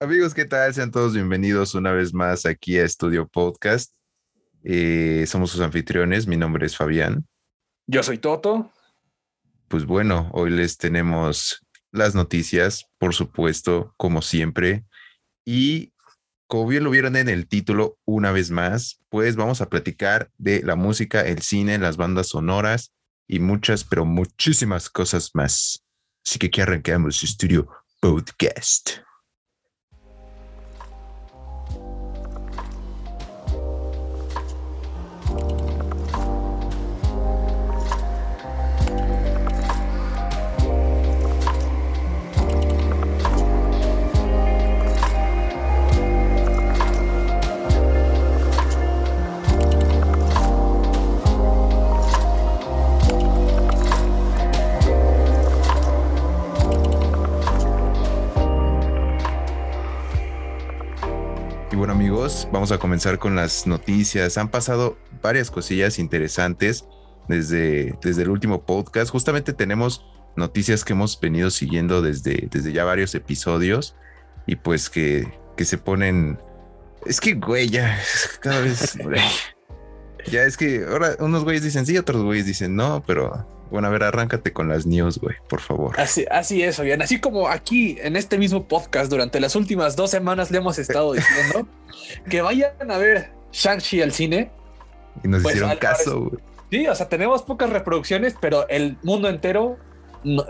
Amigos, 0.00 0.32
¿qué 0.32 0.44
tal? 0.44 0.72
Sean 0.72 0.92
todos 0.92 1.12
bienvenidos 1.12 1.74
una 1.74 1.90
vez 1.90 2.14
más 2.14 2.46
aquí 2.46 2.78
a 2.78 2.84
Estudio 2.84 3.26
Podcast. 3.26 3.94
Eh, 4.62 5.24
somos 5.26 5.50
sus 5.50 5.60
anfitriones, 5.60 6.28
mi 6.28 6.36
nombre 6.36 6.66
es 6.66 6.76
Fabián. 6.76 7.26
Yo 7.88 8.04
soy 8.04 8.18
Toto. 8.18 8.70
Pues 9.66 9.86
bueno, 9.86 10.30
hoy 10.34 10.50
les 10.50 10.78
tenemos 10.78 11.66
las 11.90 12.14
noticias, 12.14 12.88
por 12.98 13.12
supuesto, 13.12 13.92
como 13.96 14.22
siempre. 14.22 14.84
Y 15.44 15.92
como 16.46 16.68
bien 16.68 16.84
lo 16.84 16.90
vieron 16.90 17.16
en 17.16 17.28
el 17.28 17.48
título, 17.48 17.98
una 18.04 18.30
vez 18.30 18.52
más, 18.52 19.00
pues 19.08 19.34
vamos 19.34 19.60
a 19.62 19.68
platicar 19.68 20.30
de 20.38 20.62
la 20.62 20.76
música, 20.76 21.22
el 21.22 21.42
cine, 21.42 21.76
las 21.76 21.96
bandas 21.96 22.28
sonoras 22.28 22.92
y 23.26 23.40
muchas, 23.40 23.82
pero 23.82 24.04
muchísimas 24.04 24.90
cosas 24.90 25.32
más. 25.34 25.84
Así 26.24 26.38
que 26.38 26.46
aquí 26.46 26.60
arrancamos 26.60 27.20
Estudio 27.24 27.68
Podcast. 28.00 29.07
Vamos 62.52 62.72
a 62.72 62.78
comenzar 62.78 63.18
con 63.18 63.36
las 63.36 63.66
noticias. 63.66 64.38
Han 64.38 64.50
pasado 64.50 64.98
varias 65.22 65.50
cosillas 65.50 65.98
interesantes 65.98 66.84
desde, 67.28 67.98
desde 68.02 68.22
el 68.22 68.30
último 68.30 68.64
podcast. 68.64 69.10
Justamente 69.10 69.52
tenemos 69.52 70.04
noticias 70.36 70.84
que 70.84 70.92
hemos 70.92 71.18
venido 71.20 71.50
siguiendo 71.50 72.02
desde, 72.02 72.48
desde 72.50 72.72
ya 72.72 72.84
varios 72.84 73.14
episodios 73.14 73.96
y 74.46 74.56
pues 74.56 74.90
que, 74.90 75.32
que 75.56 75.64
se 75.64 75.78
ponen... 75.78 76.38
Es 77.06 77.20
que, 77.20 77.34
güey, 77.34 77.68
ya 77.68 77.98
cada 78.40 78.60
vez... 78.60 78.98
Ya 80.26 80.42
es 80.42 80.58
que 80.58 80.84
ahora 80.84 81.16
unos 81.20 81.44
güeyes 81.44 81.62
dicen 81.62 81.86
sí, 81.86 81.96
otros 81.96 82.22
güeyes 82.22 82.44
dicen 82.44 82.76
no, 82.76 83.02
pero 83.06 83.57
bueno, 83.70 83.88
a 83.88 83.90
ver, 83.90 84.02
arráncate 84.02 84.52
con 84.52 84.68
las 84.68 84.86
news, 84.86 85.18
güey, 85.18 85.36
por 85.48 85.60
favor. 85.60 85.98
Así, 86.00 86.24
así 86.30 86.62
es, 86.62 86.80
bien. 86.80 87.02
Así 87.02 87.20
como 87.20 87.48
aquí 87.48 87.98
en 88.00 88.16
este 88.16 88.38
mismo 88.38 88.66
podcast 88.66 89.10
durante 89.10 89.40
las 89.40 89.56
últimas 89.56 89.96
dos 89.96 90.10
semanas 90.10 90.50
le 90.50 90.58
hemos 90.58 90.78
estado 90.78 91.12
diciendo 91.12 91.68
que 92.30 92.42
vayan 92.42 92.90
a 92.90 92.98
ver 92.98 93.32
Shang-Chi 93.52 94.02
al 94.02 94.12
cine. 94.12 94.50
Y 95.22 95.28
nos 95.28 95.42
pues, 95.42 95.56
hicieron 95.56 95.76
caso, 95.78 96.20
güey. 96.20 96.42
Sí, 96.70 96.86
o 96.86 96.94
sea, 96.94 97.08
tenemos 97.08 97.42
pocas 97.42 97.70
reproducciones, 97.70 98.34
pero 98.40 98.68
el 98.68 98.98
mundo 99.02 99.28
entero 99.28 99.78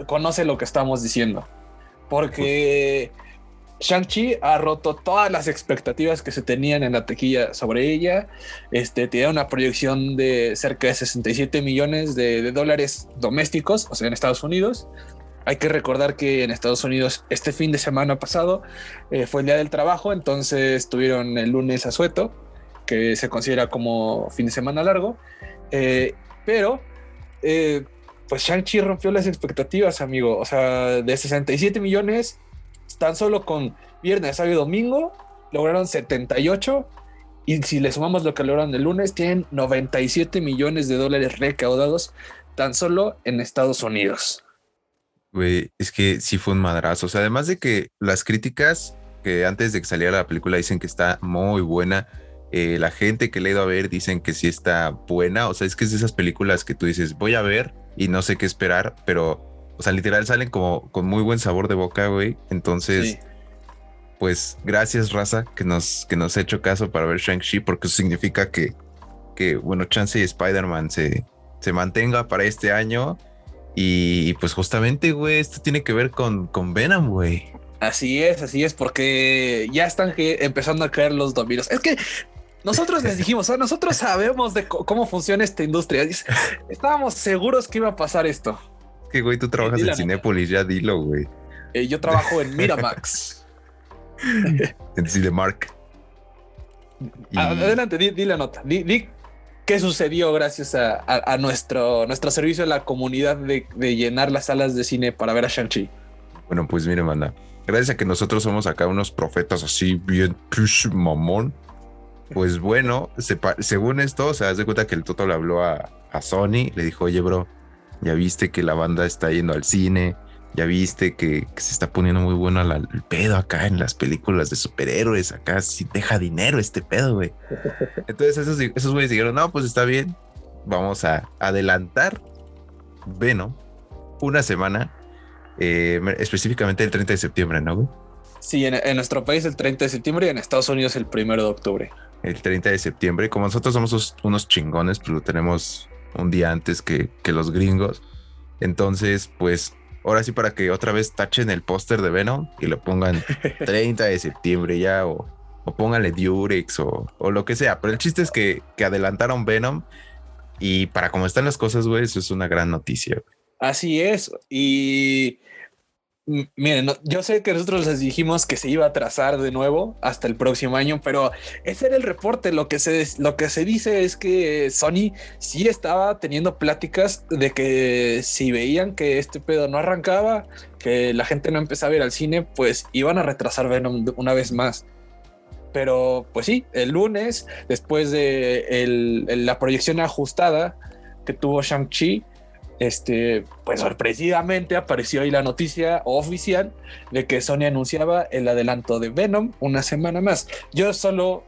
conoce 0.07 0.45
lo 0.45 0.59
que 0.59 0.65
estamos 0.65 1.03
diciendo. 1.03 1.47
Porque 2.09 3.13
Shang-Chi 3.81 4.39
ha 4.43 4.59
roto 4.59 4.97
todas 4.97 5.31
las 5.31 5.47
expectativas 5.47 6.23
que 6.23 6.33
se 6.33 6.43
tenían 6.43 6.83
en 6.83 6.93
la 6.93 7.07
tequilla 7.07 7.55
sobre 7.55 7.93
ella. 7.93 8.29
Este 8.73 9.07
tiene 9.07 9.29
una 9.29 9.49
proyección 9.49 10.17
de 10.17 10.55
cerca 10.57 10.89
de 10.89 10.95
67 10.95 11.63
millones 11.63 12.15
de, 12.15 12.51
dólares 12.53 13.09
domésticos, 13.17 13.87
o 13.91 13.95
sea, 13.95 14.09
en 14.09 14.13
Estados 14.13 14.43
Unidos. 14.43 14.89
Hay 15.45 15.57
que 15.57 15.69
recordar 15.69 16.17
que 16.17 16.45
en 16.45 16.51
Estados 16.51 16.85
Unidos 16.85 17.25
este 17.31 17.53
fin 17.53 17.73
de 17.73 17.79
semana 17.79 18.19
pasado 18.19 18.63
eh, 19.11 19.27
fue 19.27 19.43
el 19.43 19.47
Día 19.47 19.57
del 19.57 19.71
Trabajo, 19.71 20.13
entonces 20.13 20.89
tuvieron 20.89 21.39
el 21.39 21.51
lunes 21.51 21.87
a 21.87 21.93
sueto, 21.93 22.33
que 22.85 23.17
se 23.17 23.29
considera 23.29 23.69
como 23.69 24.29
fin 24.31 24.47
de 24.47 24.53
semana 24.53 24.83
largo. 24.83 25.17
Eh, 25.71 26.15
pero, 26.45 26.81
eh, 27.43 27.85
pues 28.29 28.43
Shang-Chi 28.43 28.81
rompió 28.81 29.11
las 29.13 29.27
expectativas, 29.27 30.01
amigo. 30.01 30.37
O 30.39 30.45
sea, 30.45 31.03
de 31.03 31.17
67 31.17 31.81
millones 31.81 32.41
tan 32.99 33.17
solo 33.17 33.45
con 33.45 33.75
viernes, 34.03 34.37
sábado 34.37 34.55
y 34.55 34.57
domingo 34.57 35.13
lograron 35.53 35.87
78 35.87 36.89
y 37.47 37.63
si 37.63 37.81
le 37.81 37.91
sumamos 37.93 38.25
lo 38.25 38.35
que 38.35 38.45
lograron 38.45 38.75
el 38.75 38.83
lunes, 38.83 39.15
tienen 39.15 39.47
97 39.51 40.41
millones 40.41 40.89
de 40.89 40.97
dólares 40.97 41.39
recaudados 41.39 42.13
tan 42.55 42.75
solo 42.75 43.19
en 43.25 43.41
Estados 43.41 43.83
Unidos. 43.83 44.45
Güey, 45.33 45.71
es 45.79 45.91
que 45.91 46.21
sí 46.21 46.37
fue 46.37 46.55
un 46.55 46.61
madrazo. 46.61 47.07
O 47.07 47.09
sea, 47.09 47.23
además 47.23 47.47
de 47.47 47.59
que 47.59 47.89
las 48.01 48.25
críticas 48.25 48.99
que 49.23 49.47
antes 49.47 49.73
de 49.73 49.81
que 49.81 49.87
saliera 49.87 50.19
la 50.19 50.27
película 50.27 50.57
dicen 50.57 50.79
que 50.79 50.87
está 50.87 51.19
muy 51.23 51.61
buena, 51.61 52.09
eh, 52.51 52.79
la 52.79 52.91
gente 52.91 53.31
que 53.31 53.41
le 53.41 53.51
he 53.51 53.53
ido 53.53 53.63
a 53.63 53.67
ver 53.67 53.89
dicen 53.89 54.21
que 54.21 54.35
sí 54.35 54.47
está 54.47 54.91
buena. 54.91 55.49
O 55.49 55.55
sea, 55.55 55.67
es 55.67 55.77
que 55.77 55.85
es 55.85 55.91
de 55.91 55.99
esas 55.99 56.13
películas 56.13 56.65
que 56.65 56.75
tú 56.75 56.87
dices, 56.87 57.15
voy 57.15 57.35
a 57.35 57.43
ver 57.43 57.75
y 57.97 58.09
no 58.09 58.23
sé 58.23 58.37
qué 58.37 58.47
esperar, 58.47 58.95
pero 59.07 59.48
o 59.79 59.83
sea, 59.83 59.93
literal 59.93 60.27
salen 60.27 60.51
como 60.51 60.91
con 60.91 61.07
muy 61.07 61.23
buen 61.23 61.39
sabor 61.39 61.69
de 61.69 61.75
boca, 61.77 62.09
güey. 62.09 62.37
Entonces, 62.51 63.19
pues 64.19 64.59
gracias, 64.65 65.13
raza, 65.13 65.45
que 65.55 65.65
nos, 65.65 66.05
que 66.09 66.17
nos 66.17 66.37
ha 66.37 66.41
hecho 66.41 66.61
caso 66.61 66.91
para 66.91 67.07
ver 67.07 67.19
Shang-Chi, 67.19 67.61
porque 67.61 67.87
eso 67.87 67.97
significa 67.97 68.51
que, 68.51 68.75
que 69.37 69.57
bueno, 69.57 69.85
Chance 69.85 70.19
y 70.19 70.23
Spider-Man 70.23 70.91
se, 70.91 71.25
se 71.61 71.73
mantenga 71.73 72.27
para 72.27 72.45
este 72.45 72.73
año. 72.73 73.17
Y, 73.77 74.35
pues 74.35 74.55
justamente, 74.55 75.13
güey, 75.13 75.39
esto 75.39 75.61
tiene 75.61 75.85
que 75.85 75.93
ver 75.93 76.11
con, 76.11 76.49
con 76.49 76.75
Venom, 76.75 77.11
güey. 77.11 77.53
Así 77.79 78.21
es, 78.21 78.43
así 78.43 78.65
es, 78.65 78.75
porque 78.75 79.69
ya 79.71 79.87
están 79.87 80.13
empezando 80.17 80.85
a 80.85 80.91
caer 80.91 81.13
los 81.13 81.33
dominios. 81.33 81.71
Es 81.71 81.79
que 81.79 81.97
nosotros 82.65 83.05
les 83.05 83.17
dijimos, 83.17 83.47
o 83.47 83.53
sea, 83.53 83.57
nosotros 83.57 83.97
sabemos 83.97 84.55
de 84.55 84.67
cómo 84.67 85.07
funciona 85.07 85.45
esta 85.45 85.63
industria. 85.63 86.03
Estábamos 86.69 87.15
seguros 87.15 87.69
que 87.69 87.79
iba 87.79 87.91
a 87.91 87.95
pasar 87.95 88.27
esto 88.27 88.59
que, 89.11 89.21
güey, 89.21 89.39
tú 89.39 89.49
trabajas 89.49 89.81
en 89.81 89.95
Cinépolis, 89.95 90.49
ya 90.49 90.65
dilo, 90.65 91.03
güey. 91.03 91.27
Eh, 91.75 91.87
yo 91.87 92.01
trabajo 92.01 92.41
en 92.41 92.57
Miramax. 92.57 93.45
en 94.97 95.07
Cinemark. 95.07 95.73
Adelante, 97.35 97.99
di, 97.99 98.25
la 98.25 98.37
nota. 98.37 98.63
Di, 98.65 99.09
qué 99.65 99.79
sucedió 99.79 100.33
gracias 100.33 100.75
a, 100.75 101.37
nuestro, 101.39 102.07
nuestro 102.07 102.31
servicio 102.31 102.65
a 102.65 102.67
la 102.67 102.85
comunidad 102.85 103.37
de, 103.37 103.67
llenar 103.97 104.33
las 104.33 104.47
salas 104.47 104.75
de 104.75 104.85
cine 104.85 105.13
para 105.13 105.33
ver 105.33 105.45
a 105.45 105.49
Shang-Chi. 105.49 105.89
Bueno, 106.49 106.67
pues 106.67 106.87
mire, 106.87 107.03
manda. 107.03 107.35
Gracias 107.67 107.91
a 107.91 107.97
que 107.97 108.07
nosotros 108.07 108.43
somos 108.43 108.67
acá 108.67 108.87
unos 108.87 109.11
profetas 109.11 109.63
así 109.63 109.95
bien 109.95 110.37
mamón. 110.93 111.53
Pues 112.33 112.59
bueno, 112.59 113.11
según 113.59 114.01
esto, 114.01 114.35
se 114.35 114.45
das 114.45 114.57
de 114.57 114.65
cuenta 114.65 114.87
que 114.87 114.95
el 114.95 115.05
Toto 115.05 115.27
le 115.27 115.35
habló 115.35 115.65
a, 115.65 115.91
a 116.13 116.21
Sony, 116.21 116.73
le 116.75 116.85
dijo, 116.85 117.05
oye, 117.05 117.21
bro, 117.21 117.47
ya 118.01 118.15
viste 118.15 118.51
que 118.51 118.63
la 118.63 118.75
banda 118.75 119.07
está 119.07 119.31
yendo 119.31 119.53
al 119.53 119.65
cine, 119.65 120.17
ya 120.55 120.65
viste 120.65 121.15
que, 121.15 121.47
se 121.57 121.73
está 121.73 121.93
poniendo 121.93 122.21
muy 122.21 122.35
bueno 122.35 122.61
el 122.61 123.03
pedo 123.03 123.37
acá 123.37 123.67
en 123.67 123.79
las 123.79 123.95
películas 123.95 124.51
de 124.51 124.57
superhéroes, 124.57 125.33
acá 125.33 125.61
sí 125.63 125.87
deja 125.93 126.19
dinero 126.19 126.59
este 126.59 126.83
pedo, 126.83 127.15
güey. 127.15 127.33
Entonces 128.09 128.39
esos, 128.39 128.61
esos 128.61 128.93
güeyes 128.93 129.11
dijeron, 129.11 129.35
no, 129.35 129.51
pues 129.51 129.65
está 129.65 129.85
bien, 129.85 130.17
vamos 130.67 131.05
a 131.05 131.29
adelantar 131.39 132.21
Venom 133.07 133.55
una 134.21 134.43
semana, 134.43 134.93
eh, 135.59 136.01
específicamente 136.19 136.85
el 136.85 136.91
30 136.91 137.13
de 137.13 137.17
septiembre, 137.17 137.61
¿no, 137.61 137.77
güey? 137.77 137.89
Sí, 138.41 138.65
en, 138.67 138.75
en, 138.75 138.97
nuestro 138.97 139.25
país 139.25 139.45
el 139.45 139.57
30 139.57 139.85
de 139.85 139.89
septiembre 139.89 140.27
y 140.27 140.31
en 140.31 140.39
Estados 140.39 140.69
Unidos 140.69 140.95
el 140.97 141.07
1 141.13 141.37
de 141.37 141.43
octubre. 141.43 141.91
El 142.23 142.41
30 142.41 142.71
de 142.71 142.79
septiembre, 142.79 143.29
como 143.29 143.47
nosotros 143.47 143.75
somos 143.75 144.17
unos 144.23 144.49
chingones, 144.49 144.99
pues 144.99 145.11
lo 145.11 145.21
tenemos 145.21 145.89
un 146.15 146.31
día 146.31 146.51
antes 146.51 146.83
que, 146.83 147.11
los 147.25 147.51
gringos. 147.51 148.03
Entonces, 148.61 149.31
pues 149.39 149.75
ahora 150.05 150.23
sí 150.23 150.33
para 150.33 150.55
que 150.55 150.71
otra 150.71 150.93
vez 150.93 151.13
tachen 151.15 151.51
el 151.51 151.63
póster 151.63 152.01
de 152.03 152.11
Venom 152.11 152.49
y 152.61 152.67
lo 152.67 152.83
pongan 152.83 153.23
30 153.65 154.05
de 154.05 154.19
septiembre 154.19 154.79
ya 154.79 155.07
o, 155.07 155.29
o 155.65 155.77
pónganle 155.77 156.13
Durex 156.13 156.81
o, 156.81 157.07
o, 157.19 157.31
lo 157.31 157.45
que 157.45 157.57
sea. 157.57 157.81
Pero 157.81 157.93
el 157.93 157.99
chiste 157.99 158.23
es 158.23 158.31
que, 158.31 158.63
que 158.77 158.85
adelantaron 158.85 159.45
Venom 159.45 159.83
y 160.59 160.87
para 160.87 161.11
cómo 161.11 161.27
están 161.27 161.45
las 161.45 161.59
cosas, 161.59 161.87
güey, 161.87 162.05
eso 162.05 162.19
es 162.19 162.31
una 162.31 162.49
gran 162.49 162.71
noticia. 162.71 163.23
Así 163.61 164.01
es. 164.01 164.31
Y 164.49 165.39
Miren, 166.57 166.91
yo 167.05 167.23
sé 167.23 167.43
que 167.43 167.55
nosotros 167.55 167.87
les 167.87 168.01
dijimos 168.01 168.45
que 168.45 168.59
se 168.59 168.69
iba 168.69 168.85
a 168.85 168.93
trazar 168.93 169.39
de 169.39 169.51
nuevo 169.51 169.97
hasta 170.03 170.27
el 170.27 170.37
próximo 170.37 170.77
año, 170.77 171.01
pero 171.03 171.31
ese 171.65 171.87
era 171.87 171.97
el 171.97 172.03
reporte. 172.03 172.53
Lo 172.53 172.69
que 172.69 172.79
se, 172.79 173.03
lo 173.17 173.35
que 173.37 173.49
se 173.49 173.65
dice 173.65 174.05
es 174.05 174.19
que 174.19 174.69
Sony 174.71 175.15
sí 175.39 175.69
estaba 175.69 176.21
teniendo 176.21 176.59
pláticas 176.59 177.25
de 177.31 177.53
que 177.53 178.21
si 178.23 178.53
veían 178.53 178.95
que 178.95 179.19
este 179.19 179.41
pedo 179.41 179.69
no 179.69 179.79
arrancaba, 179.79 180.47
que 180.79 181.15
la 181.15 181.25
gente 181.25 181.51
no 181.51 181.61
empezaba 181.61 181.95
a 181.95 181.97
ir 181.97 182.03
al 182.03 182.13
cine, 182.13 182.43
pues 182.43 182.85
iban 182.93 183.17
a 183.17 183.23
retrasar 183.23 183.71
Venom 183.71 184.05
una 184.17 184.35
vez 184.35 184.53
más. 184.53 184.85
Pero 185.73 186.27
pues 186.35 186.45
sí, 186.45 186.67
el 186.75 186.91
lunes, 186.91 187.47
después 187.71 188.11
de 188.11 189.25
la 189.35 189.59
proyección 189.59 189.99
ajustada 189.99 190.77
que 191.25 191.33
tuvo 191.33 191.63
Shang-Chi, 191.63 192.23
este, 192.79 193.45
pues 193.65 193.81
sorpresivamente 193.81 194.77
apareció 194.77 195.23
ahí 195.23 195.31
la 195.31 195.43
noticia 195.43 196.03
oficial 196.05 196.73
de 197.11 197.27
que 197.27 197.41
Sony 197.41 197.65
anunciaba 197.67 198.23
el 198.23 198.47
adelanto 198.49 199.01
de 199.01 199.09
Venom 199.11 199.53
una 199.61 199.83
semana 199.83 200.21
más. 200.21 200.49
Yo 200.73 200.93
solo 200.93 201.45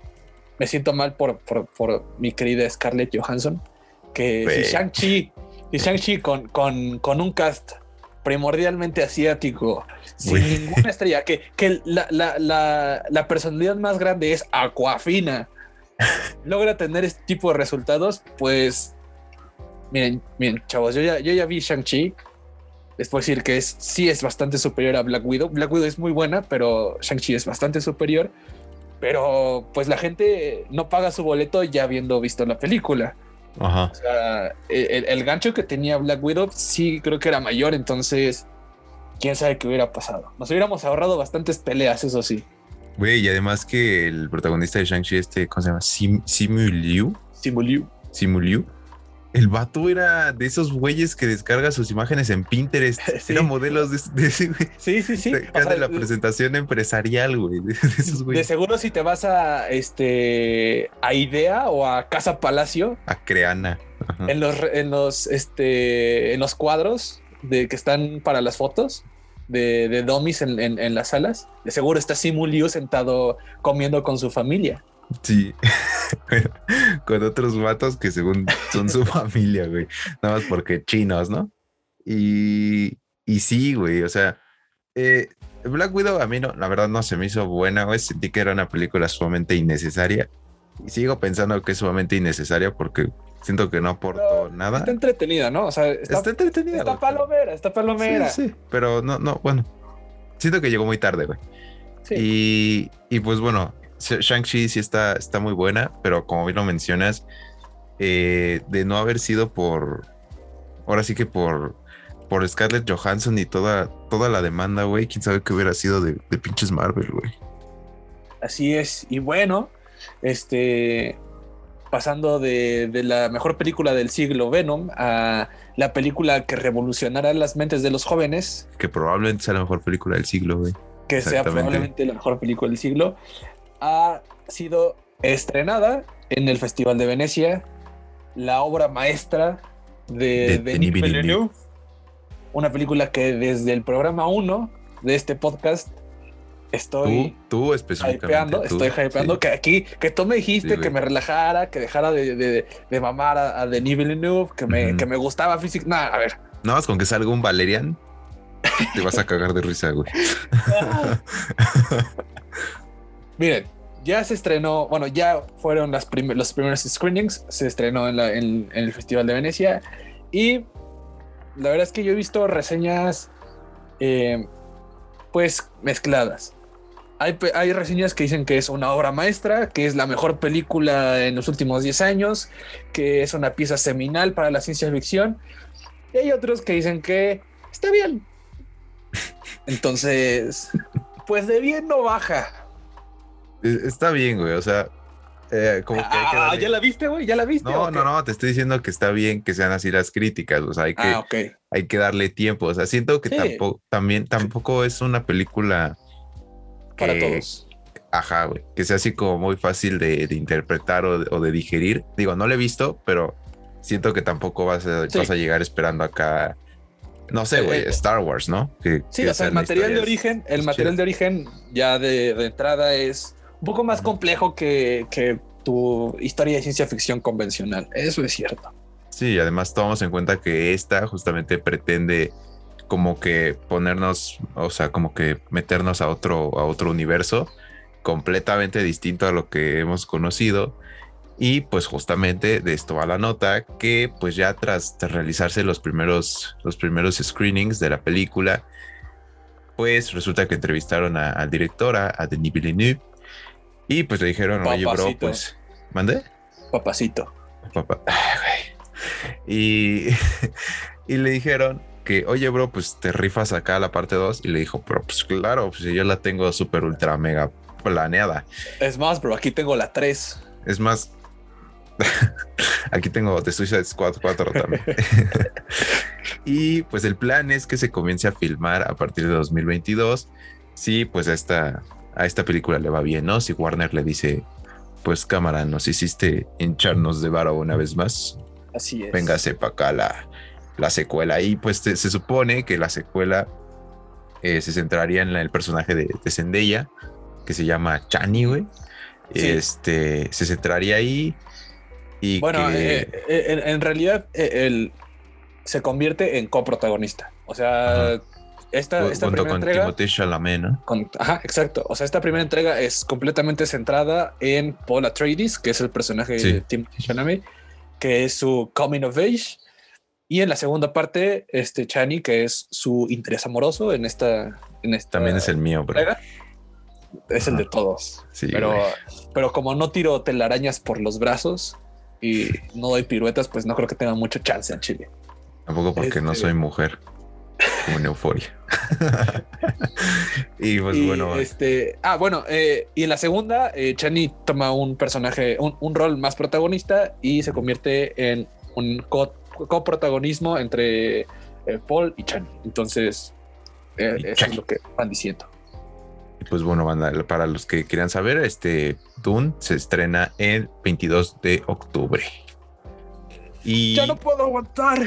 me 0.58 0.66
siento 0.66 0.92
mal 0.92 1.14
por, 1.14 1.38
por, 1.38 1.66
por 1.66 2.04
mi 2.18 2.32
querida 2.32 2.68
Scarlett 2.68 3.16
Johansson, 3.16 3.62
que 4.12 4.64
si 4.64 4.72
Shang-Chi, 4.72 5.32
si 5.72 5.78
Shang-Chi 5.78 6.18
con, 6.18 6.48
con, 6.48 6.98
con 6.98 7.20
un 7.20 7.32
cast 7.32 7.72
primordialmente 8.22 9.02
asiático, 9.02 9.86
sin 10.16 10.66
ninguna 10.66 10.90
estrella, 10.90 11.24
que, 11.24 11.42
que 11.56 11.80
la, 11.84 12.06
la, 12.10 12.38
la, 12.38 13.04
la 13.08 13.28
personalidad 13.28 13.76
más 13.76 13.98
grande 13.98 14.32
es 14.32 14.44
Aquafina, 14.52 15.48
logra 16.44 16.76
tener 16.76 17.04
este 17.04 17.22
tipo 17.24 17.52
de 17.52 17.56
resultados, 17.56 18.22
pues 18.36 18.94
miren, 19.90 20.22
miren, 20.38 20.62
chavos, 20.66 20.94
yo 20.94 21.02
ya, 21.02 21.18
yo 21.18 21.32
ya 21.32 21.46
vi 21.46 21.60
Shang-Chi. 21.60 22.14
Les 22.98 23.08
puedo 23.08 23.20
decir 23.20 23.42
que 23.42 23.56
es, 23.56 23.76
sí 23.78 24.10
es 24.10 24.22
bastante 24.22 24.58
superior 24.58 24.96
a 24.96 25.02
Black 25.02 25.24
Widow. 25.24 25.48
Black 25.48 25.72
Widow 25.72 25.86
es 25.86 25.98
muy 25.98 26.12
buena, 26.12 26.42
pero 26.42 26.98
Shang-Chi 27.00 27.34
es 27.34 27.46
bastante 27.46 27.80
superior. 27.80 28.30
Pero 29.00 29.70
pues 29.72 29.88
la 29.88 29.96
gente 29.96 30.66
no 30.70 30.90
paga 30.90 31.10
su 31.10 31.24
boleto 31.24 31.64
ya 31.64 31.84
habiendo 31.84 32.20
visto 32.20 32.44
la 32.44 32.58
película. 32.58 33.16
Ajá. 33.58 33.84
O 33.84 33.94
sea, 33.94 34.52
el, 34.68 35.04
el 35.06 35.24
gancho 35.24 35.54
que 35.54 35.62
tenía 35.62 35.96
Black 35.96 36.22
Widow 36.22 36.50
sí 36.52 37.00
creo 37.00 37.18
que 37.18 37.30
era 37.30 37.40
mayor, 37.40 37.74
entonces 37.74 38.46
quién 39.20 39.36
sabe 39.36 39.58
qué 39.58 39.68
hubiera 39.68 39.92
pasado. 39.92 40.32
Nos 40.38 40.50
hubiéramos 40.50 40.84
ahorrado 40.84 41.16
bastantes 41.16 41.58
peleas, 41.58 42.04
eso 42.04 42.22
sí. 42.22 42.44
Güey, 42.96 43.20
y 43.20 43.28
además 43.28 43.64
que 43.64 44.08
el 44.08 44.28
protagonista 44.28 44.78
de 44.78 44.84
Shang-Chi, 44.84 45.16
este, 45.16 45.46
¿cómo 45.46 45.62
se 45.62 45.68
llama? 45.70 45.80
Sim, 45.80 46.22
Simu 46.26 46.68
Liu. 46.68 47.16
Simuliu. 47.32 47.88
Simu 48.10 48.40
Liu. 48.40 48.66
El 49.32 49.46
vato 49.48 49.88
era 49.88 50.32
de 50.32 50.44
esos 50.46 50.72
güeyes 50.72 51.14
que 51.14 51.26
descarga 51.26 51.70
sus 51.70 51.90
imágenes 51.90 52.30
en 52.30 52.44
Pinterest. 52.44 53.00
Sí. 53.20 53.32
Era 53.32 53.42
modelos 53.42 53.90
de, 53.90 54.20
de 54.20 54.28
ese 54.28 54.46
güey. 54.48 54.68
Sí, 54.76 55.02
sí, 55.02 55.16
sí. 55.16 55.30
de, 55.32 55.48
O 55.54 55.62
sea, 55.62 55.64
de 55.66 55.78
la 55.78 55.88
presentación 55.88 56.56
empresarial, 56.56 57.36
güey. 57.38 57.60
De, 57.60 58.42
seguro 58.44 58.76
si 58.78 58.90
te 58.90 59.02
vas 59.02 59.24
a 59.24 59.68
este 59.70 60.90
a 61.00 61.14
Idea 61.14 61.68
o 61.68 61.86
a 61.86 62.08
Casa 62.08 62.40
Palacio, 62.40 62.96
A 63.06 63.24
Creana. 63.24 63.78
Ajá. 64.08 64.26
en 64.30 64.40
los 64.40 64.56
en 64.72 64.90
los 64.90 65.26
este 65.26 66.32
en 66.34 66.40
los 66.40 66.54
cuadros 66.54 67.20
de 67.42 67.68
que 67.68 67.76
están 67.76 68.20
para 68.24 68.40
las 68.40 68.56
fotos 68.56 69.04
de, 69.48 69.88
de 69.88 70.02
dummies 70.02 70.42
en, 70.42 70.58
en- 70.58 70.78
en 70.78 70.94
las 70.94 71.08
salas, 71.08 71.48
de 71.64 71.70
seguro 71.70 71.98
está 71.98 72.14
Simuliu 72.14 72.68
sentado 72.68 73.36
comiendo 73.62 74.02
con 74.02 74.16
su 74.18 74.30
familia. 74.30 74.84
Sí. 75.22 75.54
Con 77.06 77.22
otros 77.22 77.60
vatos 77.60 77.96
que 77.96 78.10
según 78.10 78.46
son 78.72 78.88
su 78.88 79.04
familia, 79.06 79.66
güey. 79.66 79.86
Nada 80.22 80.36
más 80.36 80.44
porque 80.48 80.84
chinos, 80.84 81.30
¿no? 81.30 81.50
Y, 82.04 82.98
y 83.24 83.40
sí, 83.40 83.74
güey. 83.74 84.02
O 84.02 84.08
sea, 84.08 84.40
eh, 84.94 85.28
Black 85.64 85.94
Widow 85.94 86.20
a 86.20 86.26
mí 86.26 86.40
no, 86.40 86.52
la 86.54 86.68
verdad 86.68 86.88
no 86.88 87.02
se 87.02 87.16
me 87.16 87.26
hizo 87.26 87.46
buena, 87.46 87.84
güey. 87.84 87.98
Sentí 87.98 88.30
que 88.30 88.40
era 88.40 88.52
una 88.52 88.68
película 88.68 89.08
sumamente 89.08 89.54
innecesaria. 89.54 90.28
Y 90.84 90.90
sigo 90.90 91.20
pensando 91.20 91.60
que 91.62 91.72
es 91.72 91.78
sumamente 91.78 92.16
innecesaria 92.16 92.74
porque 92.74 93.10
siento 93.42 93.70
que 93.70 93.80
no 93.80 93.90
aportó 93.90 94.48
nada. 94.50 94.78
Está 94.78 94.90
entretenida, 94.90 95.50
¿no? 95.50 95.66
O 95.66 95.72
sea, 95.72 95.88
está, 95.88 96.18
Está 96.18 96.30
entretenida. 96.30 96.78
está 96.78 96.96
güey, 96.96 97.00
palomera, 97.00 97.52
está 97.52 97.72
palomera. 97.72 98.28
Sí, 98.30 98.48
sí, 98.48 98.54
pero 98.70 99.02
no, 99.02 99.18
no, 99.18 99.40
bueno. 99.42 99.64
Siento 100.38 100.62
que 100.62 100.70
llegó 100.70 100.86
muy 100.86 100.96
tarde, 100.96 101.26
güey. 101.26 101.38
Sí. 102.02 102.14
Y, 102.16 102.90
y 103.14 103.20
pues 103.20 103.40
bueno, 103.40 103.74
Shang-Chi 104.00 104.68
sí 104.68 104.80
está, 104.80 105.12
está 105.12 105.38
muy 105.40 105.52
buena, 105.52 105.92
pero 106.02 106.26
como 106.26 106.44
bien 106.46 106.56
lo 106.56 106.64
mencionas, 106.64 107.24
eh, 107.98 108.62
de 108.68 108.84
no 108.84 108.96
haber 108.96 109.18
sido 109.18 109.52
por, 109.52 110.06
ahora 110.86 111.02
sí 111.02 111.14
que 111.14 111.26
por, 111.26 111.76
por 112.28 112.48
Scarlett 112.48 112.90
Johansson 112.90 113.38
y 113.38 113.44
toda, 113.44 113.88
toda 114.08 114.28
la 114.28 114.42
demanda, 114.42 114.84
güey, 114.84 115.06
quién 115.06 115.22
sabe 115.22 115.42
qué 115.42 115.52
hubiera 115.52 115.74
sido 115.74 116.00
de, 116.00 116.16
de 116.30 116.38
pinches 116.38 116.70
Marvel, 116.70 117.10
güey. 117.10 117.32
Así 118.42 118.74
es. 118.74 119.06
Y 119.10 119.18
bueno, 119.18 119.68
este 120.22 121.18
pasando 121.90 122.38
de, 122.38 122.88
de 122.90 123.02
la 123.02 123.28
mejor 123.28 123.56
película 123.56 123.92
del 123.92 124.10
siglo 124.10 124.48
Venom 124.48 124.90
a 124.96 125.48
la 125.76 125.92
película 125.92 126.46
que 126.46 126.54
revolucionará 126.56 127.34
las 127.34 127.56
mentes 127.56 127.82
de 127.82 127.90
los 127.90 128.04
jóvenes, 128.04 128.68
Que 128.78 128.88
probablemente 128.88 129.44
sea 129.44 129.54
la 129.54 129.60
mejor 129.60 129.82
película 129.82 130.16
del 130.16 130.24
siglo, 130.24 130.58
güey. 130.58 130.72
que 131.08 131.20
sea 131.20 131.42
probablemente 131.42 132.06
la 132.06 132.14
mejor 132.14 132.38
película 132.38 132.70
del 132.70 132.78
siglo, 132.78 133.16
ha 133.80 134.22
sido 134.48 134.96
estrenada 135.22 136.04
en 136.30 136.48
el 136.48 136.58
Festival 136.58 136.98
de 136.98 137.06
Venecia, 137.06 137.64
la 138.34 138.62
obra 138.62 138.88
maestra 138.88 139.58
de, 140.08 140.58
De 140.58 140.58
Denis 140.58 140.92
Villeneuve. 140.92 141.50
Una 142.52 142.70
película 142.72 143.10
que 143.10 143.32
desde 143.34 143.72
el 143.72 143.82
programa 143.82 144.26
1 144.26 144.70
de 145.02 145.14
este 145.14 145.34
podcast 145.36 145.88
estoy 146.72 147.34
Tú, 147.48 147.64
tú 147.66 147.74
específicamente. 147.74 148.26
hypeando, 148.26 148.60
tú, 148.62 148.84
estoy 148.84 149.06
hypeando 149.06 149.34
sí. 149.34 149.40
que 149.40 149.48
aquí, 149.48 149.82
que 149.98 150.10
tú 150.10 150.26
me 150.26 150.36
dijiste 150.36 150.76
Sí, 150.76 150.80
que 150.80 150.90
me 150.90 151.00
relajara, 151.00 151.70
que 151.70 151.80
dejara 151.80 152.12
de, 152.12 152.36
de, 152.36 152.66
de 152.90 153.00
mamar 153.00 153.38
a, 153.38 153.60
a 153.60 153.66
Denis 153.66 153.96
Villeneuve, 153.96 154.50
que 154.56 154.66
me, 154.66 154.96
que 154.96 155.06
me 155.06 155.16
gustaba 155.16 155.58
físico. 155.58 155.84
Nah, 155.88 156.06
a 156.06 156.18
ver. 156.18 156.38
Nada 156.62 156.78
más 156.78 156.86
con 156.86 156.98
que 156.98 157.06
salga 157.06 157.28
un 157.30 157.40
Valerian, 157.42 157.96
te 158.94 159.00
vas 159.00 159.18
a 159.18 159.24
cagar 159.26 159.52
de 159.54 159.62
risa, 159.62 159.90
güey. 159.90 160.10
Miren, 163.40 163.64
ya 164.04 164.22
se 164.22 164.34
estrenó, 164.34 164.86
bueno, 164.88 165.06
ya 165.06 165.42
fueron 165.62 165.90
las 165.90 166.04
prim- 166.04 166.32
los 166.32 166.52
primeros 166.52 166.80
screenings, 166.82 167.46
se 167.48 167.66
estrenó 167.66 168.06
en, 168.06 168.16
la- 168.16 168.34
en- 168.34 168.68
en 168.72 168.84
el 168.84 168.92
Festival 168.92 169.26
de 169.26 169.32
Venecia 169.32 169.80
y 170.30 170.58
la 171.56 171.70
verdad 171.70 171.84
es 171.84 171.90
que 171.92 172.04
yo 172.04 172.12
he 172.12 172.14
visto 172.14 172.46
reseñas 172.46 173.30
eh, 173.98 174.46
pues 175.32 175.70
mezcladas. 175.80 176.54
Hay, 177.18 177.38
hay 177.54 177.72
reseñas 177.72 178.12
que 178.14 178.24
dicen 178.24 178.44
que 178.44 178.58
es 178.58 178.68
una 178.68 178.92
obra 178.92 179.10
maestra, 179.10 179.70
que 179.70 179.86
es 179.86 179.94
la 179.94 180.06
mejor 180.06 180.38
película 180.38 181.26
en 181.26 181.34
los 181.34 181.48
últimos 181.48 181.82
10 181.82 182.02
años, 182.02 182.50
que 182.92 183.22
es 183.22 183.32
una 183.32 183.54
pieza 183.54 183.78
seminal 183.78 184.34
para 184.34 184.50
la 184.50 184.60
ciencia 184.60 184.90
ficción. 184.90 185.38
Y 186.12 186.18
hay 186.18 186.32
otros 186.32 186.60
que 186.62 186.74
dicen 186.74 187.00
que 187.00 187.40
está 187.72 187.90
bien. 187.90 188.24
Entonces, 189.66 190.70
pues 191.26 191.46
de 191.46 191.60
bien 191.60 191.88
no 191.88 192.02
baja. 192.02 192.59
Está 193.62 194.10
bien, 194.10 194.38
güey. 194.38 194.52
O 194.54 194.62
sea, 194.62 194.88
eh, 195.50 195.82
como 195.84 196.00
que 196.00 196.06
hay 196.16 196.30
que 196.30 196.36
Ah, 196.36 196.46
darle- 196.48 196.60
¿Ya 196.62 196.68
la 196.68 196.80
viste, 196.80 197.08
güey? 197.08 197.26
¿Ya 197.26 197.36
la 197.36 197.44
viste? 197.44 197.70
No, 197.70 197.90
no, 197.90 198.04
no, 198.04 198.22
te 198.24 198.30
estoy 198.32 198.50
diciendo 198.50 198.80
que 198.82 198.90
está 198.90 199.10
bien 199.10 199.42
que 199.42 199.52
sean 199.54 199.72
así 199.72 199.90
las 199.90 200.10
críticas. 200.10 200.60
O 200.62 200.72
sea, 200.72 200.84
hay 200.84 200.94
que, 200.94 201.02
Ah, 201.02 201.24
hay 201.70 201.86
que 201.86 201.98
darle 201.98 202.28
tiempo. 202.28 202.66
O 202.66 202.74
sea, 202.74 202.86
siento 202.86 203.20
que 203.20 203.28
Sí. 203.30 203.36
tampoco, 203.36 203.80
también 203.90 204.26
tampoco 204.26 204.84
es 204.84 205.00
una 205.00 205.26
película 205.26 205.96
Para 206.96 207.18
todos. 207.18 207.66
Ajá, 208.12 208.44
güey. 208.46 208.62
Que 208.76 208.84
sea 208.84 208.96
así 208.96 209.12
como 209.12 209.38
muy 209.38 209.56
fácil 209.56 209.98
de, 209.98 210.26
de 210.26 210.34
interpretar 210.34 211.04
o 211.06 211.20
de, 211.20 211.26
o 211.34 211.40
de 211.40 211.50
digerir. 211.50 212.04
Digo, 212.16 212.36
no 212.36 212.46
lo 212.46 212.54
he 212.54 212.56
visto, 212.58 213.00
pero 213.06 213.34
siento 213.82 214.12
que 214.12 214.20
tampoco 214.20 214.66
vas 214.66 214.84
a, 214.86 215.08
Sí. 215.08 215.16
vas 215.18 215.30
a 215.30 215.34
llegar 215.36 215.62
esperando 215.62 216.04
acá. 216.04 216.56
No 217.30 217.46
sé, 217.46 217.60
Eh, 217.60 217.62
güey, 217.62 217.80
eh, 217.80 217.88
Star 217.88 218.18
Wars, 218.18 218.48
¿no? 218.48 218.76
Que, 218.82 219.02
Sí, 219.10 219.22
que 219.22 219.30
o 219.30 219.34
sea, 219.34 219.46
el 219.46 219.54
la 219.54 219.60
material 219.62 219.94
de 219.94 220.00
origen, 220.00 220.44
el 220.48 220.62
material 220.64 220.96
de 220.96 221.02
origen 221.04 221.46
ya 221.72 221.98
de, 221.98 222.34
de 222.34 222.46
entrada 222.46 222.92
es 222.94 223.34
un 223.60 223.66
poco 223.66 223.84
más 223.84 224.02
complejo 224.02 224.54
que, 224.54 225.06
tu 225.62 226.16
historia 226.20 226.56
de 226.56 226.62
ciencia 226.62 226.86
ficción 226.86 227.20
convencional. 227.20 227.88
Eso 227.94 228.24
es 228.24 228.32
cierto. 228.32 228.72
Sí, 229.10 229.38
además 229.38 229.74
tomamos 229.74 230.00
en 230.02 230.10
cuenta 230.10 230.40
que 230.40 230.72
esta 230.72 231.06
justamente 231.06 231.58
pretende 231.58 232.32
como 232.88 233.20
que 233.20 233.56
ponernos, 233.68 234.38
o 234.54 234.70
sea, 234.70 234.90
como 234.90 235.12
que 235.14 235.38
meternos 235.50 236.00
a 236.00 236.08
otro, 236.08 236.58
a 236.58 236.64
otro 236.64 236.90
universo 236.90 237.48
completamente 238.02 238.82
distinto 238.82 239.26
a 239.28 239.32
lo 239.32 239.48
que 239.50 239.80
hemos 239.80 240.06
conocido. 240.06 240.74
Y 241.38 241.62
pues 241.62 241.86
justamente 241.86 242.60
de 242.60 242.72
esto 242.74 242.94
va 242.94 243.06
la 243.06 243.18
nota 243.18 243.64
que 243.64 244.12
pues 244.20 244.36
ya 244.36 244.54
tras 244.54 244.96
realizarse 245.00 245.62
los 245.64 245.80
primeros, 245.80 246.56
los 246.64 246.76
primeros 246.76 247.16
screenings 247.16 247.78
de 247.78 247.90
la 247.90 248.00
película, 248.00 248.64
pues 249.76 250.12
resulta 250.12 250.46
que 250.48 250.56
entrevistaron 250.56 251.16
a- 251.16 251.30
a, 251.30 251.42
a 251.42 252.26
Denis 252.26 252.52
Villeneuve, 252.52 253.00
y 253.90 254.04
pues 254.04 254.20
le 254.20 254.28
dijeron, 254.28 254.64
oye, 254.64 254.86
bro, 254.86 255.18
pues, 255.18 255.56
¿mandé? 255.92 256.22
Papacito. 256.70 257.34
papá. 257.74 258.00
Y, 259.46 260.08
y 261.08 261.16
le 261.16 261.30
dijeron 261.30 261.82
que, 262.04 262.24
oye, 262.26 262.48
bro, 262.50 262.70
pues 262.70 263.00
te 263.00 263.10
rifas 263.10 263.52
acá 263.52 263.80
la 263.80 263.90
parte 263.90 264.14
2. 264.14 264.42
Y 264.44 264.48
le 264.48 264.60
dijo, 264.60 264.82
pero 264.82 265.02
pues 265.02 265.24
claro, 265.24 265.70
pues 265.70 265.82
yo 265.82 266.04
la 266.04 266.18
tengo 266.18 266.52
súper 266.52 266.84
ultra 266.84 267.16
mega 267.16 267.50
planeada. 267.82 268.44
Es 268.78 268.96
más, 268.96 269.20
bro, 269.20 269.34
aquí 269.34 269.50
tengo 269.50 269.74
la 269.74 269.92
3. 269.92 270.40
Es 270.66 270.78
más, 270.78 271.10
aquí 272.92 273.10
tengo 273.10 273.42
The 273.42 273.50
Suicide 273.50 273.84
Squad 273.84 274.18
4 274.22 274.52
también. 274.52 274.84
y 276.44 276.82
pues 276.82 277.02
el 277.04 277.16
plan 277.16 277.50
es 277.50 277.66
que 277.66 277.76
se 277.76 277.90
comience 277.90 278.28
a 278.28 278.32
filmar 278.32 278.88
a 278.88 278.94
partir 278.94 279.26
de 279.26 279.34
2022. 279.34 280.28
Sí, 280.74 281.06
pues 281.06 281.26
esta, 281.26 281.82
a 282.20 282.26
esta 282.26 282.44
película 282.44 282.78
le 282.78 282.90
va 282.90 283.00
bien, 283.00 283.24
¿no? 283.24 283.40
Si 283.40 283.54
Warner 283.54 283.94
le 283.94 284.04
dice, 284.04 284.42
pues 285.02 285.24
cámara, 285.24 285.64
nos 285.64 285.88
hiciste 285.88 286.46
hincharnos 286.58 287.22
de 287.22 287.30
varo 287.30 287.54
una 287.54 287.76
vez 287.76 287.96
más. 287.96 288.38
Así 288.74 289.02
es. 289.02 289.10
Véngase 289.10 289.54
para 289.54 289.72
acá 289.72 289.92
la, 289.92 290.28
la 290.76 290.90
secuela. 290.90 291.40
Y 291.40 291.56
pues 291.56 291.78
se 291.78 291.96
supone 291.96 292.64
que 292.64 292.76
la 292.76 292.90
secuela 292.90 293.48
eh, 294.42 294.60
se 294.60 294.72
centraría 294.72 295.22
en 295.22 295.34
el 295.34 295.48
personaje 295.48 295.94
de, 295.94 296.08
Zendaya, 296.30 296.90
que 297.46 297.54
se 297.54 297.64
llama 297.64 298.06
Chani, 298.08 298.44
güey. 298.44 298.66
Este 299.32 300.28
se 300.30 300.44
centraría 300.44 300.96
ahí. 300.96 301.34
Y 302.20 302.38
bueno, 302.40 302.70
eh, 302.70 303.08
eh, 303.28 303.62
en, 303.64 303.80
realidad 303.80 304.26
él 304.34 304.92
se 305.64 305.80
convierte 305.80 306.38
en 306.38 306.48
coprotagonista. 306.48 307.32
O 307.46 307.54
sea, 307.54 308.20
esta, 308.72 309.08
primera 309.30 309.54
entrega. 309.54 309.94
ajá, 311.18 311.40
exacto. 311.42 311.84
O 311.88 311.96
sea, 311.96 312.04
esta 312.04 312.20
primera 312.20 312.42
entrega 312.42 312.80
es 312.80 313.04
completamente 313.04 313.66
centrada 313.66 314.34
en 314.40 314.74
Paul 314.74 315.04
Atreides, 315.04 315.58
que 315.58 315.70
es 315.70 315.80
el 315.80 315.90
personaje 315.90 316.34
de 316.34 316.60
Timothy 316.60 317.02
Chalamet, 317.02 317.42
que 317.98 318.24
es 318.24 318.34
su 318.34 318.70
coming 318.74 319.02
of 319.02 319.16
age. 319.18 319.58
Y 320.28 320.42
en 320.42 320.48
la 320.48 320.56
segunda 320.56 320.92
parte, 320.92 321.46
este 321.48 321.86
Chani, 321.86 322.20
que 322.20 322.44
es 322.44 322.68
su 322.70 323.06
interés 323.10 323.44
amoroso 323.46 323.92
en 323.92 324.04
esta. 324.04 324.60
En 324.82 324.94
esta 324.94 325.10
También 325.10 325.36
es 325.36 325.48
el 325.48 325.56
mío, 325.56 325.84
bro. 325.84 326.00
Es 327.28 327.48
el 327.48 327.56
de 327.56 327.64
todos. 327.64 328.24
Sí, 328.30 328.46
pero, 328.52 328.72
pero 329.34 329.52
como 329.52 329.74
no 329.74 329.90
tiro 329.90 330.22
telarañas 330.22 330.78
por 330.78 331.00
los 331.00 331.18
brazos 331.18 331.76
y 332.20 332.50
no 332.74 332.88
doy 332.90 333.02
piruetas, 333.02 333.48
pues 333.48 333.66
no 333.66 333.74
creo 333.74 333.88
que 333.88 333.96
tenga 333.96 334.14
mucha 334.14 334.40
chance 334.40 334.72
en 334.72 334.78
Chile. 334.78 335.10
Tampoco 335.66 335.92
porque 335.92 336.20
no 336.20 336.32
este, 336.32 336.42
soy 336.42 336.54
mujer 336.54 337.00
como 337.84 337.98
en 337.98 338.06
euforia. 338.06 338.54
y 340.58 340.78
pues 340.80 341.06
bueno. 341.06 341.36
Este, 341.36 341.98
ah, 342.02 342.16
bueno, 342.16 342.44
eh, 342.48 342.88
y 342.94 343.04
en 343.04 343.10
la 343.10 343.16
segunda, 343.16 343.70
eh, 343.74 343.94
Chani 343.94 344.32
toma 344.44 344.72
un 344.72 344.96
personaje, 344.96 345.56
un, 345.58 345.94
rol 345.94 346.18
más 346.18 346.36
protagonista 346.36 347.14
y 347.22 347.42
se 347.42 347.52
convierte 347.52 348.30
en 348.30 348.48
un 348.74 349.04
coprotagonismo 349.08 350.58
entre 350.58 351.20
eh, 351.20 351.26
Paul 351.86 352.14
y 352.16 352.24
Chani. 352.24 352.48
Entonces, 352.64 353.34
eso 353.96 354.46
es 354.46 354.56
lo 354.56 354.64
que 354.64 354.78
van 354.96 355.08
diciendo. 355.08 355.46
Pues 356.48 356.62
bueno, 356.62 356.86
para 357.26 357.46
los 357.46 357.66
que 357.66 357.84
quieran 357.84 358.08
saber, 358.08 358.38
este 358.38 358.96
Dune 359.22 359.52
se 359.58 359.74
estrena 359.74 360.32
el 360.38 360.70
22 360.82 361.40
de 361.42 361.62
octubre. 361.66 362.22
Y 363.62 363.94
ya 363.94 364.06
no 364.06 364.16
puedo 364.16 364.44
aguantar. 364.44 364.98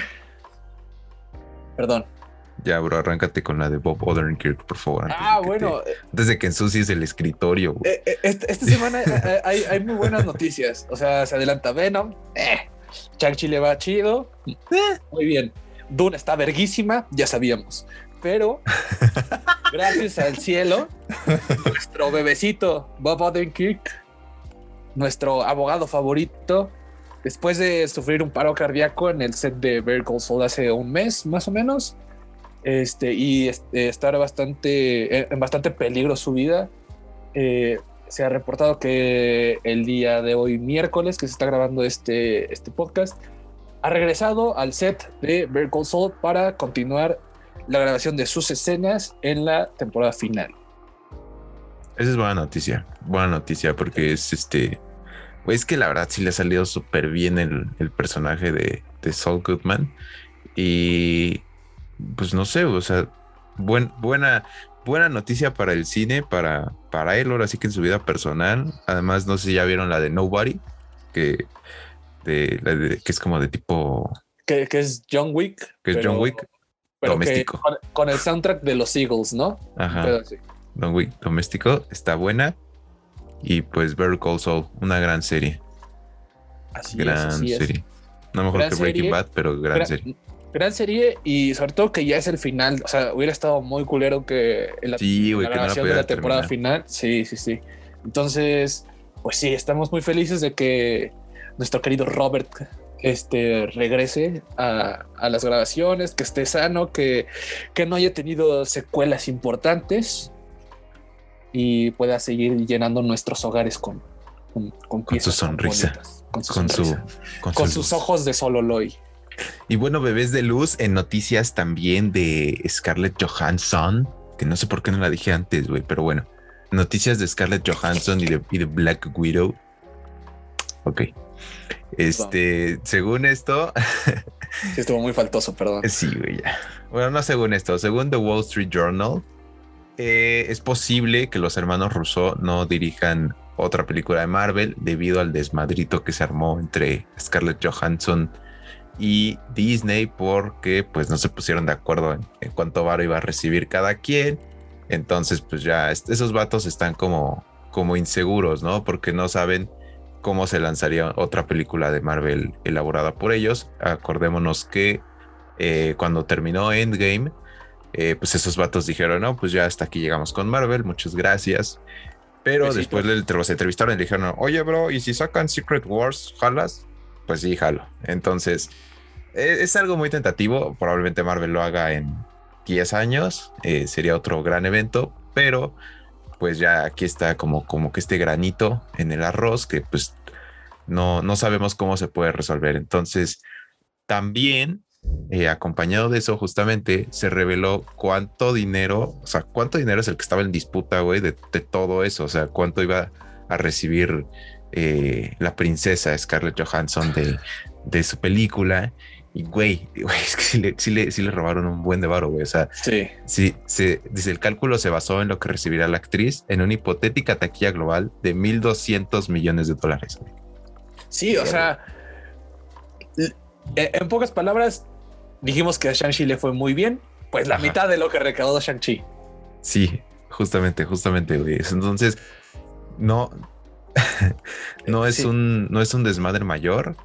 Perdón. 1.76 2.06
Ya, 2.64 2.80
bro, 2.80 2.98
arráncate 2.98 3.44
con 3.44 3.60
la 3.60 3.70
de 3.70 3.78
Bob 3.78 3.98
Odenkirk, 4.08 4.64
por 4.66 4.78
favor. 4.78 5.10
Ah, 5.10 5.42
bueno. 5.44 5.82
Te, 5.82 5.92
antes 6.12 6.28
de 6.28 6.40
que 6.40 6.48
ensucies 6.48 6.90
el 6.90 7.04
escritorio. 7.04 7.76
Eh, 7.84 8.02
eh, 8.06 8.18
esta, 8.24 8.54
semana 8.54 9.02
eh, 9.04 9.42
hay, 9.70 9.80
muy 9.82 9.96
buenas 9.96 10.26
noticias. 10.26 10.88
O 10.90 10.96
sea, 10.96 11.26
se 11.26 11.36
adelanta 11.36 11.72
Venom. 11.74 12.14
Eh, 12.36 12.70
Chang-Chi 13.18 13.48
le 13.48 13.60
va 13.60 13.78
chido. 13.78 14.32
muy 15.12 15.26
bien. 15.26 15.52
Dune 15.90 16.16
está 16.16 16.36
verguísima, 16.36 17.08
ya 17.12 17.28
sabíamos. 17.28 17.86
Pero, 18.22 18.62
gracias 19.74 20.18
al 20.18 20.38
cielo, 20.38 20.88
nuestro 21.66 22.10
bebecito 22.10 22.88
Bob 23.00 23.22
Odenkirk, 23.22 23.92
nuestro 24.96 25.44
abogado 25.44 25.88
favorito, 25.88 26.72
después 27.24 27.58
de 27.58 27.86
sufrir 27.90 28.24
un 28.24 28.32
paro 28.32 28.54
cardíaco 28.54 29.10
en 29.10 29.22
el 29.22 29.34
set 29.34 29.56
de 29.56 29.82
Bear 29.82 30.04
Soul 30.20 30.44
hace 30.44 30.72
un 30.72 30.90
mes, 30.90 31.26
más 31.26 31.50
o 31.50 31.52
menos, 31.52 31.98
este, 32.64 33.14
y 33.14 33.50
estar 33.72 34.18
bastante, 34.18 35.34
en 35.34 35.40
bastante 35.40 35.72
peligro 35.72 36.16
su 36.16 36.34
vida. 36.34 36.70
Eh, 37.34 37.78
se 38.08 38.24
ha 38.24 38.30
reportado 38.30 38.80
que 38.80 39.60
el 39.64 39.86
día 39.86 40.22
de 40.22 40.36
hoy, 40.36 40.60
miércoles, 40.60 41.18
que 41.18 41.28
se 41.28 41.34
está 41.34 41.48
grabando 41.48 41.84
este, 41.84 42.54
este 42.54 42.70
podcast, 42.70 43.20
ha 43.82 43.90
regresado 43.90 44.58
al 44.58 44.72
set 44.74 45.12
de 45.22 45.46
Bear 45.46 45.70
Soul 45.84 46.14
para 46.22 46.56
continuar 46.56 47.20
la 47.68 47.80
grabación 47.80 48.16
de 48.16 48.26
sus 48.26 48.52
escenas 48.52 49.16
en 49.22 49.46
la 49.46 49.70
temporada 49.72 50.14
final. 50.14 50.54
Esa 51.98 52.10
es 52.12 52.16
buena 52.16 52.36
noticia, 52.36 52.86
buena 53.02 53.28
noticia 53.28 53.76
porque 53.76 54.14
es 54.14 54.34
este, 54.34 54.80
es 55.48 55.66
que 55.66 55.78
la 55.78 55.88
verdad 55.88 56.08
sí 56.10 56.24
le 56.24 56.30
ha 56.30 56.34
salido 56.34 56.66
súper 56.66 57.10
bien 57.10 57.38
el, 57.38 57.68
el, 57.80 57.92
personaje 57.92 58.52
de, 58.52 58.84
de 59.02 59.14
Saul 59.14 59.44
Goodman 59.44 59.94
y 60.56 61.42
pues 62.16 62.34
no 62.34 62.46
sé, 62.46 62.66
o 62.66 62.82
sea, 62.82 63.08
buena, 63.58 64.44
buena 64.86 65.10
noticia 65.10 65.54
para 65.54 65.74
el 65.74 65.86
cine, 65.86 66.24
para, 66.24 66.74
para 66.92 67.18
él, 67.18 67.32
ahora 67.32 67.48
sí 67.48 67.58
que 67.58 67.68
en 67.68 67.74
su 67.74 67.82
vida 67.82 68.06
personal. 68.06 68.74
Además, 68.88 69.28
no 69.28 69.38
sé 69.38 69.48
si 69.48 69.54
ya 69.54 69.66
vieron 69.66 69.90
la 69.90 70.00
de 70.00 70.10
Nobody, 70.10 70.60
que, 71.14 71.46
de, 72.24 73.02
que 73.04 73.12
es 73.12 73.20
como 73.20 73.40
de 73.40 73.48
tipo... 73.48 74.12
Que, 74.46 74.68
es 74.72 75.04
John 75.10 75.32
Wick. 75.34 75.76
Que 75.84 75.92
es 75.92 76.00
John 76.04 76.18
Wick. 76.18 76.48
doméstico. 77.02 77.62
Con, 77.94 78.10
el 78.10 78.18
soundtrack 78.18 78.62
de 78.62 78.76
los 78.76 78.96
Eagles, 78.96 79.34
¿no? 79.34 79.60
Ajá. 79.78 80.22
John 80.80 80.94
Wick 80.94 81.18
doméstico, 81.22 81.86
está 81.92 82.16
buena. 82.16 82.56
Y 83.42 83.62
pues 83.62 83.96
Better 83.96 84.20
Call 84.20 84.40
Saul, 84.40 84.66
una 84.82 85.00
gran 85.00 85.22
serie. 85.22 85.62
Así 86.74 86.98
gran 86.98 87.32
serie. 87.32 87.84
No 88.34 88.44
mejor 88.46 88.70
que 88.70 88.76
Breaking 88.76 89.12
Bad, 89.12 89.28
pero 89.34 89.60
gran 89.62 89.86
serie 89.86 90.16
gran 90.54 90.72
serie 90.72 91.18
y 91.24 91.56
sobre 91.56 91.74
todo 91.74 91.92
que 91.92 92.06
ya 92.06 92.18
es 92.18 92.28
el 92.28 92.38
final. 92.38 92.82
O 92.86 92.88
sea, 92.88 93.14
hubiera 93.14 93.32
estado 93.32 93.62
muy 93.62 93.86
culero 93.86 94.26
que 94.26 94.70
en 94.82 94.92
la, 94.92 94.98
grabación 95.50 95.88
de 95.88 95.96
la 95.96 96.06
temporada 96.06 96.44
final. 96.44 96.84
Sí, 96.86 97.26
sí, 97.26 97.38
sí. 97.38 97.60
Entonces, 98.06 98.86
pues 99.22 99.38
sí, 99.38 99.54
estamos 99.54 99.92
muy 99.92 100.02
felices 100.02 100.42
de 100.42 100.54
que 100.54 101.12
nuestro 101.58 101.82
querido 101.82 102.06
Robert 102.06 102.50
este, 103.00 103.68
regrese 103.68 104.44
a, 104.58 105.06
las 105.30 105.44
grabaciones, 105.44 106.14
que 106.14 106.24
esté 106.24 106.46
sano, 106.46 106.92
que, 106.92 107.28
que 107.74 107.86
no 107.86 107.96
haya 107.96 108.14
tenido 108.14 108.66
secuelas 108.66 109.28
importantes 109.28 110.32
y 111.52 111.92
pueda 111.92 112.20
seguir 112.20 112.66
llenando 112.66 113.02
nuestros 113.02 113.44
hogares 113.46 113.78
con, 113.78 114.02
con, 114.54 115.04
con, 115.04 115.20
su 115.20 115.32
sonrisa. 115.32 115.94
con, 116.32 116.44
su, 116.44 116.98
con, 117.54 117.70
sus 117.70 117.94
ojos 117.94 118.26
de 118.26 118.34
Sololoy. 118.34 118.96
Y 119.68 119.76
bueno, 119.76 120.02
bebés 120.02 120.32
de 120.32 120.42
luz 120.42 120.76
en 120.80 120.94
noticias 120.94 121.56
también 121.56 122.12
de 122.12 122.62
Scarlett 122.68 123.22
Johansson, 123.22 124.08
que 124.38 124.46
no 124.46 124.56
sé 124.56 124.68
por 124.68 124.84
qué 124.84 124.92
no 124.92 125.00
la 125.00 125.10
dije 125.10 125.32
antes, 125.32 125.68
güey, 125.68 125.82
pero 125.82 126.04
bueno, 126.04 126.28
noticias 126.72 127.20
de 127.20 127.28
Scarlett 127.28 127.68
Johansson 127.68 128.20
y 128.20 128.26
de, 128.26 128.66
Black 128.66 129.10
Widow. 129.16 129.56
Ok. 130.84 131.02
Este, 131.98 132.80
según 132.84 133.26
esto. 133.26 133.72
sí, 134.74 134.82
estuvo 134.82 135.00
muy 135.00 135.14
faltoso, 135.14 135.56
perdón. 135.56 135.84
Sí, 135.90 136.08
güey, 136.16 136.38
ya. 136.38 136.58
Bueno, 136.92 137.12
no 137.12 137.24
según 137.24 137.54
esto, 137.54 137.78
según 137.80 138.10
The 138.10 138.18
Wall 138.18 138.42
Street 138.42 138.70
Journal, 138.70 139.24
eh, 139.98 140.48
es 140.50 140.60
posible 140.60 141.30
que 141.30 141.40
los 141.40 141.56
hermanos 141.58 141.94
Rousseau 141.94 142.36
no 142.40 142.66
dirijan 142.66 143.36
otra 143.56 143.86
película 143.86 144.22
de 144.22 144.28
Marvel 144.28 144.76
debido 144.78 145.22
al 145.22 145.32
desmadrito 145.32 146.04
que 146.04 146.12
se 146.12 146.24
armó 146.24 146.60
entre 146.60 147.06
Scarlett 147.20 147.64
Johansson 147.64 148.32
y 149.00 149.40
Disney 149.54 150.06
porque 150.08 150.84
pues 150.84 151.10
no 151.10 151.18
se 151.18 151.30
pusieron 151.30 151.66
de 151.66 151.74
acuerdo 151.74 152.14
en, 152.14 152.52
cuánto 152.52 152.84
varo 152.84 153.04
iba 153.04 153.18
a 153.18 153.22
recibir 153.22 153.68
cada 153.68 153.96
quien. 153.96 154.40
Entonces 154.90 155.42
pues 155.42 155.64
ya 155.64 155.92
esos 155.92 156.34
vatos 156.34 156.66
están 156.66 156.94
como, 156.94 157.44
como 157.72 157.98
inseguros, 157.98 158.64
¿no? 158.64 158.84
Porque 158.84 159.14
no 159.14 159.28
saben 159.28 159.70
cómo 160.22 160.48
se 160.48 160.60
lanzaría 160.60 161.14
otra 161.16 161.48
película 161.48 161.92
de 161.92 162.02
Marvel 162.02 162.54
elaborada 162.64 163.16
por 163.16 163.34
ellos. 163.34 163.70
Acordémonos 163.80 164.66
que 164.66 165.02
eh, 165.58 165.96
cuando 165.98 166.26
terminó 166.26 166.72
Endgame, 166.72 167.32
eh, 167.94 168.16
pues 168.16 168.34
esos 168.36 168.58
vatos 168.58 168.88
dijeron, 168.88 169.22
no, 169.22 169.36
pues 169.36 169.52
ya 169.52 169.66
hasta 169.66 169.86
aquí 169.86 170.00
llegamos 170.00 170.34
con 170.34 170.50
Marvel, 170.50 170.84
muchas 170.84 171.16
gracias. 171.16 171.80
Pero 172.44 172.74
después 172.74 173.06
de, 173.06 173.24
los 173.34 173.50
entrevistaron 173.50 173.96
y 173.96 173.98
dijeron, 173.98 174.34
oye, 174.38 174.62
bro, 174.64 174.92
¿y 174.92 175.00
si 175.00 175.14
sacan 175.14 175.48
Secret 175.48 175.86
Wars, 175.86 176.34
jalas? 176.40 176.86
Pues 177.26 177.42
sí, 177.42 177.56
jalo. 177.56 177.86
Entonces, 178.04 178.70
e, 179.34 179.64
es, 179.64 179.76
algo 179.76 179.98
muy 179.98 180.10
tentativo. 180.10 180.76
Probablemente 180.80 181.24
Marvel 181.24 181.54
lo 181.54 181.62
haga 181.62 181.94
en 181.94 182.16
10 182.66 182.94
años. 182.94 183.52
Eh, 183.64 183.88
sería 183.88 184.16
otro 184.16 184.44
gran 184.44 184.66
evento, 184.66 185.14
pero 185.34 185.76
pues 186.40 186.58
ya 186.58 186.84
aquí 186.84 187.06
está 187.06 187.38
como, 187.38 187.66
como 187.66 187.92
que 187.92 188.00
este 188.00 188.18
granito 188.18 188.82
en 188.98 189.12
el 189.12 189.24
arroz 189.24 189.66
que 189.66 189.82
pues 189.82 190.16
no, 190.88 191.22
no 191.22 191.36
sabemos 191.36 191.76
cómo 191.76 191.98
se 191.98 192.08
puede 192.08 192.32
resolver. 192.32 192.76
Entonces, 192.76 193.42
también 194.06 194.84
eh, 195.30 195.50
acompañado 195.50 196.10
de 196.10 196.20
eso, 196.20 196.38
justamente 196.38 197.08
se 197.12 197.30
reveló 197.30 197.86
cuánto 197.96 198.54
dinero, 198.54 199.20
o 199.22 199.28
sea, 199.28 199.42
cuánto 199.44 199.78
dinero 199.78 200.02
es 200.02 200.08
el 200.08 200.18
que 200.18 200.22
estaba 200.22 200.42
en 200.42 200.52
disputa, 200.52 201.02
güey, 201.02 201.22
de, 201.22 201.36
de 201.52 201.60
todo 201.60 202.04
eso, 202.04 202.26
o 202.26 202.30
sea, 202.30 202.48
cuánto 202.48 202.84
iba 202.84 203.12
a 203.50 203.58
recibir 203.58 204.26
eh, 204.76 205.36
la 205.40 205.56
princesa 205.56 206.18
Scarlett 206.18 206.60
Johansson 206.60 207.14
de, 207.14 207.38
de 207.86 208.04
su 208.04 208.18
película. 208.18 208.92
Y 209.34 209.44
güey, 209.44 209.88
es 209.96 210.36
que 210.36 210.76
sí 210.78 210.92
le, 210.92 211.06
le, 211.06 211.32
robaron 211.32 211.66
un 211.66 211.84
buen 211.84 212.02
de 212.02 212.08
varo, 212.08 212.30
güey. 212.30 212.44
O 212.44 212.48
sea, 212.48 212.70
sí. 212.72 213.10
sí, 213.26 213.56
se, 213.66 214.02
dice 214.12 214.32
el 214.32 214.40
cálculo 214.40 214.78
se 214.78 214.90
basó 214.90 215.22
en 215.22 215.28
lo 215.28 215.40
que 215.40 215.50
recibirá 215.50 215.88
la 215.88 215.98
actriz 215.98 216.46
en 216.50 216.62
una 216.62 216.74
hipotética 216.74 217.38
taquilla 217.38 217.72
global 217.72 218.12
de 218.22 218.36
1.200 218.36 219.30
millones 219.30 219.68
de 219.68 219.76
dólares. 219.76 220.20
Sí, 221.10 221.38
o 221.38 221.46
sea, 221.46 221.80
en 223.76 224.08
pocas 224.10 224.32
palabras, 224.32 224.86
dijimos 225.42 225.80
que 225.80 225.90
a 225.90 225.94
Shang-Chi 225.94 226.26
le 226.26 226.38
fue 226.38 226.54
muy 226.54 226.74
bien, 226.74 227.00
pues 227.32 227.48
la 227.48 227.58
mitad 227.58 227.88
de 227.88 227.98
lo 227.98 228.10
que 228.10 228.20
recaudó 228.20 228.60
Shang-Chi. 228.60 229.04
Sí, 229.62 230.02
justamente, 230.30 230.86
justamente, 230.86 231.38
güey. 231.38 231.60
Entonces, 231.72 232.18
no, 232.98 233.32
no 234.88 235.06
es 235.06 235.24
un, 235.26 235.68
no 235.70 235.82
es 235.82 235.94
un 235.94 236.04
desmadre 236.04 236.44
mayor, 236.44 236.96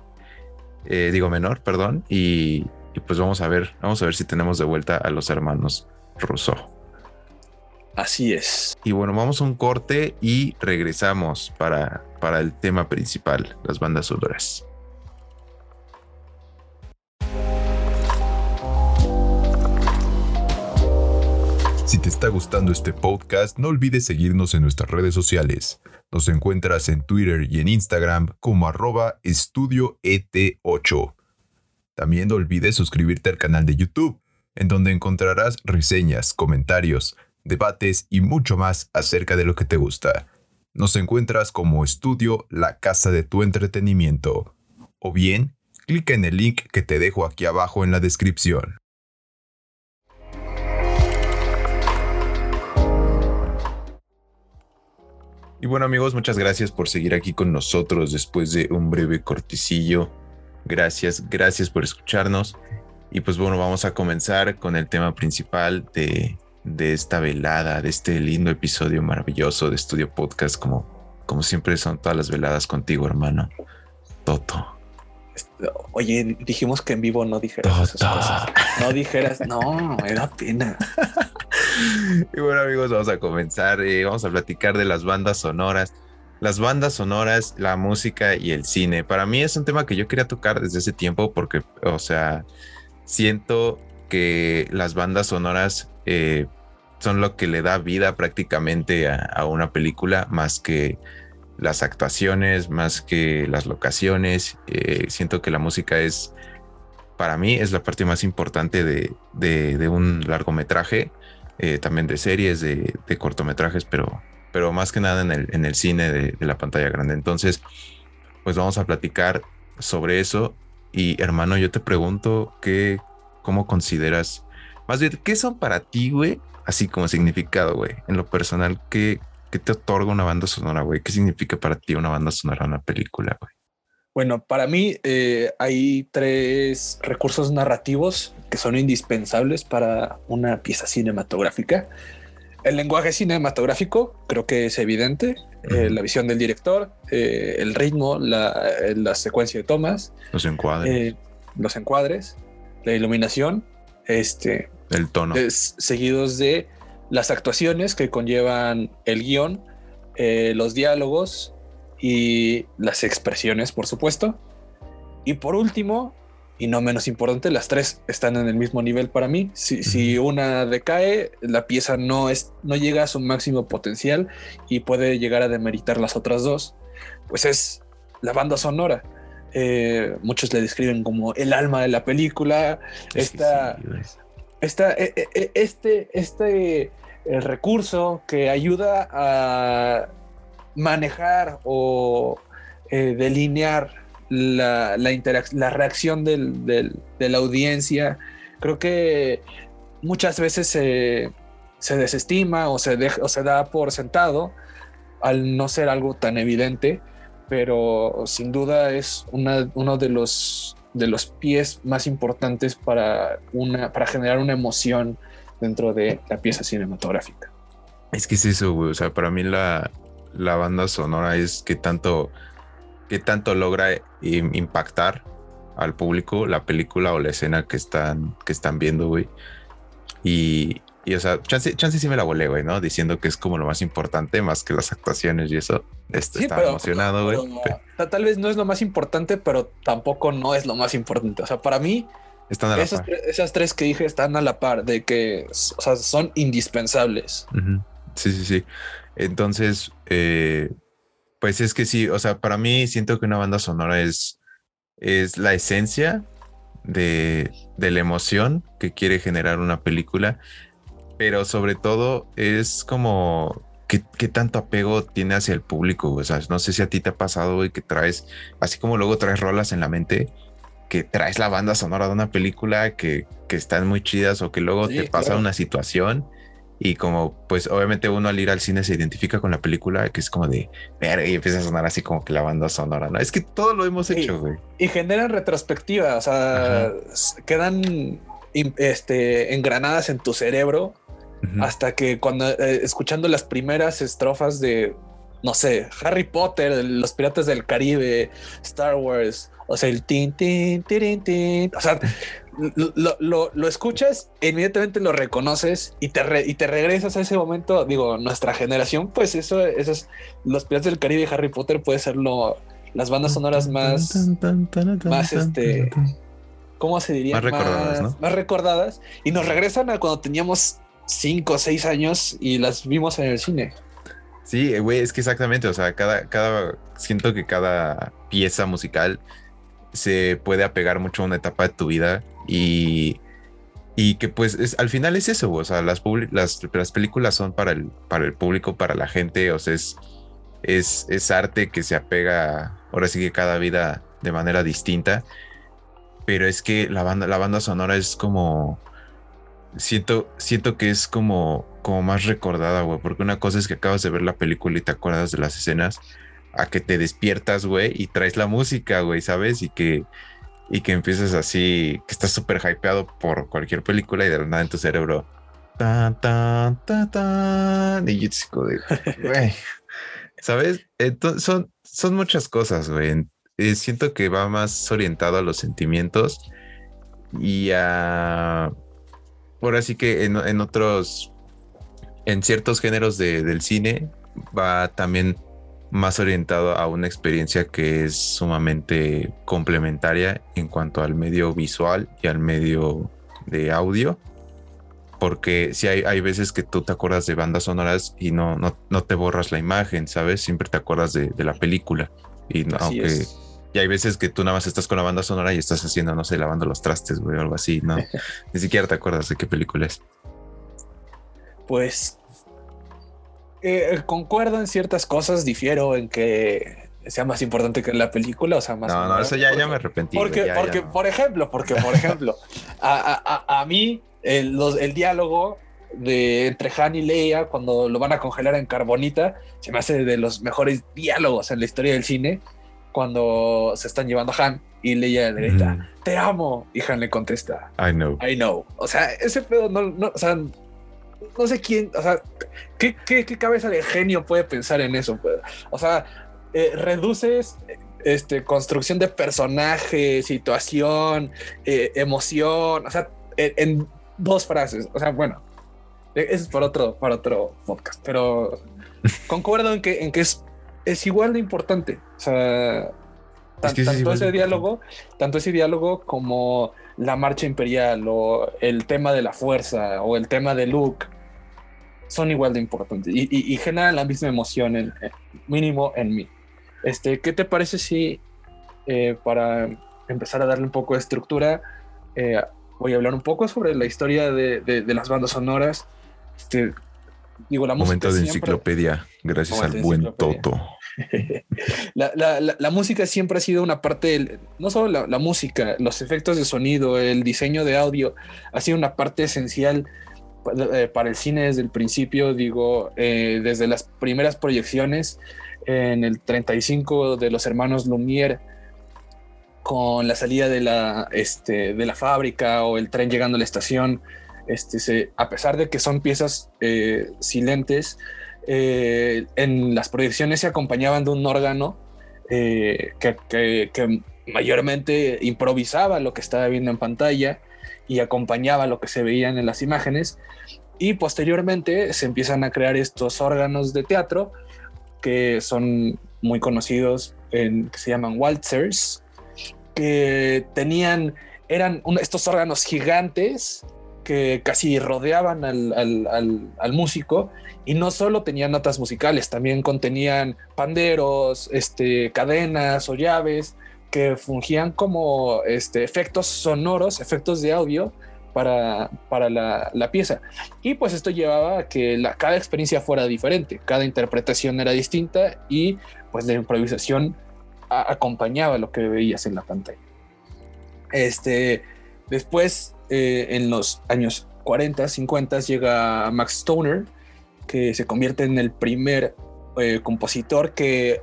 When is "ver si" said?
4.07-4.25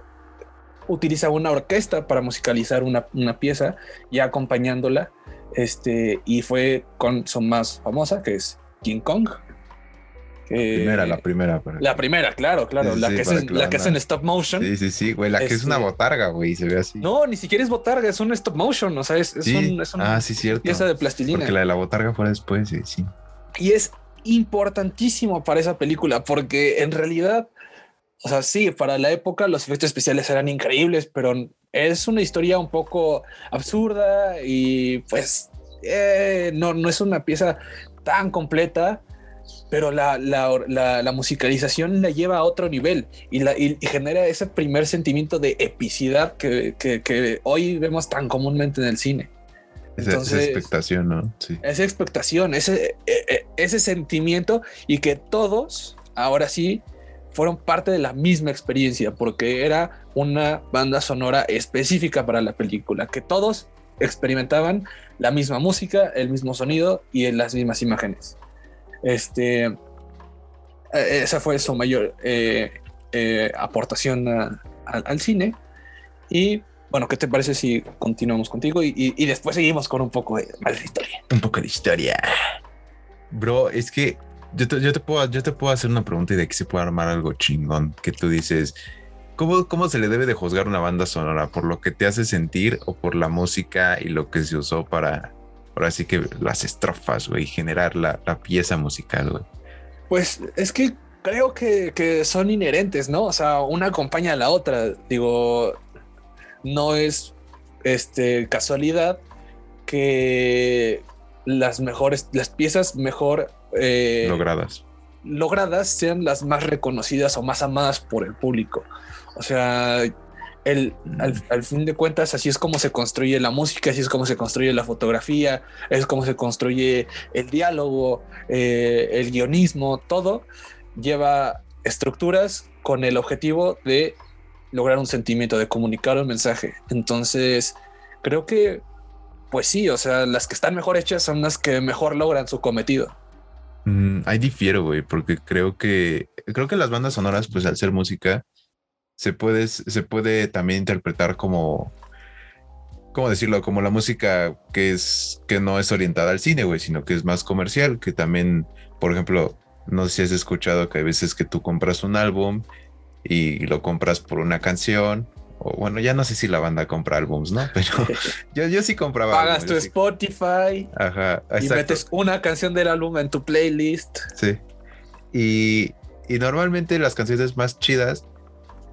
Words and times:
utiliza 0.88 1.30
una 1.30 1.52
orquesta 1.52 2.08
para 2.08 2.22
musicalizar 2.22 2.84
una, 2.84 3.40
pieza 3.40 3.76
y 4.12 4.20
acompañándola. 4.20 5.12
Este, 5.54 6.20
y 6.26 6.42
fue 6.42 6.86
con 6.98 7.28
su 7.28 7.42
más 7.42 7.82
famosa, 7.84 8.22
que 8.24 8.36
es 8.36 8.60
King 8.82 9.00
Kong. 9.00 9.30
Primera, 10.48 11.06
la 11.06 11.18
primera. 11.18 11.62
La 11.80 11.96
primera, 11.96 12.34
claro, 12.34 12.68
claro. 12.68 12.96
la, 12.96 13.10
que, 13.10 13.22
es, 13.22 13.52
la 13.52 13.70
que 13.70 13.78
es 13.78 13.86
en 13.86 13.96
stop 13.96 14.24
motion. 14.24 14.62
Sí, 14.62 14.78
sí, 14.78 14.92
sí, 14.92 15.14
güey. 15.14 15.32
La 15.32 15.40
que 15.40 15.54
es 15.54 15.64
una 15.64 15.76
este, 15.76 15.86
botarga, 15.86 16.28
güey. 16.30 16.56
Se 16.56 16.66
ve 16.66 16.80
así. 16.80 17.00
No, 17.00 17.26
ni 17.26 17.36
siquiera 17.36 17.64
es 17.64 17.70
botarga, 17.70 18.10
es 18.10 18.20
un 18.20 18.32
stop 18.34 18.56
motion. 18.56 18.98
O 18.98 19.04
sea, 19.04 19.18
es, 19.18 19.36
es, 19.36 19.48
un, 19.48 19.82
es 19.82 19.94
una 19.94 20.16
ah, 20.16 20.22
sí, 20.22 20.36
cierto. 20.36 20.64
pieza 20.64 20.86
de 20.86 20.96
plastilina. 20.96 21.40
Porque 21.40 21.52
la 21.52 21.62
de 21.62 21.66
la 21.66 21.76
botarga 21.76 22.14
fue 22.14 22.28
después, 22.30 22.70
sí, 22.70 22.82
sí. 22.84 23.06
Y 23.58 23.72
es 23.72 23.92
importantísimo 24.26 25.44
para 25.44 25.60
esa 25.60 25.78
película 25.78 26.24
porque 26.24 26.84
en 26.84 26.92
realidad, 26.92 27.48
o 28.24 28.30
sea, 28.30 28.42
sí, 28.42 28.72
para 28.72 28.98
la 28.98 29.12
época 29.12 29.48
los 29.48 29.64
efectos 29.64 29.88
especiales 29.88 30.30
eran 30.30 30.48
increíbles, 30.48 31.10
pero 31.12 31.34
es 31.72 32.08
una 32.08 32.22
historia 32.22 32.58
un 32.58 32.70
poco 32.70 33.24
absurda 33.52 34.42
y 34.44 35.00
pues 35.10 35.50
eh, 35.84 36.52
no, 36.54 36.74
no 36.74 36.90
es 36.90 37.02
una 37.02 37.24
pieza 37.24 37.60
tan 38.04 38.32
completa, 38.32 39.02
pero 39.70 39.92
la, 39.92 40.18
la, 40.18 41.12
musicalización 41.12 42.02
la 42.02 42.10
lleva 42.10 42.38
a 42.38 42.44
otro 42.44 42.70
nivel 42.70 43.08
y, 43.32 43.40
la, 43.40 43.58
y, 43.58 43.78
genera 43.82 44.26
ese 44.28 44.48
primer 44.48 44.88
sentimiento 44.88 45.40
de 45.40 45.56
epicidad 45.60 46.38
que, 46.38 46.76
que 46.78 47.40
hoy 47.44 47.78
vemos 47.78 48.10
tan 48.10 48.28
comúnmente 48.28 48.82
en 48.82 48.88
el 48.88 48.98
cine. 48.98 49.30
Esa, 49.98 50.44
expectación, 50.44 51.08
¿no? 51.08 51.34
Sí. 51.40 51.58
Esa 51.64 51.84
expectación, 51.84 52.54
ese, 52.54 52.96
e, 53.06 53.26
e, 53.28 53.46
ese 53.58 53.80
sentimiento 53.80 54.62
y 54.88 54.98
que 54.98 55.16
todos, 55.16 55.96
ahora 56.16 56.50
sí, 56.50 56.82
fueron 57.32 57.58
parte 57.58 57.92
de 57.92 58.00
la 58.00 58.14
misma 58.14 58.52
experiencia, 58.52 59.14
porque 59.16 59.66
era 59.66 60.06
una 60.14 60.62
banda 60.72 61.02
sonora 61.02 61.42
específica 61.44 62.26
para 62.26 62.42
la 62.42 62.54
película, 62.54 63.08
que 63.08 63.22
todos 63.22 63.68
experimentaban 64.00 64.86
la 65.18 65.32
misma 65.32 65.60
música, 65.60 66.12
el 66.16 66.30
mismo 66.30 66.54
sonido 66.54 67.04
y 67.12 67.32
las 67.32 67.56
mismas 67.56 67.82
imágenes. 67.82 68.38
Este, 69.06 69.66
e, 69.66 69.78
esa 70.92 71.40
fue 71.40 71.60
su 71.60 71.76
mayor 71.76 72.16
eh, 72.24 72.74
eh, 73.12 73.52
aportación 73.56 74.28
al 74.86 75.20
cine. 75.20 75.54
Y 76.30 76.64
bueno, 76.90 77.08
¿qué 77.08 77.16
te 77.16 77.28
parece 77.28 77.54
si 77.54 77.82
continuamos 78.00 78.50
contigo 78.50 78.82
y, 78.82 79.26
después 79.26 79.56
seguimos 79.56 79.88
con 79.88 80.02
un 80.02 80.10
poco 80.10 80.38
de 80.38 80.48
más 80.62 80.84
historia? 80.84 81.20
Un 81.32 81.40
poco 81.40 81.62
de 81.62 81.68
historia. 81.68 82.20
Bro, 83.30 83.70
es 83.70 83.92
que 83.92 84.18
yo 84.54 84.68
te, 84.68 85.00
puedo, 85.00 85.30
yo 85.30 85.44
te 85.44 85.52
puedo 85.52 85.72
hacer 85.72 85.92
una 85.92 86.04
pregunta 86.04 86.34
y 86.34 86.38
de 86.38 86.44
aquí 86.44 86.56
se 86.56 86.66
puede 86.66 86.86
armar 86.86 87.08
algo 87.08 87.34
chingón 87.34 87.96
que 88.02 88.12
tú 88.12 88.28
dices. 88.30 88.74
¿Cómo, 89.36 89.68
¿Cómo 89.68 89.88
se 89.88 90.00
le 90.00 90.08
debe 90.08 90.26
de 90.26 90.34
juzgar 90.34 90.68
una 90.68 90.80
banda 90.80 91.06
sonora? 91.06 91.48
¿Por 91.48 91.66
lo 91.66 91.80
que 91.80 91.92
te 91.92 92.08
hace 92.08 92.26
sentir 92.26 92.80
o 92.86 92.96
por 92.96 93.14
la 93.14 93.28
música 93.28 94.00
y 94.02 94.06
lo 94.06 94.32
que 94.32 94.44
se 94.44 94.58
usó 94.58 94.86
para, 94.86 95.35
ahora 95.76 95.92
sí 95.92 96.06
que 96.06 96.24
las 96.40 96.64
estrofas, 96.64 97.28
güey, 97.28 97.46
generar 97.46 97.96
la, 97.96 98.18
pieza 98.42 98.78
musical, 98.78 99.30
güey? 99.30 99.44
Pues 100.10 100.42
es 100.56 100.72
que 100.72 100.94
creo 101.22 101.54
que, 101.54 101.92
que, 101.94 102.24
son 102.24 102.50
inherentes, 102.50 103.10
¿no? 103.10 103.24
O 103.24 103.34
sea, 103.34 103.62
una 103.62 103.88
acompaña 103.88 104.34
a 104.34 104.36
la 104.36 104.50
otra. 104.50 104.94
Digo, 105.10 105.74
no 106.64 106.96
es 106.96 107.34
este, 107.84 108.48
casualidad 108.48 109.20
que 109.86 111.04
las 111.46 111.80
mejores, 111.80 112.30
las 112.32 112.50
piezas 112.50 112.96
mejor 112.96 113.52
eh, 113.74 114.26
logradas. 114.30 114.84
logradas 115.24 115.90
sean 115.90 116.24
las 116.24 116.44
más 116.44 116.64
reconocidas 116.64 117.38
o 117.38 117.44
más 117.44 117.62
amadas 117.62 118.00
por 118.00 118.26
el 118.26 118.34
público. 118.34 118.84
O 119.36 119.44
sea, 119.44 120.04
el, 120.66 120.94
mm. 121.06 121.22
al, 121.50 121.64
fin 121.64 121.86
de 121.86 121.94
cuentas, 121.94 122.34
así 122.34 122.50
es 122.50 122.58
como 122.58 122.80
se 122.80 122.92
construye 122.92 123.40
la 123.40 123.52
música, 123.52 123.92
así 123.92 124.02
es 124.02 124.10
como 124.10 124.26
se 124.26 124.36
construye 124.36 124.74
la 124.74 124.84
fotografía, 124.84 125.64
es 125.90 126.06
como 126.06 126.26
se 126.26 126.36
construye 126.36 127.08
el 127.34 127.50
diálogo, 127.50 128.24
eh, 128.50 129.10
el 129.14 129.32
guionismo, 129.32 130.00
todo 130.00 130.44
lleva 131.00 131.62
estructuras 131.84 132.70
con 132.82 133.04
el 133.04 133.18
objetivo 133.18 133.78
de 133.86 134.16
lograr 134.72 134.98
un 134.98 135.06
sentimiento, 135.06 135.58
de 135.58 135.68
comunicar 135.68 136.18
un 136.18 136.28
mensaje. 136.28 136.74
Entonces, 136.90 137.76
creo 138.22 138.46
que, 138.46 138.82
pues 139.52 139.68
sí, 139.68 139.88
o 139.90 139.98
sea, 139.98 140.26
las 140.26 140.48
que 140.48 140.56
están 140.56 140.76
mejor 140.76 140.98
hechas 140.98 141.24
son 141.24 141.42
las 141.42 141.58
que 141.58 141.80
mejor 141.80 142.16
logran 142.16 142.48
su 142.48 142.60
cometido. 142.60 143.16
Mm, 143.86 144.22
ahí 144.26 144.40
difiero, 144.40 144.84
güey, 144.84 145.04
porque 145.04 145.38
creo 145.38 145.78
que, 145.78 146.30
creo 146.54 146.68
que 146.68 146.76
las 146.76 146.90
bandas 146.90 147.14
sonoras, 147.14 147.48
pues 147.48 147.66
al 147.66 147.78
ser 147.78 147.92
música, 147.92 148.46
se 149.16 149.34
puede, 149.34 149.68
se 149.68 150.04
puede 150.04 150.48
también 150.48 150.80
interpretar 150.80 151.38
como, 151.38 151.92
¿cómo 153.14 153.30
decirlo? 153.30 153.62
Como 153.62 153.82
la 153.82 153.90
música 153.90 154.58
que 154.74 154.92
es, 154.92 155.42
que 155.48 155.60
no 155.60 155.80
es 155.80 155.92
orientada 155.92 156.32
al 156.32 156.40
cine, 156.40 156.64
güey, 156.64 156.80
sino 156.80 157.06
que 157.06 157.14
es 157.14 157.24
más 157.24 157.44
comercial, 157.44 158.00
que 158.00 158.12
también, 158.12 158.68
por 159.00 159.12
ejemplo, 159.12 159.58
no 159.88 160.08
sé 160.08 160.16
si 160.16 160.22
has 160.24 160.32
escuchado 160.32 160.90
que 160.90 161.00
hay 161.00 161.04
veces 161.04 161.34
que 161.34 161.46
tú 161.46 161.62
compras 161.62 162.04
un 162.04 162.16
álbum 162.16 162.64
y 163.24 163.60
lo 163.68 163.82
compras 163.82 164.20
por 164.20 164.40
una 164.40 164.60
canción. 164.60 165.28
O 165.60 165.72
bueno, 165.78 166.02
ya 166.02 166.14
no 166.14 166.26
sé 166.26 166.36
si 166.36 166.48
la 166.48 166.60
banda 166.60 166.88
compra 166.88 167.18
álbums, 167.18 167.52
¿no? 167.52 167.70
Pero 167.74 168.06
yo, 168.54 168.68
yo 168.68 168.82
sí 168.82 168.96
compraba. 168.96 169.32
Pagas 169.32 169.66
tu 169.66 169.76
Spotify. 169.76 170.90
Ajá. 170.98 171.44
Y 171.62 171.70
metes 171.70 172.08
una 172.12 172.42
canción 172.42 172.74
del 172.74 172.90
álbum 172.90 173.18
en 173.18 173.30
tu 173.30 173.46
playlist. 173.46 174.20
Sí. 174.36 174.58
Y, 175.32 175.94
y 176.28 176.40
normalmente 176.40 177.00
las 177.00 177.16
canciones 177.16 177.56
más 177.56 177.80
chidas 177.80 178.26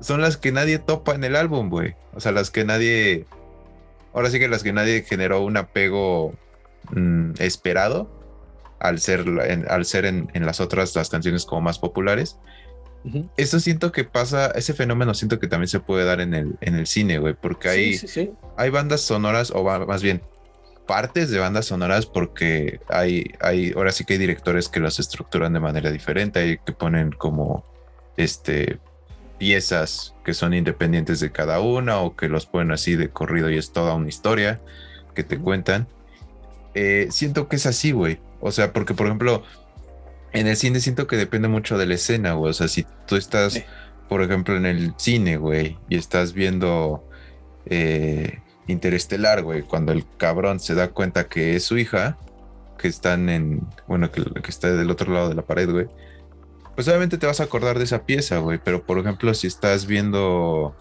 son 0.02 0.20
las 0.20 0.36
que 0.36 0.52
nadie 0.52 0.78
topa 0.78 1.14
en 1.14 1.24
el 1.24 1.36
álbum, 1.36 1.70
güey. 1.70 1.94
O 2.14 2.20
sea, 2.20 2.32
las 2.32 2.50
que 2.50 2.64
nadie. 2.64 3.26
Ahora 4.12 4.30
sí 4.30 4.38
que 4.38 4.48
las 4.48 4.62
que 4.62 4.72
nadie 4.72 5.02
generó 5.02 5.42
un 5.42 5.56
apego 5.56 6.34
mm, 6.90 7.32
esperado 7.38 8.10
al 8.78 8.98
ser, 8.98 9.24
al 9.68 9.84
ser 9.84 10.04
en, 10.04 10.28
en, 10.34 10.44
las 10.44 10.60
otras, 10.60 10.94
las 10.96 11.08
canciones 11.08 11.46
como 11.46 11.62
más 11.62 11.78
populares. 11.78 12.36
Eso 13.36 13.58
siento 13.58 13.90
que 13.90 14.04
pasa, 14.04 14.52
ese 14.54 14.74
fenómeno 14.74 15.12
siento 15.14 15.40
que 15.40 15.48
también 15.48 15.68
se 15.68 15.80
puede 15.80 16.04
dar 16.04 16.20
en 16.20 16.34
el, 16.34 16.56
en 16.60 16.76
el 16.76 16.86
cine, 16.86 17.18
güey, 17.18 17.34
porque 17.34 17.68
hay, 17.68 18.00
hay 18.56 18.70
bandas 18.70 19.00
sonoras, 19.00 19.50
o 19.50 19.64
más 19.64 20.02
bien 20.02 20.22
partes 20.86 21.30
de 21.30 21.40
bandas 21.40 21.66
sonoras, 21.66 22.06
porque 22.06 22.80
hay, 22.88 23.32
hay, 23.40 23.72
ahora 23.74 23.90
sí 23.90 24.04
que 24.04 24.12
hay 24.12 24.18
directores 24.20 24.68
que 24.68 24.78
las 24.78 25.00
estructuran 25.00 25.52
de 25.52 25.58
manera 25.58 25.90
diferente, 25.90 26.38
hay 26.38 26.58
que 26.58 26.72
ponen 26.72 27.10
como 27.10 27.64
este 28.16 28.78
piezas 29.42 30.14
que 30.24 30.34
son 30.34 30.54
independientes 30.54 31.18
de 31.18 31.32
cada 31.32 31.58
una 31.58 31.98
o 31.98 32.14
que 32.14 32.28
los 32.28 32.46
ponen 32.46 32.70
así 32.70 32.94
de 32.94 33.10
corrido 33.10 33.50
y 33.50 33.58
es 33.58 33.72
toda 33.72 33.94
una 33.94 34.08
historia 34.08 34.60
que 35.16 35.24
te 35.24 35.36
cuentan. 35.36 35.88
Eh, 36.74 37.08
siento 37.10 37.48
que 37.48 37.56
es 37.56 37.66
así, 37.66 37.90
güey. 37.90 38.20
O 38.40 38.52
sea, 38.52 38.72
porque 38.72 38.94
por 38.94 39.06
ejemplo, 39.06 39.42
en 40.32 40.46
el 40.46 40.56
cine 40.56 40.78
siento 40.78 41.08
que 41.08 41.16
depende 41.16 41.48
mucho 41.48 41.76
de 41.76 41.86
la 41.86 41.94
escena, 41.94 42.34
güey. 42.34 42.50
O 42.50 42.54
sea, 42.54 42.68
si 42.68 42.86
tú 43.08 43.16
estás, 43.16 43.60
por 44.08 44.22
ejemplo, 44.22 44.56
en 44.56 44.64
el 44.64 44.94
cine, 44.96 45.38
güey, 45.38 45.76
y 45.88 45.96
estás 45.96 46.34
viendo 46.34 47.04
eh, 47.66 48.38
Interestelar, 48.68 49.42
güey, 49.42 49.62
cuando 49.62 49.90
el 49.90 50.04
cabrón 50.18 50.60
se 50.60 50.76
da 50.76 50.92
cuenta 50.92 51.26
que 51.28 51.56
es 51.56 51.64
su 51.64 51.78
hija, 51.78 52.16
que 52.78 52.86
están 52.86 53.28
en, 53.28 53.66
bueno, 53.88 54.12
que, 54.12 54.22
está 54.46 54.70
del 54.70 54.92
otro 54.92 55.12
lado 55.12 55.28
de 55.30 55.34
la 55.34 55.42
pared, 55.42 55.68
güey, 55.68 55.88
pues 56.74 56.88
obviamente 56.88 57.18
te 57.18 57.26
vas 57.26 57.40
a 57.40 57.44
acordar 57.44 57.78
de 57.78 57.84
esa 57.84 58.04
pieza, 58.04 58.38
güey. 58.38 58.58
Pero, 58.62 58.84
por 58.84 58.98
ejemplo, 58.98 59.32
si 59.34 59.46
estás 59.46 59.86
viendo, 59.86 60.74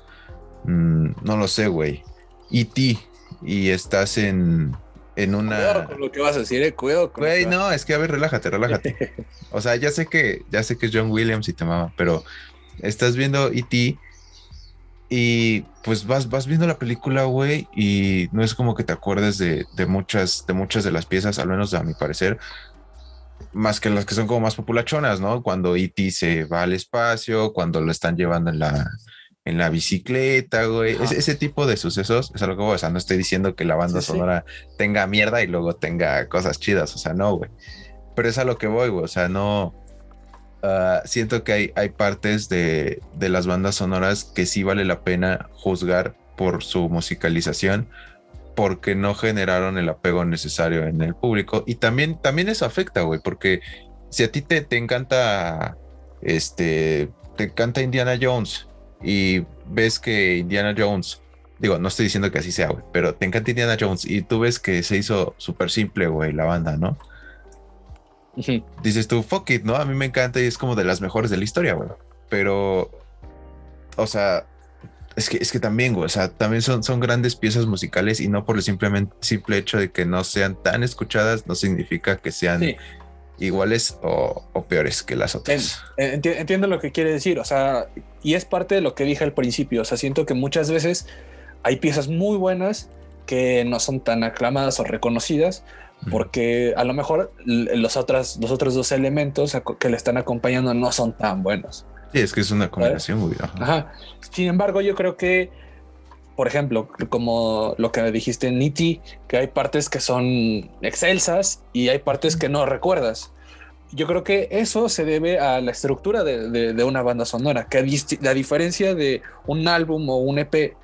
mm, 0.63 1.11
no 1.23 1.37
lo 1.37 1.47
sé, 1.47 1.67
güey, 1.67 2.03
E.T. 2.51 2.97
y 3.41 3.69
estás 3.69 4.17
en 4.17 4.75
en 5.15 5.35
una. 5.35 5.55
Cuidado 5.55 5.87
con 5.87 5.99
lo 5.99 6.11
que 6.11 6.19
vas 6.21 6.35
a 6.35 6.39
decir, 6.39 6.61
eh. 6.63 6.73
Cuidado 6.73 7.11
con 7.11 7.23
Güey, 7.23 7.45
no, 7.45 7.71
es 7.71 7.85
que 7.85 7.93
a 7.93 7.97
ver, 7.97 8.11
relájate, 8.11 8.49
relájate. 8.49 9.13
o 9.51 9.61
sea, 9.61 9.75
ya 9.75 9.91
sé 9.91 10.07
que, 10.07 10.43
ya 10.49 10.63
sé 10.63 10.77
que 10.77 10.87
es 10.87 10.91
John 10.93 11.11
Williams 11.11 11.47
y 11.49 11.53
te 11.53 11.65
mama, 11.65 11.93
pero 11.97 12.23
estás 12.79 13.15
viendo 13.15 13.47
E.T. 13.51 13.97
y 15.09 15.61
pues 15.83 16.05
vas, 16.05 16.29
vas 16.29 16.47
viendo 16.47 16.67
la 16.67 16.79
película, 16.79 17.23
güey, 17.23 17.67
y 17.75 18.29
no 18.31 18.43
es 18.43 18.55
como 18.55 18.75
que 18.75 18.83
te 18.83 18.93
acuerdes 18.93 19.37
de, 19.37 19.65
de, 19.75 19.85
muchas, 19.85 20.45
de 20.47 20.53
muchas 20.53 20.83
de 20.83 20.91
las 20.91 21.05
piezas, 21.05 21.39
al 21.39 21.49
menos 21.49 21.73
a 21.73 21.83
mi 21.83 21.93
parecer, 21.93 22.39
más 23.53 23.79
que 23.79 23.89
las 23.89 24.05
que 24.05 24.15
son 24.15 24.27
como 24.27 24.41
más 24.41 24.55
populachonas, 24.55 25.19
¿no? 25.19 25.43
Cuando 25.43 25.75
E.T. 25.75 26.11
se 26.11 26.45
va 26.45 26.63
al 26.63 26.73
espacio, 26.73 27.53
cuando 27.53 27.81
lo 27.81 27.91
están 27.91 28.15
llevando 28.15 28.51
en 28.51 28.59
la, 28.59 28.91
en 29.45 29.57
la 29.57 29.69
bicicleta, 29.69 30.65
güey. 30.65 30.97
ese 31.01 31.35
tipo 31.35 31.65
de 31.65 31.77
sucesos 31.77 32.31
es 32.35 32.41
algo 32.41 32.57
que, 32.57 32.63
o 32.63 32.77
sea, 32.77 32.89
no 32.89 32.97
estoy 32.97 33.17
diciendo 33.17 33.55
que 33.55 33.65
la 33.65 33.75
banda 33.75 34.01
sonora 34.01 34.45
tenga 34.77 35.07
mierda 35.07 35.41
y 35.41 35.47
luego 35.47 35.75
tenga 35.75 36.27
cosas 36.27 36.59
chidas, 36.59 36.95
o 36.95 36.97
sea, 36.97 37.13
no, 37.13 37.35
güey. 37.35 37.49
Pero 38.15 38.29
es 38.29 38.37
a 38.37 38.45
lo 38.45 38.57
que 38.57 38.67
voy, 38.67 38.89
güey, 38.89 39.05
o 39.05 39.07
sea, 39.07 39.29
no. 39.29 39.73
Ah, 40.63 41.01
siento 41.05 41.43
que 41.43 41.53
hay, 41.53 41.71
hay 41.75 41.89
partes 41.89 42.47
de, 42.47 43.01
de, 43.15 43.29
las 43.29 43.47
bandas 43.47 43.75
sonoras 43.75 44.25
que 44.25 44.45
sí 44.45 44.61
vale 44.61 44.85
la 44.85 45.03
pena 45.03 45.49
juzgar 45.53 46.15
por 46.37 46.63
su 46.63 46.87
musicalización, 46.87 47.89
porque 48.55 48.95
no 48.95 49.15
generaron 49.15 49.77
el 49.77 49.89
apego 49.89 50.25
necesario 50.25 50.85
en 50.85 51.01
el 51.01 51.15
público. 51.15 51.63
Y 51.65 51.75
también, 51.75 52.19
también 52.19 52.49
eso 52.49 52.65
afecta, 52.65 53.01
güey, 53.01 53.19
porque 53.23 53.61
si 54.09 54.23
a 54.23 54.31
ti 54.31 54.41
te, 54.41 54.61
te 54.61 54.77
encanta, 54.77 55.77
este, 56.21 57.09
te 57.37 57.45
encanta 57.45 57.81
Indiana 57.81 58.17
Jones 58.21 58.67
y 59.01 59.45
ves 59.67 59.99
que 59.99 60.37
Indiana 60.37 60.75
Jones, 60.77 61.21
digo, 61.59 61.79
no 61.79 61.87
estoy 61.87 62.05
diciendo 62.05 62.31
que 62.31 62.39
así 62.39 62.51
sea, 62.51 62.67
güey, 62.67 62.83
pero 62.91 63.15
te 63.15 63.25
encanta 63.25 63.51
Indiana 63.51 63.77
Jones 63.79 64.05
y 64.05 64.21
tú 64.21 64.41
ves 64.41 64.59
que 64.59 64.83
se 64.83 64.97
hizo 64.97 65.33
súper 65.37 65.71
simple, 65.71 66.07
güey, 66.07 66.33
la 66.33 66.45
banda, 66.45 66.77
¿no? 66.77 66.97
Dices 68.81 69.07
tú, 69.07 69.23
fuck 69.23 69.49
it, 69.49 69.63
¿no? 69.63 69.75
A 69.75 69.85
mí 69.85 69.93
me 69.93 70.05
encanta 70.05 70.39
y 70.39 70.45
es 70.45 70.57
como 70.57 70.75
de 70.75 70.85
las 70.85 71.01
mejores 71.01 71.29
de 71.29 71.37
la 71.37 71.43
historia, 71.43 71.73
güey. 71.73 71.89
Pero, 72.29 72.89
o 73.97 74.07
sea, 74.07 74.45
es 75.21 75.29
que, 75.29 75.37
es 75.37 75.51
que 75.51 75.59
también, 75.59 75.93
güey, 75.93 76.05
o 76.05 76.09
sea, 76.09 76.29
también 76.29 76.61
son, 76.61 76.83
son 76.83 76.99
grandes 76.99 77.35
piezas 77.35 77.67
musicales 77.67 78.19
y 78.19 78.27
no 78.27 78.43
por 78.43 78.55
el 78.57 78.63
simplemente, 78.63 79.15
simple 79.19 79.57
hecho 79.57 79.77
de 79.77 79.91
que 79.91 80.05
no 80.05 80.23
sean 80.23 80.55
tan 80.61 80.83
escuchadas, 80.83 81.47
no 81.47 81.55
significa 81.55 82.17
que 82.17 82.31
sean 82.31 82.75
iguales 83.39 83.97
o, 84.01 84.65
peores 84.67 85.03
que 85.03 85.15
las 85.15 85.35
otras. 85.35 85.81
entiendo 85.97 86.67
lo 86.67 86.79
que 86.79 86.91
quiere 86.91 87.11
decir, 87.11 87.39
o 87.39 87.45
sea, 87.45 87.87
y 88.23 88.33
es 88.33 88.45
parte 88.45 88.75
de 88.75 88.81
lo 88.81 88.95
que 88.95 89.03
dije 89.03 89.23
al 89.23 89.33
principio, 89.33 89.81
o 89.81 89.85
sea, 89.85 89.97
siento 89.97 90.25
que 90.25 90.33
muchas 90.33 90.71
veces 90.71 91.07
hay 91.63 91.77
piezas 91.77 92.07
muy 92.07 92.37
buenas 92.37 92.89
que 93.25 93.63
no 93.65 93.79
son 93.79 93.99
tan 93.99 94.23
aclamadas 94.23 94.79
o 94.79 94.83
reconocidas, 94.83 95.63
porque 96.09 96.73
a 96.77 96.83
lo 96.83 96.93
mejor 96.93 97.31
los, 97.45 97.95
otras, 97.95 98.39
los 98.41 98.49
otros 98.49 98.73
dos 98.73 98.91
elementos 98.91 99.55
que 99.79 99.89
le 99.89 99.97
están 99.97 100.17
acompañando 100.17 100.73
no 100.73 100.91
son 100.91 101.15
tan 101.15 101.43
buenos. 101.43 101.85
Sí, 102.13 102.19
es 102.19 102.33
que 102.33 102.41
es 102.41 102.51
una 102.51 102.69
combinación 102.69 103.19
muy 103.19 103.35
Ajá. 103.39 103.93
Sin 104.31 104.47
embargo, 104.47 104.81
yo 104.81 104.95
creo 104.95 105.15
que, 105.15 105.49
por 106.35 106.47
ejemplo, 106.47 106.89
como 107.09 107.75
lo 107.77 107.91
que 107.91 108.11
dijiste 108.11 108.47
en 108.47 108.59
Niti, 108.59 109.01
que 109.27 109.37
hay 109.37 109.47
partes 109.47 109.89
que 109.89 109.99
son 109.99 110.69
excelsas 110.81 111.63
y 111.73 111.89
hay 111.89 111.99
partes 111.99 112.35
que 112.35 112.49
no 112.49 112.65
recuerdas. 112.65 113.31
Yo 113.93 114.07
creo 114.07 114.23
que 114.23 114.47
eso 114.51 114.87
se 114.87 115.03
debe 115.03 115.39
a 115.39 115.59
la 115.59 115.71
estructura 115.71 116.23
de, 116.23 116.83
una 116.83 117.01
banda 117.01 117.25
sonora, 117.25 117.67
que 117.67 117.85
la 118.21 118.33
diferencia 118.33 118.95
de 118.95 119.21
un 119.45 119.67
álbum 119.67 120.09
o 120.09 120.17
un 120.17 120.39
EP, 120.39 120.75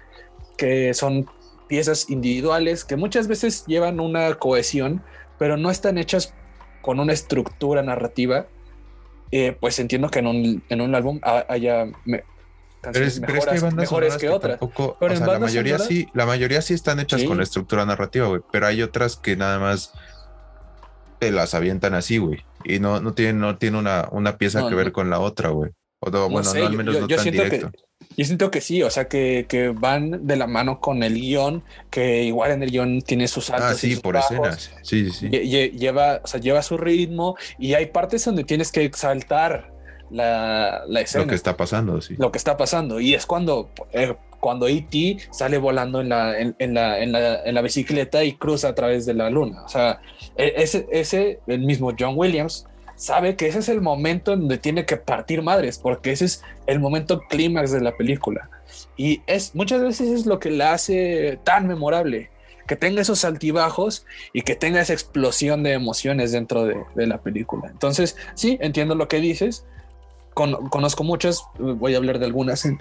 que 0.57 0.93
son 0.93 1.29
piezas 1.67 2.09
individuales 2.09 2.85
que 2.85 2.95
muchas 2.95 3.27
veces 3.27 3.65
llevan 3.65 3.99
una 3.99 4.33
cohesión, 4.35 5.03
pero 5.37 5.57
no 5.57 5.69
están 5.69 5.97
hechas 5.97 6.33
con 6.81 6.99
una 6.99 7.13
estructura 7.13 7.83
narrativa 7.83 8.47
eh, 9.31 9.55
pues 9.59 9.79
entiendo 9.79 10.09
que 10.09 10.19
en 10.19 10.27
un, 10.27 10.63
en 10.69 10.81
un 10.81 10.95
álbum 10.95 11.19
haya 11.23 11.87
canciones 12.81 13.21
mejores 13.73 14.17
que, 14.17 14.29
otras. 14.29 14.59
pero 14.99 15.13
la 15.13 15.39
mayoría 15.39 15.79
sí, 15.79 16.07
la 16.13 16.25
mayoría 16.25 16.61
sí 16.61 16.73
están 16.73 16.99
hechas 16.99 17.23
con 17.23 17.37
la 17.37 17.43
estructura 17.43 17.85
narrativa, 17.85 18.27
güey. 18.27 18.41
Pero 18.51 18.67
hay 18.67 18.81
otras 18.81 19.17
que 19.17 19.35
nada 19.35 19.59
más 19.59 19.93
te 21.19 21.31
las 21.31 21.53
avientan 21.53 21.93
así, 21.93 22.17
güey. 22.17 22.45
Y 22.63 22.79
no, 22.79 22.99
no 22.99 23.13
tienen, 23.13 23.39
no 23.39 23.57
tiene 23.57 23.77
una, 23.77 24.07
una 24.11 24.37
pieza 24.37 24.67
que 24.67 24.75
ver 24.75 24.91
con 24.91 25.09
la 25.09 25.19
otra, 25.19 25.49
güey. 25.49 25.71
O 25.99 26.11
bueno, 26.29 26.53
no, 26.53 26.65
al 26.65 26.73
menos 26.77 26.99
no 26.99 27.07
tan 27.07 27.23
directo. 27.25 27.71
Yo 28.15 28.25
siento 28.25 28.49
que 28.49 28.61
sí, 28.61 28.81
o 28.81 28.89
sea, 28.89 29.07
que, 29.07 29.45
que, 29.47 29.69
van 29.69 30.25
de 30.25 30.35
la 30.35 30.47
mano 30.47 30.79
con 30.79 31.03
el 31.03 31.13
guion, 31.13 31.63
que 31.91 32.23
igual 32.23 32.51
en 32.51 32.63
el 32.63 32.71
guion 32.71 33.01
tiene 33.01 33.27
sus 33.27 33.51
altos. 33.51 33.71
Ah, 33.71 33.75
sí, 33.75 33.95
por 33.97 34.15
escenas. 34.15 34.71
Sí, 34.81 35.11
sí, 35.11 35.29
sí. 35.29 35.29
Lleva, 35.29 36.21
o 36.23 36.27
sea, 36.27 36.39
lleva 36.39 36.63
su 36.63 36.77
ritmo 36.77 37.35
y 37.59 37.75
hay 37.75 37.87
partes 37.87 38.25
donde 38.25 38.43
tienes 38.43 38.71
que 38.71 38.83
exaltar 38.83 39.71
la, 40.09 40.83
la 40.87 41.01
escena. 41.01 41.25
Lo 41.25 41.29
que 41.29 41.35
está 41.35 41.57
pasando, 41.57 42.01
sí. 42.01 42.15
Lo 42.17 42.31
que 42.31 42.37
está 42.39 42.57
pasando. 42.57 42.99
Y 42.99 43.13
es 43.13 43.27
cuando, 43.27 43.69
eh, 43.91 44.15
cuando 44.39 44.67
E.T. 44.67 45.17
sale 45.31 45.57
volando 45.57 46.01
en 46.01 46.09
la, 46.09 46.39
en, 46.39 46.55
la, 46.73 46.99
en, 46.99 47.11
la, 47.11 47.43
en 47.43 47.53
la 47.53 47.61
bicicleta 47.61 48.23
y 48.23 48.33
cruza 48.33 48.69
a 48.69 48.75
través 48.75 49.05
de 49.05 49.13
la 49.13 49.29
luna. 49.29 49.63
O 49.63 49.69
sea, 49.69 50.01
e, 50.35 50.53
ese, 50.57 50.87
ese 50.91 51.39
el 51.45 51.59
mismo 51.59 51.93
John 51.97 52.13
Williams 52.15 52.65
sabe 52.97 53.35
que 53.35 53.47
ese 53.47 53.59
es 53.59 53.69
el 53.69 53.79
momento 53.79 54.33
en 54.33 54.41
donde 54.41 54.57
tiene 54.57 54.85
que 54.85 54.97
partir 54.97 55.41
madres, 55.41 55.77
porque 55.77 56.11
ese 56.11 56.25
es 56.25 56.43
el 56.65 56.79
momento 56.79 57.21
clímax 57.29 57.71
de 57.71 57.79
la 57.79 57.95
película. 57.95 58.49
Y 58.97 59.21
es 59.27 59.55
muchas 59.55 59.81
veces 59.81 60.09
es 60.09 60.25
lo 60.25 60.39
que 60.39 60.51
la 60.51 60.73
hace 60.73 61.39
tan 61.43 61.67
memorable, 61.67 62.29
que 62.67 62.75
tenga 62.75 63.01
esos 63.01 63.23
altibajos 63.23 64.05
y 64.33 64.41
que 64.41 64.55
tenga 64.55 64.81
esa 64.81 64.93
explosión 64.93 65.63
de 65.63 65.71
emociones 65.73 66.31
dentro 66.33 66.65
de, 66.65 67.07
la 67.07 67.19
película. 67.19 67.69
Entonces, 67.71 68.17
sí, 68.33 68.57
entiendo 68.59 68.95
lo 68.95 69.07
que 69.07 69.19
dices. 69.19 69.65
conozco 70.33 71.03
muchas, 71.03 71.43
voy 71.57 71.93
a 71.93 71.97
hablar 71.97 72.19
de 72.19 72.25
algunas 72.25 72.65
eh, 72.65 72.75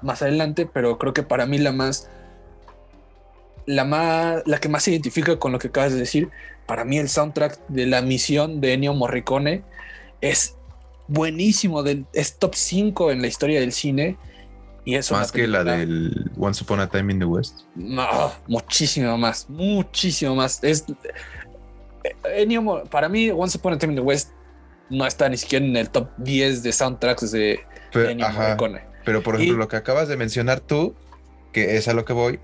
más 0.00 0.22
adelante, 0.22 0.66
pero 0.72 0.96
creo 0.96 1.12
que 1.12 1.22
para 1.22 1.44
mí 1.44 1.58
la 1.58 1.72
más, 1.72 2.08
la 3.66 3.84
más, 3.84 4.42
la 4.46 4.58
que 4.58 4.68
más 4.68 4.84
se 4.84 4.92
identifica 4.92 5.38
con 5.38 5.52
lo 5.52 5.58
que 5.58 5.68
acabas 5.68 5.92
de 5.92 5.98
decir 5.98 6.30
para 6.66 6.84
mí 6.84 6.98
el 6.98 7.08
soundtrack 7.08 7.60
de 7.68 7.86
la 7.86 8.02
misión 8.02 8.60
de 8.60 8.74
Ennio 8.74 8.92
Morricone 8.92 9.62
es 10.20 10.56
buenísimo, 11.08 11.84
es 12.12 12.38
top 12.38 12.54
5 12.54 13.12
en 13.12 13.22
la 13.22 13.28
historia 13.28 13.60
del 13.60 13.72
cine. 13.72 14.18
Y 14.84 14.94
es 14.94 15.10
más 15.10 15.32
que 15.32 15.48
la 15.48 15.64
del 15.64 16.30
Once 16.38 16.62
Upon 16.62 16.80
a 16.80 16.88
Time 16.88 17.12
in 17.12 17.18
the 17.18 17.24
West. 17.24 17.62
No, 17.74 18.32
muchísimo 18.46 19.16
más, 19.18 19.48
muchísimo 19.48 20.36
más. 20.36 20.62
Es 20.62 20.84
Ennio, 22.24 22.84
para 22.84 23.08
mí, 23.08 23.30
Once 23.30 23.58
Upon 23.58 23.74
a 23.74 23.78
Time 23.78 23.94
in 23.94 23.98
the 23.98 24.04
West 24.04 24.30
no 24.88 25.04
está 25.06 25.28
ni 25.28 25.36
siquiera 25.36 25.64
en 25.64 25.76
el 25.76 25.90
top 25.90 26.08
10 26.18 26.62
de 26.62 26.72
soundtracks 26.72 27.32
de, 27.32 27.60
Ennio 27.94 28.28
Morricone. 28.28 28.82
Pero 29.04 29.22
por 29.22 29.36
ejemplo, 29.36 29.56
lo 29.56 29.68
que 29.68 29.76
acabas 29.76 30.08
de 30.08 30.16
mencionar 30.16 30.60
tú, 30.60 30.94
que 31.52 31.76
es 31.76 31.88
a 31.88 31.94
lo 31.94 32.04
que 32.04 32.12
voy, 32.12 32.40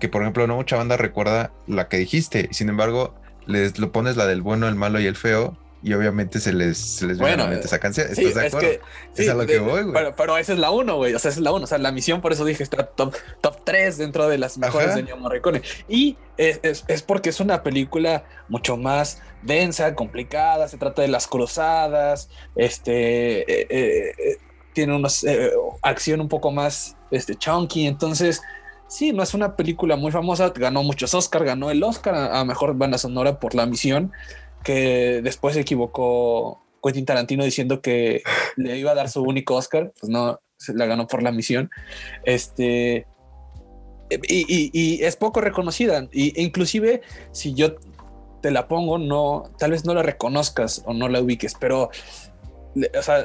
que 0.00 0.08
por 0.08 0.22
ejemplo 0.22 0.46
no 0.46 0.56
mucha 0.56 0.76
banda 0.76 0.96
recuerda 0.96 1.52
la 1.66 1.88
que 1.88 1.98
dijiste. 1.98 2.48
Sin 2.52 2.68
embargo, 2.68 3.14
les 3.46 3.78
lo 3.78 3.92
pones 3.92 4.16
la 4.16 4.26
del 4.26 4.42
bueno, 4.42 4.68
el 4.68 4.74
malo 4.74 5.00
y 5.00 5.06
el 5.06 5.16
feo, 5.16 5.56
y 5.82 5.94
obviamente 5.94 6.40
se 6.40 6.52
les, 6.52 6.76
se 6.76 7.06
les 7.06 7.18
bueno, 7.18 7.44
viene 7.44 7.62
a 7.62 7.64
esa 7.64 7.78
canción. 7.78 8.06
¿Estás 8.10 8.34
de 8.34 8.46
acuerdo? 8.46 8.68
Es, 9.16 9.28
a 9.28 9.34
lo 9.34 9.46
que 9.46 9.58
voy, 9.60 9.82
güey. 9.84 10.12
Pero, 10.14 10.36
esa 10.36 10.52
es 10.52 10.58
la 10.58 10.70
uno, 10.70 10.96
güey. 10.96 11.14
O 11.14 11.18
sea, 11.18 11.30
esa 11.30 11.40
es 11.40 11.42
la 11.42 11.52
uno. 11.52 11.64
O 11.64 11.66
sea, 11.66 11.78
la 11.78 11.90
misión, 11.90 12.20
por 12.20 12.32
eso 12.32 12.44
dije, 12.44 12.62
está 12.62 12.84
top, 12.84 13.14
top 13.40 13.64
3 13.64 13.96
dentro 13.96 14.28
de 14.28 14.36
las 14.36 14.58
mejores 14.58 14.94
de 14.94 15.02
Neo 15.04 15.16
Morricone. 15.16 15.62
Y 15.88 16.18
es, 16.36 16.60
es, 16.62 17.02
porque 17.02 17.30
es 17.30 17.40
una 17.40 17.62
película 17.62 18.24
mucho 18.48 18.76
más 18.76 19.22
densa, 19.42 19.94
complicada. 19.94 20.68
Se 20.68 20.76
trata 20.76 21.00
de 21.00 21.08
las 21.08 21.26
cruzadas. 21.26 22.28
Este 22.56 23.40
eh, 23.40 23.66
eh, 23.70 24.14
eh, 24.18 24.36
tiene 24.74 24.94
una 24.94 25.08
acción 25.80 26.20
un 26.20 26.28
poco 26.28 26.50
más 26.50 26.96
este, 27.10 27.36
chunky. 27.36 27.86
Entonces 27.86 28.42
sí, 28.90 29.12
no 29.12 29.22
es 29.22 29.32
una 29.32 29.56
película 29.56 29.96
muy 29.96 30.10
famosa, 30.10 30.52
ganó 30.54 30.82
muchos 30.82 31.14
Oscars, 31.14 31.44
ganó 31.44 31.70
el 31.70 31.82
Oscar 31.82 32.14
a, 32.14 32.44
mejor 32.44 32.76
banda 32.76 32.98
sonora 32.98 33.38
por 33.38 33.54
la 33.54 33.64
misión, 33.64 34.12
que 34.64 35.20
después 35.22 35.54
se 35.54 35.60
equivocó 35.60 36.60
Quentin 36.82 37.06
Tarantino 37.06 37.44
diciendo 37.44 37.80
que 37.80 38.22
le 38.56 38.76
iba 38.76 38.90
a 38.90 38.94
dar 38.94 39.08
su 39.08 39.22
único 39.22 39.54
Oscar, 39.54 39.92
pues 39.98 40.10
no, 40.10 40.40
la 40.74 40.86
ganó 40.86 41.06
por 41.06 41.22
la 41.22 41.32
misión. 41.32 41.70
Este, 42.24 43.06
y, 44.10 45.02
es 45.02 45.16
poco 45.16 45.40
reconocida, 45.40 46.08
y, 46.12 46.42
inclusive 46.42 47.02
si 47.32 47.54
yo 47.54 47.76
te 48.42 48.50
la 48.50 48.66
pongo, 48.66 48.98
no, 48.98 49.44
tal 49.58 49.70
vez 49.70 49.84
no 49.84 49.94
la 49.94 50.02
reconozcas 50.02 50.82
o 50.84 50.94
no 50.94 51.08
la 51.08 51.20
ubiques, 51.20 51.54
pero 51.60 51.90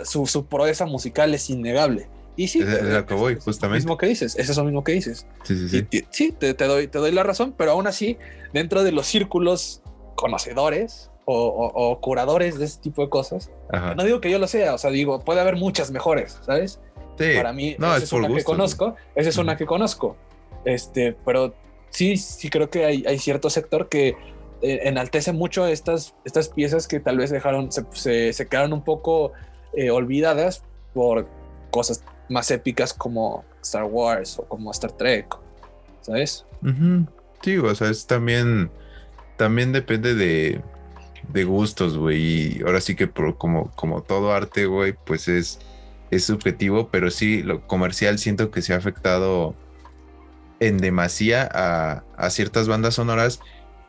su, 0.03 0.27
su 0.27 0.45
proeza 0.45 0.85
musical 0.85 1.33
es 1.33 1.49
innegable. 1.49 2.07
Y 2.35 2.47
sí, 2.47 2.61
es, 2.61 2.81
lo 2.83 3.05
que 3.05 3.13
voy, 3.13 3.35
justamente. 3.35 3.77
mismo 3.79 3.97
que 3.97 4.07
dices, 4.07 4.35
es 4.37 4.49
eso 4.49 4.63
mismo 4.63 4.83
que 4.83 4.91
dices. 4.91 5.25
Sí, 5.43 5.55
sí, 5.55 5.87
sí. 5.89 6.05
sí, 6.09 6.31
te, 6.31 6.53
doy, 6.53 6.87
te 6.87 6.97
doy 6.97 7.11
la 7.11 7.23
razón, 7.23 7.53
pero 7.57 7.71
aún 7.71 7.87
así, 7.87 8.17
dentro 8.53 8.83
de 8.83 8.91
los 8.91 9.07
círculos 9.07 9.81
conocedores 10.15 11.11
o, 11.25 11.99
curadores 12.01 12.59
de 12.59 12.65
ese 12.65 12.79
tipo 12.79 13.01
de 13.01 13.09
cosas, 13.09 13.51
no 13.95 14.03
digo 14.03 14.21
que 14.21 14.29
yo 14.29 14.37
lo 14.37 14.47
sea, 14.47 14.73
o 14.73 14.77
sea, 14.77 14.91
digo, 14.91 15.21
puede 15.21 15.41
haber 15.41 15.55
muchas 15.55 15.91
mejores, 15.91 16.39
¿sabes? 16.45 16.79
Sí. 17.17 17.31
Para 17.35 17.53
mí, 17.53 17.75
esa 17.77 17.97
es, 17.97 18.11
una 18.11 18.27
que 18.27 18.43
conozco, 18.43 18.95
esa 19.15 19.29
es 19.29 19.37
una 19.37 19.55
que 19.55 19.65
conozco. 19.65 20.17
Este, 20.65 21.15
pero 21.25 21.55
sí, 21.89 22.17
sí 22.17 22.49
creo 22.49 22.69
que 22.69 22.85
hay, 22.85 23.05
hay 23.07 23.17
cierto 23.19 23.49
sector 23.49 23.87
que 23.87 24.15
eh, 24.61 24.81
enaltece 24.83 25.31
mucho 25.31 25.67
estas, 25.67 26.15
estas 26.25 26.49
piezas 26.49 26.87
que 26.87 26.99
tal 26.99 27.17
vez 27.17 27.29
dejaron, 27.29 27.71
se, 27.71 28.33
se, 28.33 28.47
quedaron 28.47 28.73
un 28.73 28.83
poco 28.83 29.31
eh, 29.73 29.91
olvidadas 29.91 30.63
por 30.93 31.27
cosas 31.71 32.03
más 32.29 32.51
épicas 32.51 32.93
como 32.93 33.43
Star 33.61 33.83
Wars 33.83 34.39
o 34.39 34.45
como 34.45 34.71
Star 34.71 34.91
Trek, 34.91 35.27
¿sabes? 36.01 36.45
Sí, 37.41 37.57
o 37.57 37.75
sea, 37.75 37.89
es 37.89 38.07
también, 38.07 38.69
también 39.37 39.71
depende 39.71 40.15
de, 40.15 40.61
de 41.31 41.43
gustos, 41.43 41.97
güey. 41.97 42.57
Y 42.57 42.61
ahora 42.65 42.81
sí 42.81 42.95
que 42.95 43.09
como, 43.09 43.71
como 43.71 44.01
todo 44.01 44.33
arte, 44.33 44.65
güey, 44.65 44.93
pues 44.93 45.27
es, 45.27 45.59
es 46.11 46.25
subjetivo, 46.25 46.89
pero 46.89 47.11
sí, 47.11 47.43
lo 47.43 47.65
comercial 47.67 48.19
siento 48.19 48.51
que 48.51 48.61
se 48.61 48.73
ha 48.73 48.77
afectado 48.77 49.55
en 50.59 50.77
demasía 50.77 51.49
a, 51.51 52.03
a 52.17 52.29
ciertas 52.29 52.67
bandas 52.67 52.95
sonoras 52.95 53.41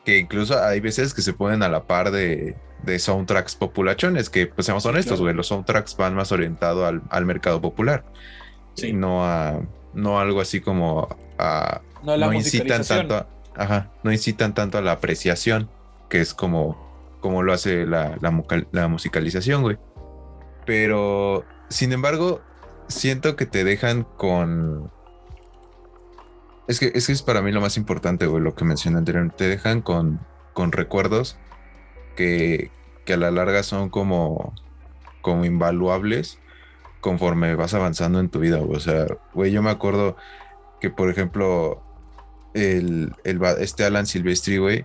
que 0.04 0.18
incluso 0.18 0.62
hay 0.62 0.80
veces 0.80 1.14
que 1.14 1.22
se 1.22 1.32
ponen 1.32 1.62
a 1.62 1.68
la 1.68 1.84
par 1.84 2.12
de, 2.12 2.56
de 2.82 2.98
soundtracks 2.98 3.54
populachones, 3.54 4.30
que 4.30 4.46
pues 4.46 4.66
seamos 4.66 4.86
honestos, 4.86 5.20
güey, 5.20 5.34
los 5.34 5.48
soundtracks 5.48 5.96
van 5.96 6.14
más 6.14 6.32
orientados 6.32 6.86
al, 6.86 7.02
al 7.10 7.26
mercado 7.26 7.60
popular. 7.60 8.04
Sí. 8.74 8.92
No 8.92 9.24
a 9.24 9.60
no 9.94 10.20
algo 10.20 10.40
así 10.40 10.60
como 10.60 11.08
a 11.38 11.80
no, 12.02 12.16
la 12.16 12.26
no 12.26 12.32
incitan 12.34 12.84
tanto 12.84 13.26
ajá, 13.56 13.90
no 14.02 14.12
incitan 14.12 14.54
tanto 14.54 14.78
a 14.78 14.82
la 14.82 14.92
apreciación, 14.92 15.70
que 16.08 16.20
es 16.20 16.34
como, 16.34 17.18
como 17.20 17.42
lo 17.42 17.52
hace 17.52 17.86
la, 17.86 18.18
la 18.20 18.88
musicalización, 18.88 19.62
güey. 19.62 19.78
Pero, 20.64 21.44
sin 21.68 21.92
embargo, 21.92 22.40
siento 22.88 23.36
que 23.36 23.46
te 23.46 23.64
dejan 23.64 24.04
con. 24.04 24.90
Es 26.68 26.80
que, 26.80 26.90
es 26.94 27.06
que 27.06 27.12
es 27.12 27.22
para 27.22 27.42
mí 27.42 27.52
lo 27.52 27.60
más 27.60 27.76
importante, 27.76 28.26
güey, 28.26 28.42
lo 28.42 28.54
que 28.54 28.64
mencioné 28.64 28.98
anteriormente. 28.98 29.36
Te 29.36 29.48
dejan 29.48 29.80
con, 29.80 30.20
con 30.52 30.72
recuerdos 30.72 31.38
que, 32.16 32.70
que 33.04 33.12
a 33.12 33.16
la 33.16 33.30
larga 33.30 33.62
son 33.62 33.90
como, 33.90 34.54
como 35.22 35.44
invaluables 35.44 36.38
conforme 37.00 37.54
vas 37.54 37.74
avanzando 37.74 38.18
en 38.18 38.28
tu 38.28 38.40
vida. 38.40 38.60
O 38.60 38.80
sea, 38.80 39.06
güey, 39.32 39.52
yo 39.52 39.62
me 39.62 39.70
acuerdo 39.70 40.16
que, 40.80 40.90
por 40.90 41.08
ejemplo, 41.08 41.82
el, 42.54 43.12
el 43.22 43.40
este 43.60 43.84
Alan 43.84 44.06
Silvestri, 44.06 44.58
güey, 44.58 44.84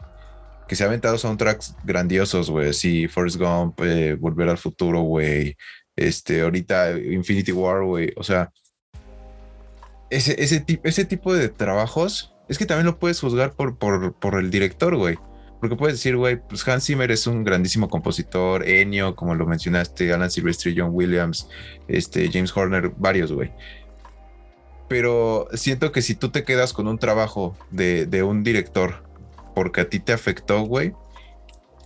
que 0.68 0.76
se 0.76 0.84
ha 0.84 0.88
aventado 0.88 1.18
soundtracks 1.18 1.76
grandiosos, 1.84 2.52
güey. 2.52 2.74
Sí, 2.74 3.08
Forrest 3.08 3.38
Gump, 3.38 3.80
eh, 3.82 4.14
Volver 4.14 4.50
al 4.50 4.58
Futuro, 4.58 5.02
güey. 5.02 5.58
Este, 5.96 6.42
ahorita 6.42 6.92
Infinity 6.92 7.52
War, 7.52 7.84
güey. 7.84 8.14
O 8.16 8.24
sea, 8.24 8.52
ese, 10.10 10.42
ese, 10.44 10.64
ese 10.84 11.06
tipo 11.06 11.34
de 11.34 11.50
trabajos 11.50 12.36
es 12.48 12.58
que 12.58 12.66
también 12.66 12.86
lo 12.86 13.00
puedes 13.00 13.20
juzgar 13.20 13.54
por, 13.54 13.78
por, 13.78 14.14
por 14.14 14.36
el 14.36 14.52
director, 14.52 14.96
güey. 14.96 15.18
Porque 15.62 15.78
puedes 15.78 15.96
decir, 15.96 16.18
güey, 16.18 16.42
pues 16.42 16.68
Hans 16.68 16.86
Zimmer 16.86 17.10
es 17.12 17.28
un 17.28 17.46
grandísimo 17.46 17.88
compositor, 17.88 18.68
Ennio, 18.68 19.16
como 19.16 19.36
lo 19.36 19.46
mencionaste, 19.46 20.12
Alan 20.12 20.30
Silvestri, 20.30 20.76
John 20.76 20.90
Williams, 20.92 21.48
este, 21.88 22.30
James 22.30 22.56
Horner, 22.56 22.92
varios, 22.98 23.32
güey. 23.32 23.52
Pero 24.90 25.48
siento 25.54 25.94
que 25.94 26.02
si 26.02 26.16
tú 26.16 26.30
te 26.30 26.44
quedas 26.44 26.74
con 26.74 26.88
un 26.90 26.98
trabajo 26.98 27.56
de, 27.70 28.06
de 28.08 28.24
un 28.24 28.44
director 28.44 29.04
porque 29.56 29.82
a 29.82 29.90
ti 29.90 30.00
te 30.00 30.12
afectó, 30.12 30.62
güey, 30.64 30.94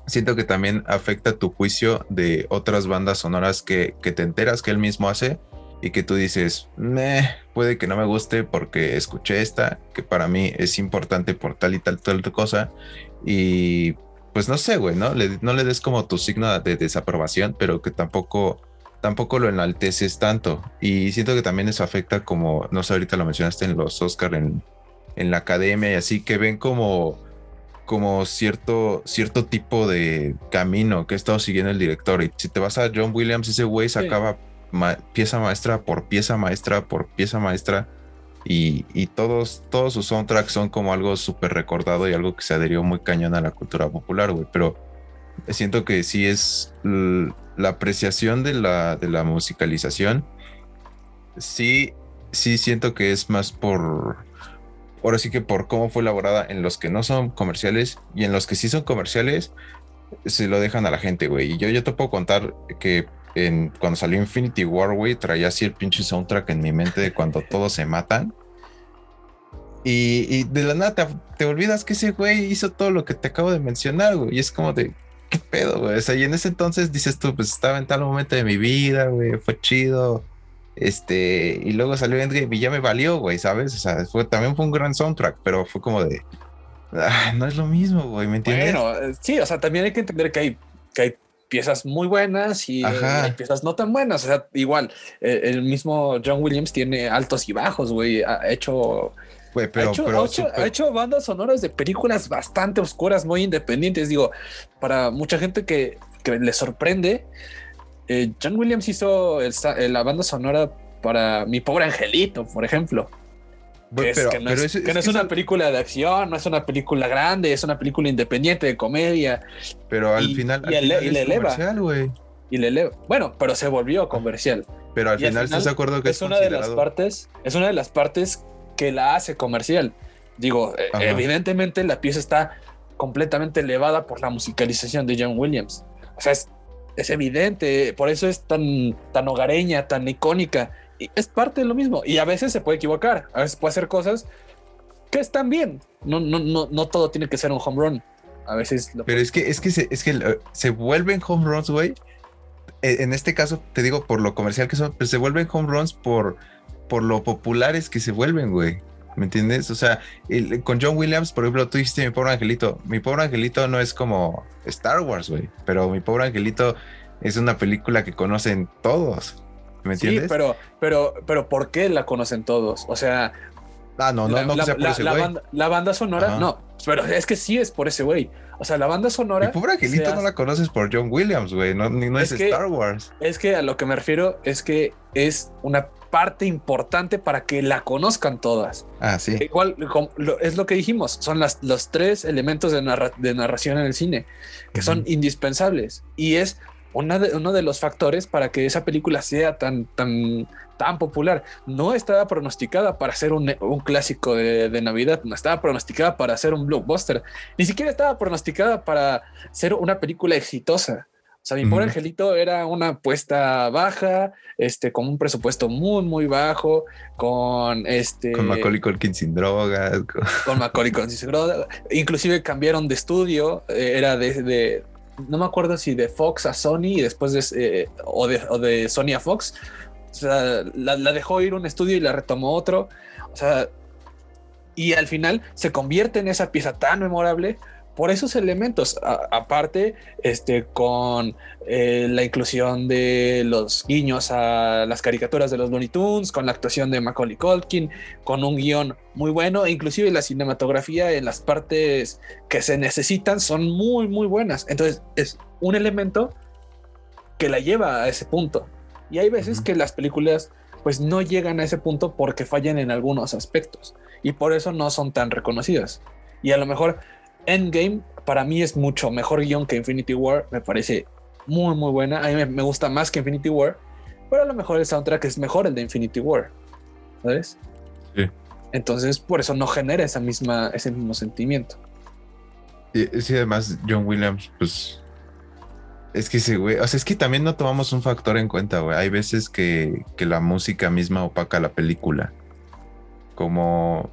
siento 0.07 0.35
que 0.35 0.43
también 0.43 0.83
afecta 0.87 1.33
tu 1.33 1.51
juicio 1.51 2.05
de 2.09 2.45
otras 2.49 2.87
bandas 2.87 3.19
sonoras 3.19 3.61
que, 3.61 3.95
te 4.01 4.23
enteras 4.23 4.61
que 4.61 4.71
él 4.71 4.77
mismo 4.77 5.09
hace 5.09 5.39
y 5.85 5.91
que 5.91 6.01
tú 6.01 6.15
dices, 6.15 6.67
meh, 6.77 7.29
puede 7.53 7.77
que 7.77 7.85
no 7.85 7.95
me 7.95 8.05
guste 8.05 8.43
porque 8.43 8.97
escuché 8.97 9.43
esta, 9.43 9.77
que 9.93 10.01
para 10.01 10.27
mí 10.27 10.51
es 10.57 10.79
importante 10.79 11.35
por 11.35 11.53
tal 11.53 11.75
y 11.75 11.79
tal, 11.79 12.01
tal, 12.01 12.23
cosa. 12.31 12.71
Y 13.23 13.93
pues 14.33 14.49
no 14.49 14.57
sé, 14.57 14.77
güey, 14.77 14.95
¿no? 14.95 15.11
no 15.13 15.53
le 15.53 15.63
des 15.63 15.81
como 15.81 16.05
tu 16.05 16.17
signo 16.17 16.59
de 16.59 16.75
desaprobación, 16.75 17.55
pero 17.59 17.83
que 17.83 17.91
tampoco, 17.91 18.59
tampoco 18.99 19.37
lo 19.37 19.47
enalteces 19.47 20.17
tanto. 20.17 20.63
Y 20.81 21.11
siento 21.11 21.35
que 21.35 21.43
también 21.43 21.69
eso 21.69 21.83
afecta 21.83 22.25
como, 22.25 22.67
no 22.71 22.81
sé, 22.81 22.93
ahorita 22.93 23.15
lo 23.15 23.25
mencionaste 23.25 23.65
en 23.65 23.77
los 23.77 24.01
Oscar, 24.01 24.33
en, 24.33 24.63
en 25.15 25.29
la 25.29 25.37
academia 25.37 25.91
y 25.91 25.93
así, 25.93 26.21
que 26.23 26.39
ven 26.39 26.57
como 26.57 27.23
como 27.85 28.25
cierto, 28.25 29.03
cierto 29.05 29.45
tipo 29.45 29.87
de 29.87 30.35
camino 30.49 31.05
que 31.05 31.13
ha 31.13 31.17
estado 31.17 31.37
siguiendo 31.37 31.69
el 31.69 31.77
director. 31.77 32.23
Y 32.23 32.31
si 32.37 32.49
te 32.49 32.59
vas 32.59 32.79
a 32.79 32.89
John 32.91 33.11
Williams, 33.13 33.47
ese 33.47 33.65
güey 33.65 33.87
sacaba 33.87 34.39
pieza 35.13 35.39
maestra 35.39 35.81
por 35.81 36.05
pieza 36.05 36.37
maestra 36.37 36.87
por 36.87 37.07
pieza 37.07 37.39
maestra. 37.39 37.87
Y, 38.47 38.85
y, 38.93 39.07
todos, 39.07 39.63
todos 39.71 39.93
sus 39.93 40.05
soundtracks 40.05 40.51
son 40.51 40.69
como 40.69 40.93
algo 40.93 41.17
súper 41.17 41.53
recordado 41.53 42.07
y 42.07 42.13
algo 42.13 42.35
que 42.35 42.43
se 42.43 42.53
adherió 42.53 42.83
muy 42.83 42.99
cañón 42.99 43.33
a 43.33 43.41
la 43.41 43.49
cultura 43.49 43.89
popular, 43.89 44.31
güey. 44.31 44.45
Pero 44.51 44.77
siento 45.47 45.83
que 45.83 46.03
sí 46.03 46.27
es 46.27 46.73
la 46.83 47.69
apreciación 47.69 48.43
de 48.43 48.53
la, 48.53 48.97
de 48.97 49.09
la 49.09 49.23
musicalización. 49.23 50.23
Sí, 51.37 51.93
sí 52.31 52.59
siento 52.59 52.93
que 52.93 53.11
es 53.11 53.31
más 53.31 53.51
por 53.51 54.17
ahora 55.05 55.19
sí 55.19 55.29
que 55.29 55.41
por 55.41 55.67
cómo 55.67 55.89
fue 55.89 56.01
elaborada 56.01 56.45
en 56.49 56.63
los 56.63 56.77
que 56.79 56.89
no 56.89 57.03
son 57.03 57.29
comerciales 57.29 57.99
y 58.15 58.23
en 58.23 58.31
los 58.31 58.47
que 58.47 58.55
sí 58.55 58.69
son 58.69 58.81
comerciales, 58.81 59.51
se 60.25 60.47
lo 60.47 60.59
dejan 60.59 60.87
a 60.87 60.91
la 60.91 60.97
gente, 60.97 61.27
güey. 61.27 61.53
Y 61.53 61.57
yo, 61.57 61.69
yo 61.69 61.83
te 61.83 61.91
puedo 61.91 62.09
contar 62.09 62.55
que 62.79 63.05
en, 63.35 63.69
cuando 63.79 63.97
salió 63.97 64.19
Infinity 64.19 64.65
War, 64.65 64.93
güey, 64.95 65.15
traía 65.15 65.49
así 65.49 65.65
el 65.65 65.73
pinche 65.73 66.03
soundtrack 66.03 66.49
en 66.49 66.61
mi 66.61 66.71
mente 66.71 67.01
de 67.01 67.13
cuando 67.13 67.41
todos 67.41 67.73
se 67.73 67.85
matan. 67.85 68.33
Y, 69.83 70.45
de 70.45 70.63
la 70.63 70.73
nada 70.73 70.95
te, 71.37 71.45
olvidas 71.45 71.85
que 71.85 71.93
ese 71.93 72.11
güey 72.11 72.45
hizo 72.45 72.71
todo 72.71 72.89
lo 72.89 73.05
que 73.05 73.13
te 73.13 73.27
acabo 73.27 73.51
de 73.51 73.59
mencionar, 73.59 74.15
güey. 74.15 74.35
Y 74.35 74.39
es 74.39 74.51
como 74.51 74.73
de, 74.73 74.93
¿qué 75.29 75.37
pedo, 75.37 75.79
güey? 75.79 75.97
O 75.97 76.01
sea, 76.01 76.15
y 76.15 76.23
en 76.23 76.33
ese 76.33 76.47
entonces 76.47 76.91
dices 76.91 77.19
tú, 77.19 77.35
pues 77.35 77.49
estaba 77.51 77.77
en 77.77 77.85
tal 77.85 78.01
momento 78.01 78.35
de 78.35 78.43
mi 78.43 78.57
vida, 78.57 79.09
güey, 79.09 79.37
fue 79.37 79.59
chido 79.59 80.23
este, 80.75 81.61
y 81.63 81.71
luego 81.71 81.95
salió 81.95 82.19
Endgame 82.19 82.53
y 82.55 82.59
ya 82.59 82.69
me 82.69 82.79
valió, 82.79 83.17
güey, 83.17 83.39
¿sabes? 83.39 83.73
O 83.73 83.77
sea, 83.77 84.05
fue, 84.05 84.25
también 84.25 84.55
fue 84.55 84.65
un 84.65 84.71
gran 84.71 84.93
soundtrack, 84.93 85.37
pero 85.43 85.65
fue 85.65 85.81
como 85.81 86.03
de. 86.03 86.21
Ah, 86.91 87.33
no 87.35 87.45
es 87.45 87.55
lo 87.55 87.65
mismo, 87.65 88.09
güey, 88.09 88.27
¿me 88.27 88.37
entiendes? 88.37 88.73
Bueno, 88.73 88.93
eh, 88.93 89.13
sí, 89.19 89.39
o 89.39 89.45
sea, 89.45 89.59
también 89.59 89.85
hay 89.85 89.93
que 89.93 90.01
entender 90.01 90.31
que 90.31 90.39
hay, 90.39 90.57
que 90.93 91.01
hay 91.01 91.15
piezas 91.55 91.85
muy 91.85 92.05
buenas 92.05 92.67
y 92.67 92.83
hay 92.83 93.31
piezas 93.31 93.63
no 93.63 93.75
tan 93.75 93.93
buenas. 93.93 94.25
O 94.25 94.27
sea, 94.27 94.45
igual, 94.53 94.91
eh, 95.21 95.39
el 95.45 95.61
mismo 95.61 96.17
John 96.23 96.43
Williams 96.43 96.73
tiene 96.73 97.07
altos 97.07 97.47
y 97.47 97.53
bajos, 97.53 97.93
güey. 97.93 98.23
Ha 98.23 98.49
hecho. 98.49 99.13
pero, 99.71 99.93
ha, 100.57 100.65
hecho, 100.65 100.91
bandas 100.91 101.23
sonoras 101.23 101.61
de 101.61 101.69
películas 101.69 102.27
bastante 102.27 102.81
oscuras, 102.81 103.23
muy 103.23 103.43
independientes. 103.43 104.09
Digo, 104.09 104.31
para 104.81 105.11
mucha 105.11 105.37
gente 105.37 105.63
que, 105.63 105.97
que 106.23 106.39
le 106.39 106.51
sorprende, 106.51 107.25
eh, 108.09 108.33
John 108.43 108.57
Williams 108.57 108.89
hizo 108.89 109.39
la 109.39 110.03
banda 110.03 110.23
sonora 110.23 110.69
para 111.01 111.45
Mi 111.45 111.61
Pobre 111.61 111.85
Angelito, 111.85 112.45
por 112.45 112.65
ejemplo. 112.65 113.09
Que, 113.95 114.39
no, 114.39 114.99
es, 114.99 115.07
una 115.07 115.27
película 115.27 115.71
de 115.71 115.77
acción, 115.77 116.29
no 116.29 116.35
es 116.35 116.45
una 116.45 116.65
película 116.65 117.07
grande, 117.07 117.53
es 117.53 117.63
una 117.63 117.77
película 117.77 118.09
independiente 118.09 118.65
de 118.67 118.77
comedia. 118.77 119.41
Pero 119.89 120.15
al 120.15 120.35
final, 120.35 120.63
y, 120.67 120.85
le 120.85 121.21
eleva. 121.21 121.55
Y 122.49 122.57
le 122.57 122.67
eleva. 122.67 122.91
Bueno, 123.07 123.35
pero 123.37 123.55
se 123.55 123.67
volvió 123.67 124.09
comercial. 124.09 124.65
Pero 124.93 125.11
al 125.11 125.19
final, 125.19 125.45
¿estás 125.45 125.63
de 125.63 125.71
acuerdo 125.71 126.01
que 126.03 126.09
es, 126.09 126.21
una 126.21 126.39
de 126.39 126.49
las 126.49 126.69
partes? 126.69 127.29
Es 127.43 127.55
una 127.55 127.67
de 127.67 127.73
las 127.73 127.89
partes 127.89 128.43
que 128.77 128.91
la 128.91 129.15
hace 129.15 129.35
comercial. 129.35 129.93
Digo, 130.37 130.75
eh, 130.77 130.89
evidentemente 130.99 131.83
la 131.83 132.01
pieza 132.01 132.19
está 132.19 132.57
completamente 132.97 133.61
elevada 133.61 134.05
por 134.05 134.21
la 134.21 134.29
musicalización 134.29 135.07
de 135.07 135.17
John 135.17 135.37
Williams. 135.37 135.85
O 136.17 136.21
sea, 136.21 136.31
es 136.31 136.49
es 136.95 137.09
evidente, 137.09 137.93
por 137.93 138.09
eso 138.09 138.27
es 138.27 138.41
tan, 138.41 138.95
tan 139.11 139.27
hogareña, 139.27 139.87
tan 139.87 140.07
icónica. 140.07 140.71
Es 141.15 141.27
parte 141.27 141.61
de 141.61 141.67
lo 141.67 141.75
mismo. 141.75 142.03
Y 142.05 142.17
a 142.17 142.25
veces 142.25 142.51
se 142.51 142.61
puede 142.61 142.77
equivocar, 142.77 143.27
a 143.33 143.41
veces 143.41 143.55
puede 143.57 143.71
hacer 143.71 143.87
cosas 143.87 144.25
que 145.11 145.19
están 145.19 145.49
bien. 145.49 145.81
No, 146.03 146.19
no, 146.19 146.39
no, 146.39 146.67
no 146.71 146.87
todo 146.87 147.09
tiene 147.11 147.27
que 147.27 147.37
ser 147.37 147.51
un 147.51 147.59
home 147.63 147.77
run. 147.77 148.03
A 148.47 148.55
veces. 148.55 148.91
Pero 149.05 149.19
es 149.19 149.31
que, 149.31 149.49
es 149.49 149.59
que, 149.59 149.71
se, 149.71 149.87
es 149.89 150.03
que 150.03 150.39
se 150.51 150.69
vuelven 150.69 151.21
home 151.25 151.45
runs, 151.45 151.69
güey. 151.69 151.95
E, 152.81 153.03
en 153.03 153.13
este 153.13 153.33
caso, 153.33 153.61
te 153.73 153.81
digo 153.81 154.05
por 154.05 154.21
lo 154.21 154.35
comercial 154.35 154.67
que 154.67 154.75
son, 154.75 154.93
pero 154.97 155.07
se 155.07 155.17
vuelven 155.17 155.47
home 155.51 155.67
runs 155.67 155.93
por, 155.93 156.37
por 156.87 157.03
lo 157.03 157.23
populares 157.23 157.89
que 157.89 157.99
se 157.99 158.11
vuelven, 158.11 158.51
güey. 158.51 158.81
¿Me 159.15 159.25
entiendes? 159.25 159.71
O 159.71 159.75
sea, 159.75 160.01
con 160.63 160.79
John 160.81 160.97
Williams, 160.97 161.31
por 161.31 161.45
ejemplo, 161.45 161.69
tú 161.69 161.77
dijiste 161.77 162.03
mi 162.03 162.11
pobre 162.11 162.31
angelito. 162.31 162.79
Mi 162.85 162.99
pobre 162.99 163.23
angelito 163.23 163.67
no 163.67 163.79
es 163.79 163.93
como 163.93 164.43
Star 164.65 164.99
Wars, 165.01 165.29
güey. 165.29 165.49
Pero 165.65 165.89
mi 165.89 166.01
pobre 166.01 166.25
angelito 166.25 166.75
es 167.21 167.37
una 167.37 167.57
película 167.57 168.03
que 168.03 168.11
conocen 168.11 168.67
todos. 168.81 169.41
¿Me 169.85 169.93
entiendes? 169.93 170.23
Sí, 170.23 170.29
pero, 170.29 170.55
pero, 170.79 171.13
pero 171.25 171.47
¿por 171.47 171.71
qué 171.71 171.87
la 171.87 172.05
conocen 172.05 172.43
todos? 172.43 172.85
O 172.89 172.95
sea. 172.95 173.31
Ah, 173.97 174.11
no, 174.11 174.27
no, 174.27 174.43
no 174.43 174.65
sea 174.65 174.75
por 174.75 174.87
ese 174.87 175.03
güey. 175.03 175.23
la 175.53 175.67
banda 175.69 175.93
sonora, 175.93 176.37
no. 176.37 176.59
Pero 176.85 177.05
es 177.05 177.25
que 177.25 177.37
sí 177.37 177.57
es 177.57 177.71
por 177.71 177.87
ese 177.87 178.03
güey. 178.03 178.29
O 178.59 178.65
sea, 178.65 178.77
la 178.77 178.87
banda 178.87 179.09
sonora. 179.09 179.47
Mi 179.47 179.53
pobre 179.53 179.73
angelito 179.73 180.13
no 180.15 180.21
la 180.21 180.33
conoces 180.33 180.69
por 180.69 180.93
John 180.93 181.07
Williams, 181.11 181.53
güey. 181.53 181.73
No, 181.73 181.89
no 181.89 182.19
es, 182.19 182.31
Star 182.31 182.67
Wars. 182.67 183.11
Es 183.19 183.39
que 183.39 183.55
a 183.55 183.61
lo 183.61 183.77
que 183.77 183.85
me 183.85 183.95
refiero 183.95 184.39
es 184.43 184.63
que 184.63 184.93
es 185.13 185.51
una 185.61 185.87
parte 186.09 186.45
importante 186.45 187.19
para 187.19 187.45
que 187.45 187.61
la 187.61 187.81
conozcan 187.81 188.39
todas. 188.39 188.85
Ah, 189.01 189.19
sí. 189.19 189.37
Igual 189.39 189.75
es 190.39 190.55
lo 190.55 190.65
que 190.65 190.75
dijimos, 190.75 191.17
son 191.19 191.39
las, 191.39 191.59
los 191.61 191.89
tres 191.89 192.23
elementos 192.23 192.71
de, 192.71 192.81
narración 192.81 193.77
en 193.77 193.85
el 193.85 193.93
cine 193.93 194.25
que 194.73 194.81
son 194.81 195.03
indispensables 195.05 196.03
y 196.15 196.35
es 196.35 196.57
una 196.95 197.19
de, 197.19 197.35
uno 197.35 197.51
de 197.51 197.61
los 197.61 197.79
factores 197.79 198.25
para 198.25 198.49
que 198.51 198.65
esa 198.65 198.85
película 198.85 199.21
sea 199.21 199.57
tan, 199.57 199.85
tan, 199.95 200.47
tan 200.77 200.97
popular. 200.97 201.43
No 201.65 201.93
estaba 201.93 202.25
pronosticada 202.27 202.97
para 202.97 203.13
ser 203.13 203.33
un, 203.33 203.53
clásico 203.83 204.35
de, 204.35 204.69
de, 204.69 204.81
Navidad, 204.81 205.21
no 205.25 205.35
estaba 205.35 205.61
pronosticada 205.61 206.17
para 206.17 206.37
ser 206.37 206.53
un 206.53 206.65
blockbuster, 206.65 207.21
ni 207.57 207.65
siquiera 207.65 207.91
estaba 207.91 208.17
pronosticada 208.17 208.83
para 208.85 209.23
ser 209.51 209.73
una 209.73 209.99
película 209.99 210.35
exitosa. 210.35 211.07
O 211.45 211.47
sea, 211.47 211.57
mi 211.57 211.67
pobre 211.67 211.83
angelito 211.85 212.35
era 212.35 212.65
una 212.65 212.87
apuesta 212.87 213.69
baja, 213.69 214.33
este, 214.57 214.91
con 214.91 215.07
un 215.07 215.19
presupuesto 215.19 215.69
muy, 215.69 216.01
muy 216.01 216.25
bajo, 216.25 216.85
con 217.17 217.85
este. 217.85 218.31
Con 218.31 218.47
Macaulay 218.47 218.81
Culkin 218.81 219.13
sin 219.13 219.35
drogas. 219.35 220.01
Con, 220.45 220.57
Macaulay 220.57 220.91
Culkin 220.91 221.11
sin 221.11 221.29
drogas. 221.29 221.67
Inclusive 221.91 222.41
cambiaron 222.41 222.87
de 222.87 222.95
estudio, 222.95 223.63
eh, 223.67 223.93
era 223.95 224.17
de, 224.17 224.83
No 225.27 225.37
me 225.37 225.45
acuerdo 225.45 225.77
si 225.77 225.95
de 225.95 226.09
Fox 226.09 226.45
a 226.45 226.53
Sony 226.53 226.97
y 226.97 227.01
después 227.01 227.33
de. 227.33 227.43
Eh, 227.61 227.89
o, 228.03 228.27
de 228.27 228.41
o 228.49 228.59
de 228.59 228.89
Sony 228.89 229.13
a 229.15 229.19
Fox. 229.19 229.53
O 230.11 230.13
sea, 230.13 230.63
la, 230.73 230.95
la, 230.97 231.11
dejó 231.13 231.41
ir 231.41 231.53
un 231.53 231.65
estudio 231.65 231.97
y 231.97 231.99
la 231.99 232.11
retomó 232.11 232.53
otro. 232.53 232.89
O 233.31 233.35
sea, 233.35 233.67
y 234.75 234.93
al 234.93 235.07
final 235.07 235.41
se 235.53 235.71
convierte 235.71 236.19
en 236.19 236.27
esa 236.27 236.51
pieza 236.51 236.73
tan 236.73 236.99
memorable 236.99 237.57
por 237.95 238.11
esos 238.11 238.35
elementos. 238.35 238.99
aparte, 239.31 239.95
este, 240.23 240.65
con 240.65 241.35
eh, 241.65 242.07
la 242.09 242.23
inclusión 242.23 242.87
de 242.87 243.43
los 243.45 243.85
guiños 243.87 244.31
a 244.31 244.85
las 244.85 245.01
caricaturas 245.01 245.51
de 245.51 245.57
los 245.57 245.69
Looney 245.69 245.87
Tunes, 245.87 246.31
con 246.31 246.45
la 246.45 246.51
actuación 246.51 246.91
de 246.91 247.01
Macaulay 247.01 247.37
Culkin, 247.37 247.89
con 248.23 248.43
un 248.43 248.57
guion 248.57 248.95
muy 249.13 249.31
bueno, 249.31 249.65
inclusive 249.65 250.11
la 250.11 250.21
cinematografía 250.21 251.11
en 251.13 251.25
las 251.25 251.39
partes 251.39 252.19
que 252.49 252.61
se 252.61 252.77
necesitan 252.77 253.39
son 253.39 253.69
muy, 253.69 254.07
muy 254.07 254.27
buenas. 254.27 254.65
Entonces, 254.69 255.01
es 255.15 255.37
un 255.61 255.75
elemento 255.75 256.33
que 257.37 257.49
la 257.49 257.59
lleva 257.59 258.03
a 258.03 258.09
ese 258.09 258.25
punto. 258.25 258.67
Y 259.09 259.19
hay 259.19 259.29
veces 259.29 259.61
que 259.61 259.75
las 259.75 259.91
películas 259.91 260.51
pues 260.83 260.99
no 260.99 261.21
llegan 261.21 261.59
a 261.59 261.63
ese 261.63 261.79
punto 261.79 262.15
porque 262.15 262.45
fallan 262.45 262.77
en 262.77 262.91
algunos 262.91 263.33
aspectos 263.33 263.95
y 264.21 264.33
por 264.33 264.53
eso 264.53 264.71
no 264.71 264.91
son 264.91 265.11
tan 265.11 265.31
reconocidas. 265.31 266.01
Y 266.43 266.51
a 266.51 266.57
lo 266.57 266.67
mejor 266.67 266.99
Endgame 267.45 268.01
para 268.25 268.43
mí 268.43 268.61
es 268.61 268.75
mucho 268.75 269.11
mejor 269.11 269.41
guion 269.41 269.65
que 269.65 269.75
Infinity 269.75 270.13
War, 270.13 270.47
me 270.51 270.61
parece 270.61 271.05
muy 271.45 271.75
muy 271.75 271.91
buena, 271.91 272.25
a 272.25 272.29
mí 272.29 272.45
me, 272.45 272.63
gusta 272.63 272.89
más 272.89 273.11
que 273.11 273.19
Infinity 273.19 273.49
War, 273.49 273.77
pero 274.29 274.41
a 274.41 274.45
lo 274.45 274.53
mejor 274.53 274.79
el 274.79 274.85
soundtrack 274.85 275.25
es 275.25 275.37
mejor 275.37 275.67
el 275.67 275.75
de 275.75 275.81
Infinity 275.81 276.19
War, 276.19 276.49
¿sabes? 277.21 277.57
Sí. 278.15 278.29
Entonces 278.71 279.19
por 279.19 279.39
eso 279.39 279.53
no 279.53 279.67
genera 279.67 280.03
esa 280.03 280.19
misma, 280.19 280.71
ese 280.73 280.91
mismo 280.91 281.13
sentimiento. 281.13 281.77
Y, 282.93 283.05
sí, 283.21 283.35
además 283.35 283.77
John 283.87 284.07
Williams, 284.07 284.51
pues 284.57 285.01
es 286.13 286.29
que 286.29 286.39
sí, 286.39 286.55
güey, 286.55 286.79
o 286.79 286.87
sea, 286.87 286.97
es 286.97 287.03
que 287.03 287.15
también 287.15 287.43
no 287.43 287.55
tomamos 287.55 287.91
un 287.91 288.01
factor 288.01 288.37
en 288.37 288.47
cuenta, 288.47 288.79
güey. 288.79 288.97
Hay 288.97 289.09
veces 289.09 289.49
que, 289.49 290.05
que 290.15 290.25
la 290.25 290.39
música 290.39 290.89
misma 290.89 291.25
opaca 291.25 291.59
la 291.59 291.73
película. 291.73 292.31
Como, 293.35 294.09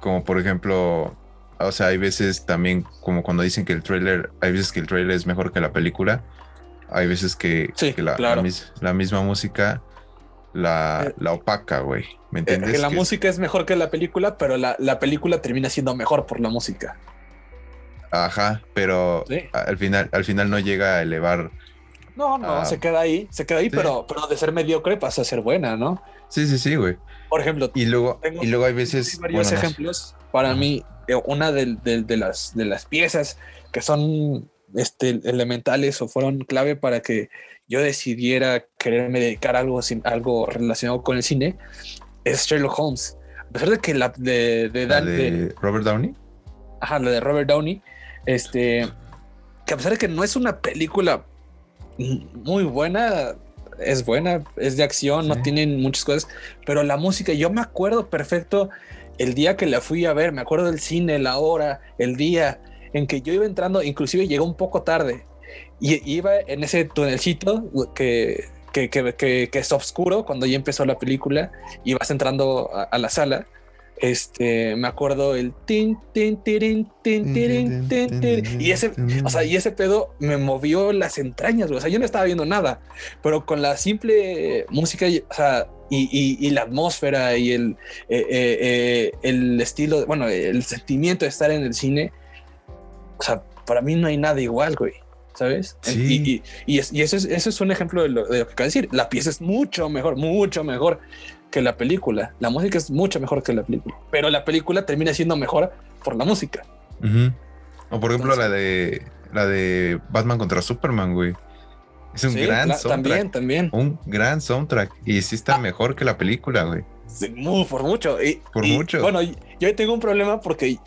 como 0.00 0.22
por 0.22 0.38
ejemplo, 0.38 1.16
o 1.58 1.72
sea, 1.72 1.88
hay 1.88 1.98
veces 1.98 2.46
también, 2.46 2.84
como 3.00 3.22
cuando 3.22 3.42
dicen 3.42 3.64
que 3.64 3.72
el 3.72 3.82
trailer, 3.82 4.30
hay 4.40 4.52
veces 4.52 4.72
que 4.72 4.80
el 4.80 4.86
trailer 4.86 5.12
es 5.12 5.26
mejor 5.26 5.52
que 5.52 5.60
la 5.60 5.72
película. 5.72 6.22
Hay 6.90 7.06
veces 7.06 7.34
que, 7.34 7.72
la, 7.96 8.92
misma 8.92 9.22
música 9.22 9.82
la, 10.52 11.06
eh, 11.08 11.14
la 11.18 11.32
opaca, 11.32 11.80
güey. 11.80 12.04
¿Me 12.30 12.40
eh, 12.40 12.42
entiendes? 12.42 12.72
que 12.72 12.78
la 12.78 12.90
música 12.90 13.28
es 13.28 13.38
mejor 13.38 13.66
que 13.66 13.76
la 13.76 13.90
película, 13.90 14.38
pero 14.38 14.56
la, 14.56 14.98
película 14.98 15.40
termina 15.40 15.68
siendo 15.70 15.94
mejor 15.94 16.26
por 16.26 16.40
la 16.40 16.48
música. 16.48 16.96
Ajá, 18.10 18.62
pero 18.74 19.24
al 19.52 19.76
final, 19.76 20.08
al 20.12 20.24
final 20.24 20.50
no 20.50 20.58
llega 20.58 20.96
a 20.96 21.02
elevar. 21.02 21.50
No, 22.14 22.38
no, 22.38 22.64
se 22.64 22.78
queda 22.78 23.00
ahí, 23.00 23.26
se 23.30 23.44
queda 23.44 23.58
ahí, 23.58 23.70
pero, 23.70 24.06
pero 24.06 24.28
de 24.28 24.36
ser 24.36 24.52
mediocre 24.52 24.96
pasa 24.96 25.22
a 25.22 25.24
ser 25.24 25.40
buena, 25.40 25.76
¿no? 25.76 26.00
Sí, 26.28 26.46
sí, 26.46 26.58
sí, 26.58 26.76
güey. 26.76 26.96
Por 27.28 27.40
ejemplo, 27.40 27.72
y 27.74 27.86
luego, 27.86 28.20
y 28.40 28.46
luego 28.46 28.66
hay 28.66 28.72
veces. 28.72 29.18
Varios 29.18 29.50
ejemplos. 29.50 30.14
Para 30.34 30.56
mí, 30.56 30.82
eh, 31.06 31.14
una 31.26 31.52
de, 31.52 31.76
las, 32.16 32.56
de 32.56 32.64
las 32.64 32.86
piezas 32.86 33.38
que 33.70 33.80
son 33.80 34.50
este, 34.74 35.20
elementales 35.22 36.02
o 36.02 36.08
fueron 36.08 36.40
clave 36.40 36.74
para 36.74 37.02
que 37.02 37.28
yo 37.68 37.80
decidiera 37.80 38.64
quererme 38.76 39.20
dedicar 39.20 39.54
a 39.54 39.60
algo, 39.60 39.78
algo 40.02 40.46
relacionado 40.46 41.04
con 41.04 41.18
el 41.18 41.22
cine 41.22 41.56
es 42.24 42.46
Sherlock 42.46 42.76
Holmes. 42.76 43.16
A 43.48 43.52
pesar 43.52 43.70
de 43.70 43.78
que 43.78 43.94
la 43.94 44.12
de, 44.16 44.70
de, 44.70 45.54
Robert 45.62 45.84
Downey. 45.84 46.16
Ajá, 46.80 46.98
la 46.98 47.12
de 47.12 47.20
Robert 47.20 47.48
Downey. 47.48 47.80
Este, 48.26 48.88
que 49.66 49.74
a 49.74 49.76
pesar 49.76 49.92
de 49.92 49.98
que 49.98 50.08
no 50.08 50.24
es 50.24 50.34
una 50.34 50.60
película 50.60 51.24
muy 51.96 52.64
buena, 52.64 53.36
es 53.78 54.04
buena, 54.04 54.42
es 54.56 54.76
de 54.76 54.82
acción, 54.82 55.28
no 55.28 55.40
tienen 55.42 55.80
muchas 55.80 56.04
cosas, 56.04 56.28
pero 56.66 56.82
la 56.82 56.96
música, 56.96 57.32
yo 57.32 57.50
me 57.50 57.60
acuerdo 57.60 58.10
perfecto 58.10 58.70
el 59.18 59.34
día 59.34 59.56
que 59.56 59.66
la 59.66 59.80
fui 59.80 60.04
a 60.06 60.12
ver, 60.12 60.32
me 60.32 60.40
acuerdo 60.40 60.66
del 60.66 60.80
cine, 60.80 61.18
la 61.18 61.38
hora, 61.38 61.80
el 61.98 62.16
día 62.16 62.60
en 62.92 63.06
que 63.06 63.20
yo 63.22 63.32
iba 63.32 63.44
entrando, 63.44 63.82
inclusive 63.82 64.26
llegó 64.28 64.44
un 64.44 64.54
poco 64.54 64.82
tarde 64.82 65.24
y 65.80 66.10
iba 66.10 66.38
en 66.38 66.64
ese 66.64 66.84
tunelcito 66.84 67.64
que, 67.94 68.44
que, 68.72 68.88
que, 68.88 69.48
que 69.50 69.58
es 69.58 69.72
oscuro 69.72 70.24
cuando 70.24 70.46
ya 70.46 70.56
empezó 70.56 70.84
la 70.84 70.98
película 70.98 71.52
y 71.84 71.94
vas 71.94 72.10
entrando 72.10 72.70
a, 72.72 72.96
la 72.98 73.08
sala. 73.08 73.46
Este, 73.96 74.74
me 74.76 74.88
acuerdo 74.88 75.36
el 75.36 75.52
tin, 75.66 75.98
tin, 76.12 76.42
tin, 76.42 76.90
tin, 77.02 77.38
tin, 77.38 77.88
tin, 77.88 78.60
y 78.60 78.72
ese, 78.72 78.92
o 79.24 79.30
sea, 79.30 79.44
y 79.44 79.54
ese 79.54 79.70
pedo 79.70 80.14
me 80.18 80.36
movió 80.36 80.92
las 80.92 81.16
entrañas, 81.18 81.70
o 81.70 81.80
sea, 81.80 81.88
yo 81.88 82.00
no 82.00 82.04
estaba 82.04 82.24
viendo 82.24 82.44
nada, 82.44 82.80
pero 83.22 83.46
con 83.46 83.62
la 83.62 83.76
simple 83.76 84.66
música, 84.68 85.06
o 85.30 85.34
sea, 85.34 85.68
y, 85.94 86.50
la 86.50 86.62
atmósfera 86.62 87.36
y 87.36 87.52
el, 87.52 87.76
eh, 88.08 88.26
eh, 88.28 88.58
eh, 88.60 89.12
el 89.22 89.60
estilo, 89.60 90.06
bueno, 90.06 90.28
el 90.28 90.62
sentimiento 90.62 91.24
de 91.24 91.28
estar 91.28 91.50
en 91.50 91.62
el 91.62 91.74
cine, 91.74 92.12
o 93.18 93.22
sea, 93.22 93.42
para 93.66 93.80
mí 93.80 93.94
no 93.94 94.08
hay 94.08 94.16
nada 94.16 94.40
igual, 94.40 94.74
güey. 94.76 94.92
¿Sabes? 95.34 95.76
Y, 95.88 96.42
y, 96.64 96.78
eso, 96.78 97.16
es, 97.16 97.24
eso 97.24 97.50
es 97.50 97.60
un 97.60 97.72
ejemplo 97.72 98.04
de 98.04 98.08
lo, 98.08 98.28
que 98.28 98.42
acabo 98.42 98.54
de 98.58 98.64
decir. 98.66 98.88
La 98.92 99.08
pieza 99.08 99.30
es 99.30 99.40
mucho 99.40 99.88
mejor, 99.88 100.14
mucho 100.14 100.62
mejor 100.62 101.00
que 101.50 101.60
la 101.60 101.76
película. 101.76 102.34
La 102.38 102.50
música 102.50 102.78
es 102.78 102.88
mucho 102.88 103.18
mejor 103.18 103.42
que 103.42 103.52
la 103.52 103.64
película. 103.64 103.96
Pero 104.12 104.30
la 104.30 104.44
película 104.44 104.86
termina 104.86 105.12
siendo 105.12 105.36
mejor 105.36 105.72
por 106.04 106.14
la 106.14 106.24
música. 106.24 106.64
O 107.90 107.98
por 107.98 108.12
ejemplo, 108.12 108.36
la 108.36 108.48
de 108.48 109.02
la 109.32 109.46
de 109.46 110.00
Batman 110.10 110.38
contra 110.38 110.62
Superman, 110.62 111.14
güey. 111.14 111.34
Es 112.14 112.24
un 112.24 112.34
gran 112.34 112.68
soundtrack. 112.68 112.90
También, 112.90 113.30
también. 113.30 113.70
Un 113.72 113.98
gran 114.06 114.40
soundtrack. 114.40 114.92
Y 115.04 115.22
sí 115.22 115.34
está 115.34 115.56
ah. 115.56 115.58
mejor 115.58 115.96
que 115.96 116.04
la 116.04 116.16
película, 116.16 116.64
güey. 116.64 116.84
muy, 117.34 117.64
por 117.64 117.82
mucho. 117.82 118.22
Y, 118.22 118.40
por 118.52 118.66
mucho. 118.66 119.00
Bueno, 119.02 119.20
yo 119.22 119.74
tengo 119.74 119.92
un 119.92 120.00
problema 120.00 120.40
porque, 120.40 120.78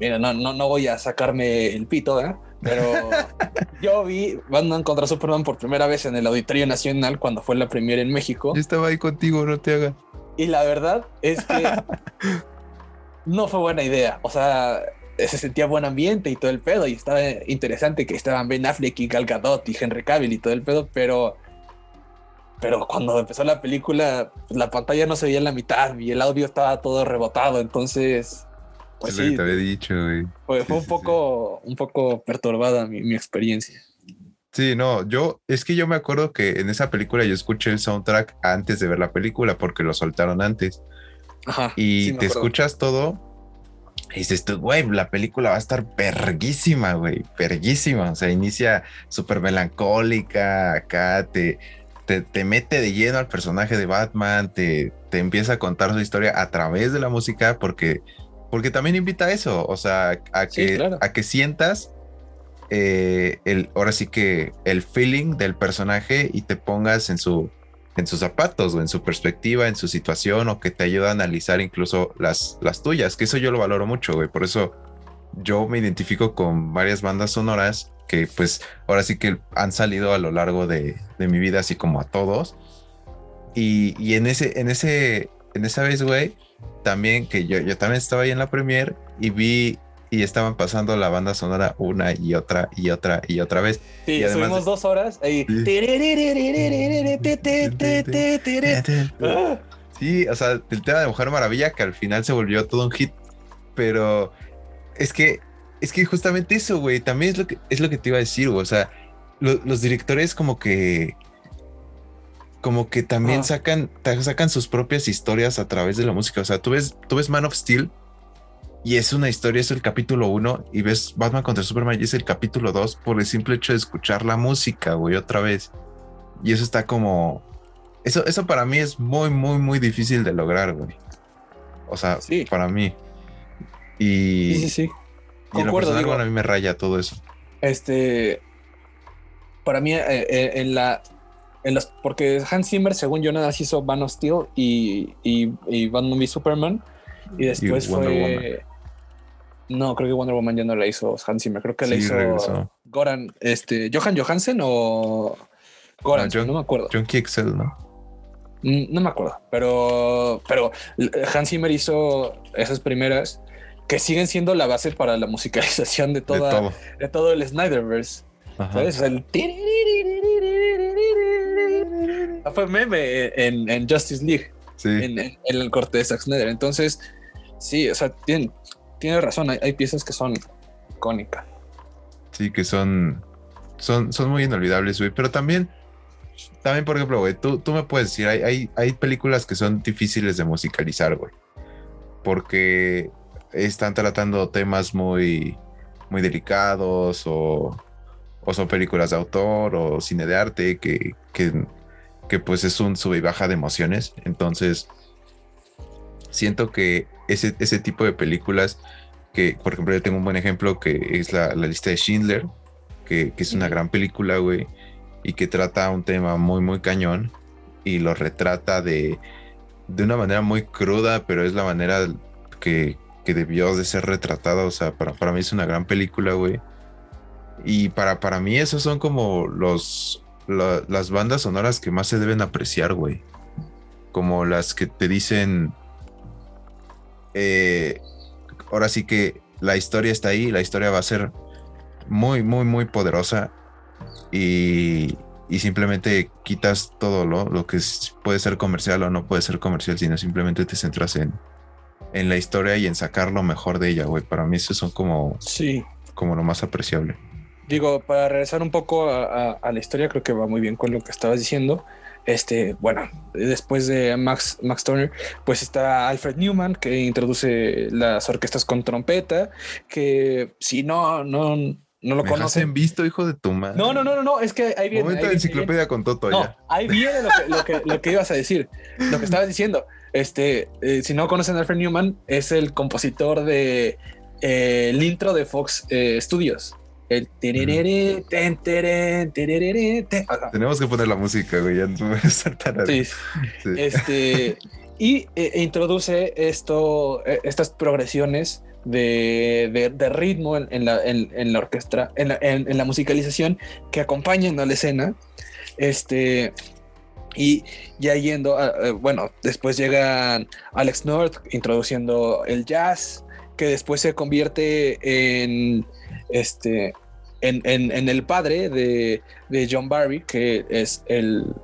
mira, 0.00 0.18
no, 0.18 0.32
no, 0.32 0.52
no 0.52 0.68
voy 0.68 0.88
a 0.88 0.98
sacarme 0.98 1.74
el 1.74 1.86
pito, 1.86 2.20
¿eh? 2.20 2.34
Pero 2.62 2.82
yo 3.82 4.04
vi 4.04 4.38
Batman 4.48 4.82
contra 4.82 5.06
Superman 5.06 5.44
por 5.44 5.58
primera 5.58 5.86
vez 5.86 6.06
en 6.06 6.16
el 6.16 6.26
Auditorio 6.26 6.66
Nacional 6.66 7.18
cuando 7.18 7.42
fue 7.42 7.56
la 7.56 7.68
primera 7.68 8.02
en 8.02 8.12
México. 8.12 8.52
Yo 8.54 8.60
estaba 8.60 8.88
ahí 8.88 8.98
contigo, 8.98 9.44
no 9.44 9.60
te 9.60 9.74
hagas. 9.74 9.94
Y 10.36 10.46
la 10.46 10.64
verdad 10.64 11.06
es 11.22 11.44
que 11.44 11.70
no 13.26 13.48
fue 13.48 13.60
buena 13.60 13.82
idea. 13.82 14.18
O 14.22 14.30
sea, 14.30 14.80
se 15.26 15.38
sentía 15.38 15.66
buen 15.66 15.84
ambiente 15.84 16.30
y 16.30 16.36
todo 16.36 16.50
el 16.50 16.60
pedo 16.60 16.86
y 16.86 16.92
estaba 16.92 17.20
interesante 17.46 18.06
que 18.06 18.14
estaban 18.14 18.46
Ben 18.46 18.66
Affleck 18.66 19.00
y 19.00 19.08
Gal 19.08 19.26
Gadot 19.26 19.68
y 19.68 19.76
Henry 19.78 20.04
Cavill 20.04 20.32
y 20.32 20.38
todo 20.38 20.52
el 20.52 20.62
pedo, 20.62 20.88
pero 20.92 21.36
pero 22.60 22.86
cuando 22.86 23.18
empezó 23.18 23.44
la 23.44 23.60
película 23.60 24.32
pues, 24.46 24.58
la 24.58 24.70
pantalla 24.70 25.06
no 25.06 25.16
se 25.16 25.26
veía 25.26 25.38
en 25.38 25.44
la 25.44 25.52
mitad 25.52 25.98
y 25.98 26.12
el 26.12 26.22
audio 26.22 26.46
estaba 26.46 26.80
todo 26.80 27.04
rebotado, 27.04 27.60
entonces 27.60 28.46
pues 29.00 29.14
sí, 29.14 29.34
te 29.34 29.42
había 29.42 29.54
dicho, 29.54 29.94
Fue, 30.46 30.64
un 30.68 30.86
poco 30.86 31.60
un 31.64 31.74
poco 31.74 32.22
perturbada 32.24 32.86
mi, 32.86 33.00
mi 33.00 33.14
experiencia. 33.14 33.80
Sí, 34.52 34.74
no, 34.74 35.06
yo 35.08 35.40
es 35.46 35.64
que 35.64 35.76
yo 35.76 35.86
me 35.86 35.96
acuerdo 35.96 36.32
que 36.32 36.60
en 36.60 36.68
esa 36.68 36.90
película 36.90 37.24
yo 37.24 37.34
escuché 37.34 37.70
el 37.70 37.78
soundtrack 37.78 38.36
antes 38.42 38.80
de 38.80 38.88
ver 38.88 38.98
la 38.98 39.12
película 39.12 39.58
porque 39.58 39.82
lo 39.82 39.94
soltaron 39.94 40.42
antes. 40.42 40.82
Ajá, 41.46 41.72
y 41.76 42.12
te 42.14 42.26
escuchas 42.26 42.76
todo 42.76 43.27
y 44.14 44.20
dices 44.20 44.44
tú, 44.44 44.58
güey, 44.58 44.88
la 44.88 45.10
película 45.10 45.50
va 45.50 45.56
a 45.56 45.58
estar 45.58 45.84
perguísima, 45.84 46.94
güey, 46.94 47.24
perguísima. 47.36 48.10
O 48.10 48.14
sea, 48.14 48.30
inicia 48.30 48.84
súper 49.08 49.40
melancólica, 49.40 50.74
acá 50.74 51.28
te, 51.30 51.58
te, 52.06 52.44
mete 52.44 52.80
de 52.80 52.92
lleno 52.92 53.18
al 53.18 53.28
personaje 53.28 53.76
de 53.76 53.86
Batman, 53.86 54.52
te, 54.52 54.92
te 55.10 55.18
empieza 55.18 55.54
a 55.54 55.58
contar 55.58 55.92
su 55.92 56.00
historia 56.00 56.40
a 56.40 56.50
través 56.50 56.92
de 56.92 57.00
la 57.00 57.10
música, 57.10 57.58
porque, 57.58 58.00
porque 58.50 58.70
también 58.70 58.96
invita 58.96 59.26
a 59.26 59.32
eso, 59.32 59.66
o 59.66 59.76
sea, 59.76 60.22
a 60.32 60.46
que, 60.46 60.96
a 61.00 61.12
que 61.12 61.22
sientas 61.22 61.90
eh, 62.70 63.40
el, 63.44 63.70
ahora 63.74 63.92
sí 63.92 64.06
que 64.06 64.52
el 64.64 64.82
feeling 64.82 65.36
del 65.36 65.54
personaje 65.54 66.30
y 66.32 66.42
te 66.42 66.56
pongas 66.56 67.10
en 67.10 67.18
su, 67.18 67.50
en 67.98 68.06
sus 68.06 68.20
zapatos 68.20 68.74
o 68.74 68.80
en 68.80 68.88
su 68.88 69.02
perspectiva, 69.02 69.66
en 69.66 69.74
su 69.74 69.88
situación 69.88 70.48
o 70.48 70.60
que 70.60 70.70
te 70.70 70.84
ayuda 70.84 71.08
a 71.08 71.12
analizar 71.12 71.60
incluso 71.60 72.14
las, 72.16 72.56
las 72.62 72.82
tuyas, 72.82 73.16
que 73.16 73.24
eso 73.24 73.38
yo 73.38 73.50
lo 73.50 73.58
valoro 73.58 73.86
mucho, 73.86 74.14
güey. 74.14 74.28
Por 74.28 74.44
eso 74.44 74.72
yo 75.34 75.68
me 75.68 75.78
identifico 75.78 76.34
con 76.34 76.72
varias 76.72 77.02
bandas 77.02 77.32
sonoras 77.32 77.92
que 78.06 78.28
pues 78.28 78.62
ahora 78.86 79.02
sí 79.02 79.18
que 79.18 79.38
han 79.54 79.72
salido 79.72 80.14
a 80.14 80.18
lo 80.18 80.30
largo 80.30 80.68
de, 80.68 80.96
mi 81.18 81.38
vida, 81.40 81.58
así 81.58 81.74
como 81.74 82.00
a 82.00 82.04
todos. 82.04 82.56
Y, 83.54 84.14
en 84.14 84.28
ese, 84.28 84.60
en 84.60 84.70
ese, 84.70 85.30
en 85.54 85.64
esa 85.64 85.82
vez, 85.82 86.02
güey, 86.02 86.36
también 86.84 87.26
que 87.26 87.48
yo, 87.48 87.58
yo 87.58 87.76
también 87.76 87.98
estaba 87.98 88.22
ahí 88.22 88.30
en 88.30 88.38
la 88.38 88.48
premier 88.48 88.94
y 89.18 89.30
vi 89.30 89.78
y 90.10 90.22
estaban 90.22 90.56
pasando 90.56 90.96
la 90.96 91.08
banda 91.10 91.34
sonora 91.34 91.74
una 91.78 92.12
y 92.14 92.34
otra 92.34 92.70
y 92.76 92.90
otra 92.90 93.20
y 93.28 93.40
otra 93.40 93.60
vez. 93.60 93.80
Sí, 94.06 94.12
y 94.12 94.24
además 94.24 94.64
dos 94.64 94.84
horas. 94.84 95.20
Sí, 99.98 100.26
o 100.28 100.34
sea, 100.36 100.52
el 100.70 100.82
tema 100.82 101.00
de 101.00 101.06
Mujer 101.08 101.30
Maravilla 101.30 101.70
que 101.70 101.82
al 101.82 101.92
final 101.94 102.24
se 102.24 102.32
volvió 102.32 102.66
todo 102.66 102.84
un 102.86 102.92
hit, 102.92 103.12
pero 103.74 104.32
es 104.96 105.12
que 105.12 105.40
es 105.80 105.92
que 105.92 106.04
justamente 106.04 106.54
eso, 106.56 106.78
güey, 106.78 107.00
también 107.00 107.32
es 107.32 107.38
lo 107.38 107.46
que 107.46 107.58
es 107.70 107.80
lo 107.80 107.90
que 107.90 107.98
te 107.98 108.08
iba 108.10 108.16
a 108.16 108.20
decir, 108.20 108.48
güey, 108.48 108.62
o 108.62 108.66
sea, 108.66 108.90
los 109.40 109.80
directores 109.80 110.34
como 110.34 110.58
que 110.58 111.14
como 112.60 112.88
que 112.90 113.02
también 113.04 113.40
Ah. 113.40 113.44
sacan, 113.44 113.88
sacan 114.20 114.48
sus 114.50 114.66
propias 114.66 115.06
historias 115.06 115.58
a 115.60 115.68
través 115.68 115.96
de 115.96 116.04
la 116.04 116.12
música. 116.12 116.40
O 116.40 116.44
sea, 116.44 116.58
tú 116.58 116.70
ves, 116.70 116.96
tú 117.08 117.16
ves 117.16 117.28
Man 117.28 117.44
of 117.44 117.54
Steel 117.54 117.88
y 118.84 118.96
es 118.96 119.12
una 119.12 119.28
historia, 119.28 119.60
es 119.60 119.70
el 119.70 119.82
capítulo 119.82 120.28
uno, 120.28 120.64
y 120.72 120.82
ves 120.82 121.14
Batman 121.16 121.42
contra 121.42 121.64
Superman 121.64 121.98
y 122.00 122.04
es 122.04 122.14
el 122.14 122.24
capítulo 122.24 122.72
dos 122.72 122.96
por 122.96 123.18
el 123.18 123.26
simple 123.26 123.56
hecho 123.56 123.72
de 123.72 123.78
escuchar 123.78 124.24
la 124.24 124.36
música, 124.36 124.94
güey, 124.94 125.16
otra 125.16 125.40
vez. 125.40 125.72
Y 126.42 126.52
eso 126.52 126.62
está 126.64 126.86
como. 126.86 127.42
Eso, 128.04 128.24
eso 128.26 128.46
para 128.46 128.64
mí 128.64 128.78
es 128.78 128.98
muy, 129.00 129.30
muy, 129.30 129.58
muy 129.58 129.78
difícil 129.80 130.24
de 130.24 130.32
lograr, 130.32 130.72
güey. 130.74 130.96
O 131.88 131.96
sea, 131.96 132.20
Sí. 132.20 132.44
para 132.48 132.68
mí. 132.68 132.94
Y, 133.98 134.54
Sí, 134.54 134.60
sí, 134.60 134.68
sí. 134.68 134.82
y 134.82 134.88
Concuerdo, 135.50 135.74
personal, 135.76 135.98
digo, 135.98 136.10
bueno, 136.10 136.22
a 136.22 136.26
mí 136.26 136.32
me 136.32 136.42
raya 136.42 136.76
todo 136.76 136.98
eso. 136.98 137.16
Este, 137.60 138.40
para 139.64 139.80
mí, 139.80 139.92
eh, 139.92 140.02
eh, 140.06 140.52
en 140.54 140.74
la, 140.74 141.02
en 141.64 141.74
las, 141.74 141.92
porque 142.02 142.42
Hans 142.48 142.70
Zimmer, 142.70 142.94
según 142.94 143.22
yo, 143.22 143.32
nada 143.32 143.46
más 143.46 143.60
hizo 143.60 143.82
Man 143.82 144.02
of 144.02 144.12
Steel 144.12 144.46
y, 144.54 145.14
y, 145.24 145.52
y 145.66 145.88
Batman 145.88 146.18
v 146.18 146.26
Superman, 146.28 146.82
y 147.36 147.46
después 147.46 147.88
fue. 147.88 148.64
No, 149.68 149.94
creo 149.94 150.08
que 150.08 150.12
Wonder 150.14 150.34
Woman 150.34 150.56
ya 150.56 150.64
no 150.64 150.74
la 150.76 150.86
hizo 150.86 151.16
Hans 151.26 151.42
Zimmer, 151.42 151.62
creo 151.62 151.76
que 151.76 151.86
la 151.86 151.96
Sí, 151.96 152.02
hizo 152.02 152.14
regresó. 152.14 152.70
Goran, 152.86 153.32
este, 153.40 153.90
Johan 153.92 154.16
Johansen 154.16 154.58
o 154.62 155.36
Goran, 156.02 156.26
No, 156.28 156.32
John- 156.32 156.46
no 156.46 156.52
me 156.54 156.60
acuerdo. 156.60 156.88
Junkie 156.92 157.18
Excel, 157.18 157.56
¿no? 157.56 157.76
Mm, 158.62 158.86
No 158.92 159.00
me 159.00 159.08
acuerdo, 159.10 159.40
pero, 159.50 160.42
pero 160.48 160.72
Hans 161.34 161.50
Zimmer 161.50 161.70
hizo 161.70 162.34
esas 162.54 162.80
primeras 162.80 163.40
que 163.88 163.98
siguen 163.98 164.26
siendo 164.26 164.54
la 164.54 164.66
base 164.66 164.90
para 164.92 165.16
la 165.16 165.26
musicalización 165.26 166.12
de, 166.12 166.20
De 166.20 166.26
toda, 166.26 166.50
todo. 166.50 166.72
de 166.98 167.08
todo 167.08 167.32
el 167.32 167.46
Snyderverse. 167.46 168.22
Ajá. 168.58 168.72
¿Sabes? 168.72 169.00
El 169.00 169.24
fue 172.54 172.66
meme 172.66 173.26
en, 173.36 173.68
en 173.68 173.88
Justice 173.88 174.24
League, 174.24 174.50
Sí. 174.76 174.88
en, 174.88 175.18
en 175.18 175.36
el 175.44 175.70
corte 175.70 175.98
de 175.98 176.04
Zack 176.04 176.20
Snyder. 176.20 176.48
Entonces, 176.48 177.00
sí, 177.58 177.88
o 177.90 177.94
sea, 177.94 178.10
tiene, 178.24 178.50
tiene 178.98 179.20
razón. 179.20 179.50
Hay, 179.50 179.72
piezas 179.72 180.04
que 180.04 180.12
son 180.12 180.34
icónicas. 180.90 181.44
Sí, 182.32 182.50
que 182.50 182.64
son, 182.64 183.24
son, 183.76 184.12
son 184.12 184.30
muy 184.30 184.44
inolvidables, 184.44 184.98
güey. 184.98 185.10
Pero 185.10 185.30
también, 185.30 185.68
también, 186.62 186.84
por 186.84 186.96
ejemplo, 186.96 187.20
güey, 187.20 187.34
tú, 187.34 187.58
tú 187.58 187.72
me 187.72 187.82
puedes 187.82 188.08
decir, 188.08 188.28
hay, 188.28 188.42
hay, 188.42 188.70
hay 188.76 188.92
películas 188.92 189.46
que 189.46 189.54
son 189.54 189.82
difíciles 189.82 190.36
de 190.36 190.44
musicalizar, 190.44 191.16
güey. 191.16 191.32
Porque 192.22 193.10
están 193.52 193.94
tratando 193.94 194.48
temas 194.50 194.94
muy, 194.94 195.56
muy 196.10 196.22
delicados 196.22 197.22
o, 197.26 197.76
o 198.42 198.54
son 198.54 198.68
películas 198.68 199.10
de 199.10 199.16
autor 199.16 199.74
o 199.74 200.00
cine 200.00 200.26
de 200.26 200.36
arte 200.36 200.78
que, 200.78 201.14
que, 201.32 201.64
que 202.28 202.38
pues 202.38 202.64
es 202.64 202.80
un 202.80 202.96
sube 202.96 203.18
y 203.18 203.20
baja 203.20 203.48
de 203.48 203.54
emociones. 203.54 204.14
Entonces, 204.24 204.88
siento 206.30 206.70
que 206.70 207.06
ese, 207.28 207.54
ese 207.58 207.78
tipo 207.78 208.04
de 208.04 208.12
películas 208.12 208.80
que, 209.32 209.56
por 209.62 209.74
ejemplo, 209.74 209.94
yo 209.94 210.02
tengo 210.02 210.16
un 210.18 210.24
buen 210.24 210.36
ejemplo 210.36 210.80
que 210.80 210.98
es 211.12 211.32
la, 211.32 211.54
la 211.54 211.66
lista 211.66 211.90
de 211.90 211.96
Schindler, 211.96 212.46
que, 213.04 213.32
que 213.36 213.42
es 213.42 213.52
una 213.52 213.68
gran 213.68 213.88
película, 213.88 214.38
güey, 214.38 214.66
y 215.22 215.34
que 215.34 215.46
trata 215.46 215.90
un 215.90 216.02
tema 216.02 216.36
muy, 216.36 216.60
muy 216.60 216.80
cañón 216.80 217.30
y 217.84 217.98
lo 218.00 218.14
retrata 218.14 218.82
de, 218.82 219.18
de 219.86 220.02
una 220.02 220.16
manera 220.16 220.40
muy 220.42 220.62
cruda, 220.64 221.26
pero 221.26 221.44
es 221.44 221.52
la 221.54 221.64
manera 221.64 222.06
que, 222.60 222.98
que 223.24 223.34
debió 223.34 223.74
de 223.76 223.84
ser 223.84 224.06
retratada. 224.06 224.64
O 224.64 224.70
sea, 224.70 224.92
para, 224.96 225.12
para 225.12 225.32
mí 225.32 225.40
es 225.40 225.52
una 225.52 225.66
gran 225.66 225.84
película, 225.86 226.32
güey. 226.34 226.60
Y 227.64 227.88
para, 227.90 228.20
para 228.20 228.40
mí 228.40 228.56
esos 228.56 228.82
son 228.82 228.98
como 228.98 229.46
los, 229.48 230.24
la- 230.46 230.82
las 230.88 231.10
bandas 231.10 231.42
sonoras 231.42 231.80
que 231.80 231.90
más 231.90 232.06
se 232.06 232.18
deben 232.18 232.40
apreciar, 232.42 232.94
güey. 232.94 233.22
Como 234.12 234.44
las 234.44 234.74
que 234.74 234.86
te 234.86 235.08
dicen, 235.08 235.72
eh, 237.34 238.00
ahora 238.72 238.88
sí 238.88 239.04
que 239.04 239.40
la 239.60 239.76
historia 239.76 240.12
está 240.12 240.28
ahí, 240.30 240.50
la 240.50 240.60
historia 240.60 240.90
va 240.90 240.98
a 240.98 241.02
ser 241.02 241.30
muy, 242.08 242.42
muy, 242.42 242.64
muy 242.64 242.84
poderosa 242.86 243.50
y, 244.30 245.16
y 245.48 245.58
simplemente 245.58 246.30
quitas 246.44 246.92
todo 246.98 247.26
lo, 247.26 247.46
lo 247.46 247.66
que 247.66 247.78
es- 247.78 248.14
puede 248.22 248.38
ser 248.38 248.56
comercial 248.58 249.02
o 249.02 249.10
no 249.10 249.26
puede 249.26 249.42
ser 249.42 249.58
comercial, 249.58 249.98
sino 249.98 250.16
simplemente 250.18 250.64
te 250.64 250.76
centras 250.76 251.16
en, 251.16 251.32
en 252.12 252.28
la 252.28 252.36
historia 252.36 252.76
y 252.76 252.86
en 252.86 252.94
sacar 252.94 253.32
lo 253.32 253.42
mejor 253.42 253.78
de 253.78 253.90
ella, 253.90 254.04
güey. 254.04 254.22
Para 254.22 254.44
mí 254.44 254.56
eso 254.56 254.74
son 254.74 254.90
como, 254.90 255.36
Sí. 255.40 255.84
como 256.14 256.34
lo 256.36 256.42
más 256.42 256.62
apreciable. 256.62 257.16
Digo, 257.68 258.00
para 258.00 258.28
regresar 258.28 258.62
un 258.62 258.70
poco 258.70 259.10
a, 259.10 259.24
a- 259.24 259.52
a 259.60 259.72
la 259.72 259.78
historia, 259.78 260.08
creo 260.08 260.22
que 260.22 260.32
va 260.32 260.46
muy 260.46 260.60
bien 260.60 260.76
con 260.76 260.90
lo 260.90 261.00
que 261.00 261.10
estabas 261.10 261.38
diciendo. 261.38 261.84
Este, 262.28 262.76
bueno, 262.78 263.08
después 263.32 263.86
de 263.86 264.14
Max, 264.18 264.58
Max 264.60 264.84
Turner, 264.84 265.10
pues 265.46 265.62
está 265.62 266.10
Alfred 266.10 266.36
Newman, 266.36 266.74
que 266.74 267.00
introduce 267.00 267.88
las 267.90 268.28
orquestas 268.28 268.66
con 268.66 268.82
trompeta, 268.82 269.48
que 269.88 270.54
si 270.60 270.82
no, 270.82 271.24
no, 271.24 271.56
no 271.56 271.76
lo 272.02 272.16
¿Me 272.16 272.22
dejas 272.24 272.30
conocen. 272.32 272.62
en 272.64 272.74
visto, 272.74 273.06
hijo 273.06 273.26
de 273.26 273.32
tu 273.32 273.52
madre? 273.52 273.78
No, 273.78 273.94
no, 273.94 274.04
no, 274.04 274.14
no, 274.14 274.22
no, 274.22 274.40
es 274.40 274.52
que 274.52 274.74
ahí 274.76 274.90
viene. 274.90 275.04
Momento 275.04 275.24
ahí 275.24 275.30
de 275.30 275.36
viene, 275.36 275.36
enciclopedia 275.36 275.88
con 275.88 276.04
Toto 276.04 276.28
No, 276.28 276.42
ya. 276.42 276.58
ahí 276.68 276.86
viene 276.86 277.22
lo 277.22 277.30
que, 277.30 277.48
lo, 277.48 277.64
que, 277.64 277.82
lo 277.86 278.02
que 278.02 278.12
ibas 278.12 278.30
a 278.30 278.34
decir, 278.34 278.68
lo 278.98 279.18
que 279.18 279.24
estabas 279.24 279.48
diciendo. 279.48 279.86
Este, 280.12 280.68
eh, 280.82 281.02
si 281.02 281.14
no 281.14 281.28
conocen 281.28 281.56
a 281.56 281.60
Alfred 281.60 281.78
Newman, 281.78 282.18
es 282.26 282.52
el 282.52 282.74
compositor 282.74 283.42
de 283.44 283.96
eh, 284.42 284.90
el 284.90 285.02
intro 285.02 285.32
de 285.32 285.46
Fox 285.46 285.86
eh, 285.88 286.18
Studios. 286.20 286.74
El 287.08 287.26
tererere, 287.40 288.22
ten, 288.28 288.56
teren, 288.56 289.32
tererere, 289.32 290.02
ten. 290.08 290.24
Ajá. 290.28 290.50
Tenemos 290.50 290.78
que 290.78 290.86
poner 290.86 291.08
la 291.08 291.16
música, 291.16 291.58
güey. 291.60 291.76
Ya 291.76 291.86
no 291.86 292.14
estar 292.16 292.56
tan 292.58 292.86
Sí, 292.86 293.04
Sí. 293.62 293.68
este 293.76 294.58
y 294.98 295.26
eh, 295.36 295.52
introduce 295.54 296.34
esto, 296.36 297.24
eh, 297.24 297.38
estas 297.44 297.70
progresiones 297.70 298.62
de, 298.84 299.70
de- 299.72 299.90
de 299.90 300.08
ritmo 300.08 300.56
en, 300.56 300.66
en 300.70 300.84
la, 300.84 301.02
en- 301.04 301.30
en 301.34 301.52
la 301.52 301.60
orquesta, 301.60 302.10
en 302.16 302.28
la, 302.28 302.38
en- 302.42 302.70
en 302.70 302.76
la 302.76 302.84
musicalización 302.84 303.58
que 303.92 304.00
acompañan 304.00 304.58
a 304.60 304.66
la 304.66 304.72
escena. 304.74 305.14
Este 305.76 306.52
y 307.36 307.62
ya 308.00 308.14
yendo, 308.16 308.58
a- 308.58 308.74
eh, 308.88 308.90
bueno, 308.90 309.30
después 309.42 309.76
llegan 309.76 310.48
Alex 310.72 311.04
North 311.04 311.36
introduciendo 311.52 312.44
el 312.46 312.64
jazz, 312.64 313.24
que 313.56 313.66
después 313.66 314.00
se 314.00 314.14
convierte 314.14 314.98
en 315.44 315.86
este 316.30 316.92
en, 317.40 317.60
en- 317.64 317.92
en 317.92 318.08
el 318.08 318.24
padre 318.24 318.68
de, 318.68 319.22
de 319.48 319.68
John 319.70 319.88
Barry, 319.88 320.20
que 320.22 320.64
es 320.68 321.02
el 321.06 321.54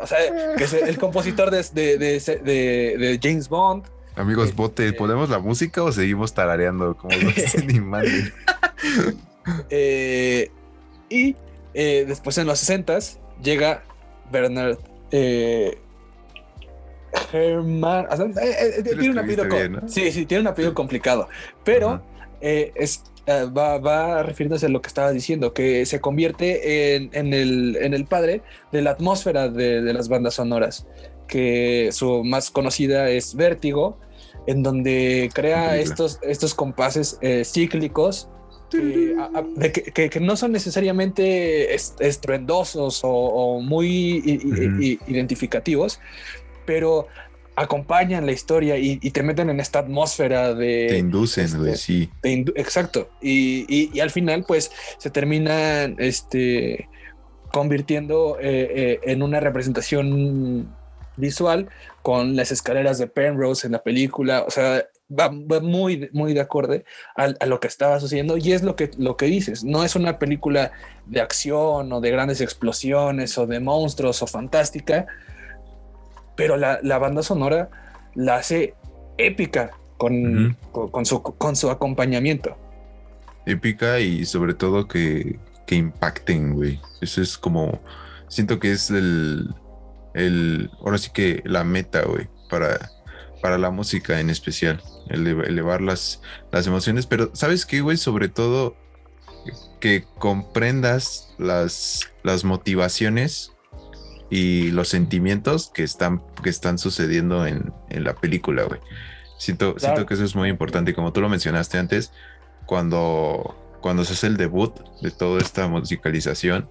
o 0.00 0.06
sea, 0.06 0.18
que 0.56 0.64
es 0.64 0.72
el 0.72 0.98
compositor 0.98 1.50
de, 1.50 1.62
de- 1.72 1.96
de- 1.98 3.20
James 3.22 3.48
Bond. 3.48 3.84
Amigos, 4.16 4.54
bote, 4.54 4.92
¿ponemos 4.92 5.30
la 5.30 5.38
música 5.38 5.82
o 5.82 5.90
seguimos 5.92 6.34
tarareando 6.34 6.96
como 6.96 7.16
los 7.16 7.54
animales? 7.54 8.32
Y 11.08 11.36
después 12.06 12.36
en 12.38 12.46
los 12.46 12.58
60 12.58 12.98
llega 13.42 13.82
Bernard 14.30 14.78
O 18.10 18.16
sea, 18.16 18.26
eh, 18.26 18.30
eh, 18.78 18.82
tiene 18.82 19.10
un 19.10 19.18
apellido. 19.18 19.44
Sí, 19.88 20.12
sí, 20.12 20.26
tiene 20.26 20.40
un 20.42 20.46
apellido 20.48 20.74
complicado. 20.74 21.28
Pero 21.64 22.02
eh, 22.40 22.72
es, 22.74 23.04
va, 23.28 23.78
va 23.78 24.22
refiriéndose 24.22 24.66
a 24.66 24.68
lo 24.68 24.80
que 24.82 24.88
estabas 24.88 25.12
diciendo, 25.14 25.52
que 25.52 25.84
se 25.86 26.00
convierte 26.00 26.94
en, 26.96 27.10
en 27.12 27.32
el, 27.34 27.76
en 27.80 27.94
el 27.94 28.04
padre 28.06 28.42
de 28.72 28.82
la 28.82 28.90
atmósfera 28.92 29.48
de, 29.48 29.82
de 29.82 29.92
las 29.92 30.08
bandas 30.08 30.34
sonoras, 30.34 30.86
que 31.28 31.90
su 31.92 32.24
más 32.24 32.50
conocida 32.50 33.08
es 33.10 33.34
Vértigo, 33.34 33.98
en 34.46 34.62
donde 34.62 35.30
crea 35.32 35.76
estos, 35.76 36.18
estos 36.22 36.54
compases 36.54 37.18
cíclicos 37.44 38.28
que, 38.70 39.14
a- 39.18 39.38
a- 39.38 39.44
de 39.54 39.70
que, 39.70 39.82
que- 39.82 40.10
que 40.10 40.18
no 40.18 40.34
son 40.34 40.50
necesariamente 40.50 41.74
est- 41.74 42.00
estruendosos 42.00 43.04
o, 43.04 43.08
o 43.10 43.60
muy 43.60 43.86
i- 44.24 44.40
i- 44.80 44.98
identificativos, 45.06 46.00
pero 46.64 47.06
acompañan 47.54 48.24
la 48.24 48.32
historia 48.32 48.78
y, 48.78 48.98
y 49.02 49.10
te 49.10 49.22
meten 49.22 49.50
en 49.50 49.60
esta 49.60 49.80
atmósfera 49.80 50.54
de... 50.54 50.86
Te 50.88 50.98
inducen, 50.98 51.44
este, 51.44 51.58
güey, 51.58 51.76
sí. 51.76 52.10
indu- 52.22 52.54
exacto. 52.56 53.10
Y, 53.20 53.66
y- 53.68 53.90
y 53.92 54.00
al 54.00 54.10
final, 54.10 54.44
pues, 54.48 54.70
se 54.98 55.10
terminan 55.10 55.96
este, 55.98 56.88
convirtiendo 57.52 58.38
eh, 58.40 58.70
eh, 58.74 59.00
en 59.04 59.22
una 59.22 59.38
representación 59.40 60.74
visual 61.16 61.68
con 62.00 62.36
las 62.36 62.50
escaleras 62.52 62.96
de 62.98 63.06
Penrose 63.06 63.66
en 63.66 63.72
la 63.74 63.82
película. 63.82 64.44
O 64.46 64.50
sea, 64.50 64.86
va, 65.10 65.28
va 65.28 65.60
muy, 65.60 66.08
muy 66.14 66.32
de 66.32 66.40
acorde 66.40 66.86
al- 67.14 67.36
a, 67.38 67.44
lo 67.44 67.60
que 67.60 67.68
estaba 67.68 68.00
sucediendo. 68.00 68.38
Y 68.38 68.52
es 68.52 68.62
lo 68.62 68.76
que, 68.76 68.90
lo 68.96 69.18
que 69.18 69.26
dices. 69.26 69.62
No 69.62 69.84
es 69.84 69.94
una 69.94 70.18
película 70.18 70.72
de 71.04 71.20
acción 71.20 71.92
o 71.92 72.00
de 72.00 72.10
grandes 72.10 72.40
explosiones 72.40 73.36
o 73.36 73.46
de 73.46 73.60
monstruos 73.60 74.22
o 74.22 74.26
fantástica, 74.26 75.06
pero 76.36 76.56
la, 76.56 76.78
la 76.82 76.98
banda 76.98 77.22
sonora 77.22 77.70
la 78.14 78.36
hace 78.36 78.74
épica 79.18 79.72
con, 79.96 80.56
con 80.72 81.06
su, 81.06 81.22
con 81.22 81.56
su 81.56 81.70
acompañamiento. 81.70 82.56
Épica 83.46 84.00
y 84.00 84.24
sobre 84.24 84.54
todo 84.54 84.88
que, 84.88 85.38
que 85.66 85.76
impacten, 85.76 86.54
güey. 86.54 86.80
Eso 87.00 87.22
es 87.22 87.38
como, 87.38 87.80
siento 88.28 88.58
que 88.58 88.72
es 88.72 88.90
el, 88.90 89.54
el, 90.14 90.70
ahora 90.80 90.98
sí 90.98 91.10
que 91.12 91.42
la 91.44 91.64
meta, 91.64 92.02
güey, 92.02 92.28
para, 92.50 92.90
para 93.40 93.58
la 93.58 93.70
música 93.70 94.20
en 94.20 94.30
especial, 94.30 94.82
elevar 95.08 95.80
las, 95.80 96.22
las 96.50 96.66
emociones, 96.66 97.06
pero 97.06 97.30
¿sabes 97.34 97.66
qué, 97.66 97.80
güey? 97.80 97.96
Sobre 97.96 98.28
todo 98.28 98.76
que 99.80 100.04
comprendas 100.18 101.34
las, 101.38 102.12
las 102.22 102.44
motivaciones 102.44 103.52
y 104.32 104.70
los 104.70 104.88
sentimientos 104.88 105.70
que 105.74 105.82
están, 105.82 106.22
que 106.42 106.48
están 106.48 106.78
sucediendo 106.78 107.46
en, 107.46 107.70
en 107.90 108.02
la 108.02 108.14
película, 108.14 108.62
güey. 108.62 108.80
Siento, 109.36 109.78
siento 109.78 110.06
que 110.06 110.14
eso 110.14 110.24
es 110.24 110.34
muy 110.34 110.48
importante. 110.48 110.92
Y 110.92 110.94
como 110.94 111.12
tú 111.12 111.20
lo 111.20 111.28
mencionaste 111.28 111.76
antes, 111.76 112.12
cuando, 112.64 113.54
cuando 113.82 114.06
se 114.06 114.14
hace 114.14 114.28
el 114.28 114.38
debut 114.38 114.74
de 115.02 115.10
toda 115.10 115.38
esta 115.38 115.68
musicalización, 115.68 116.70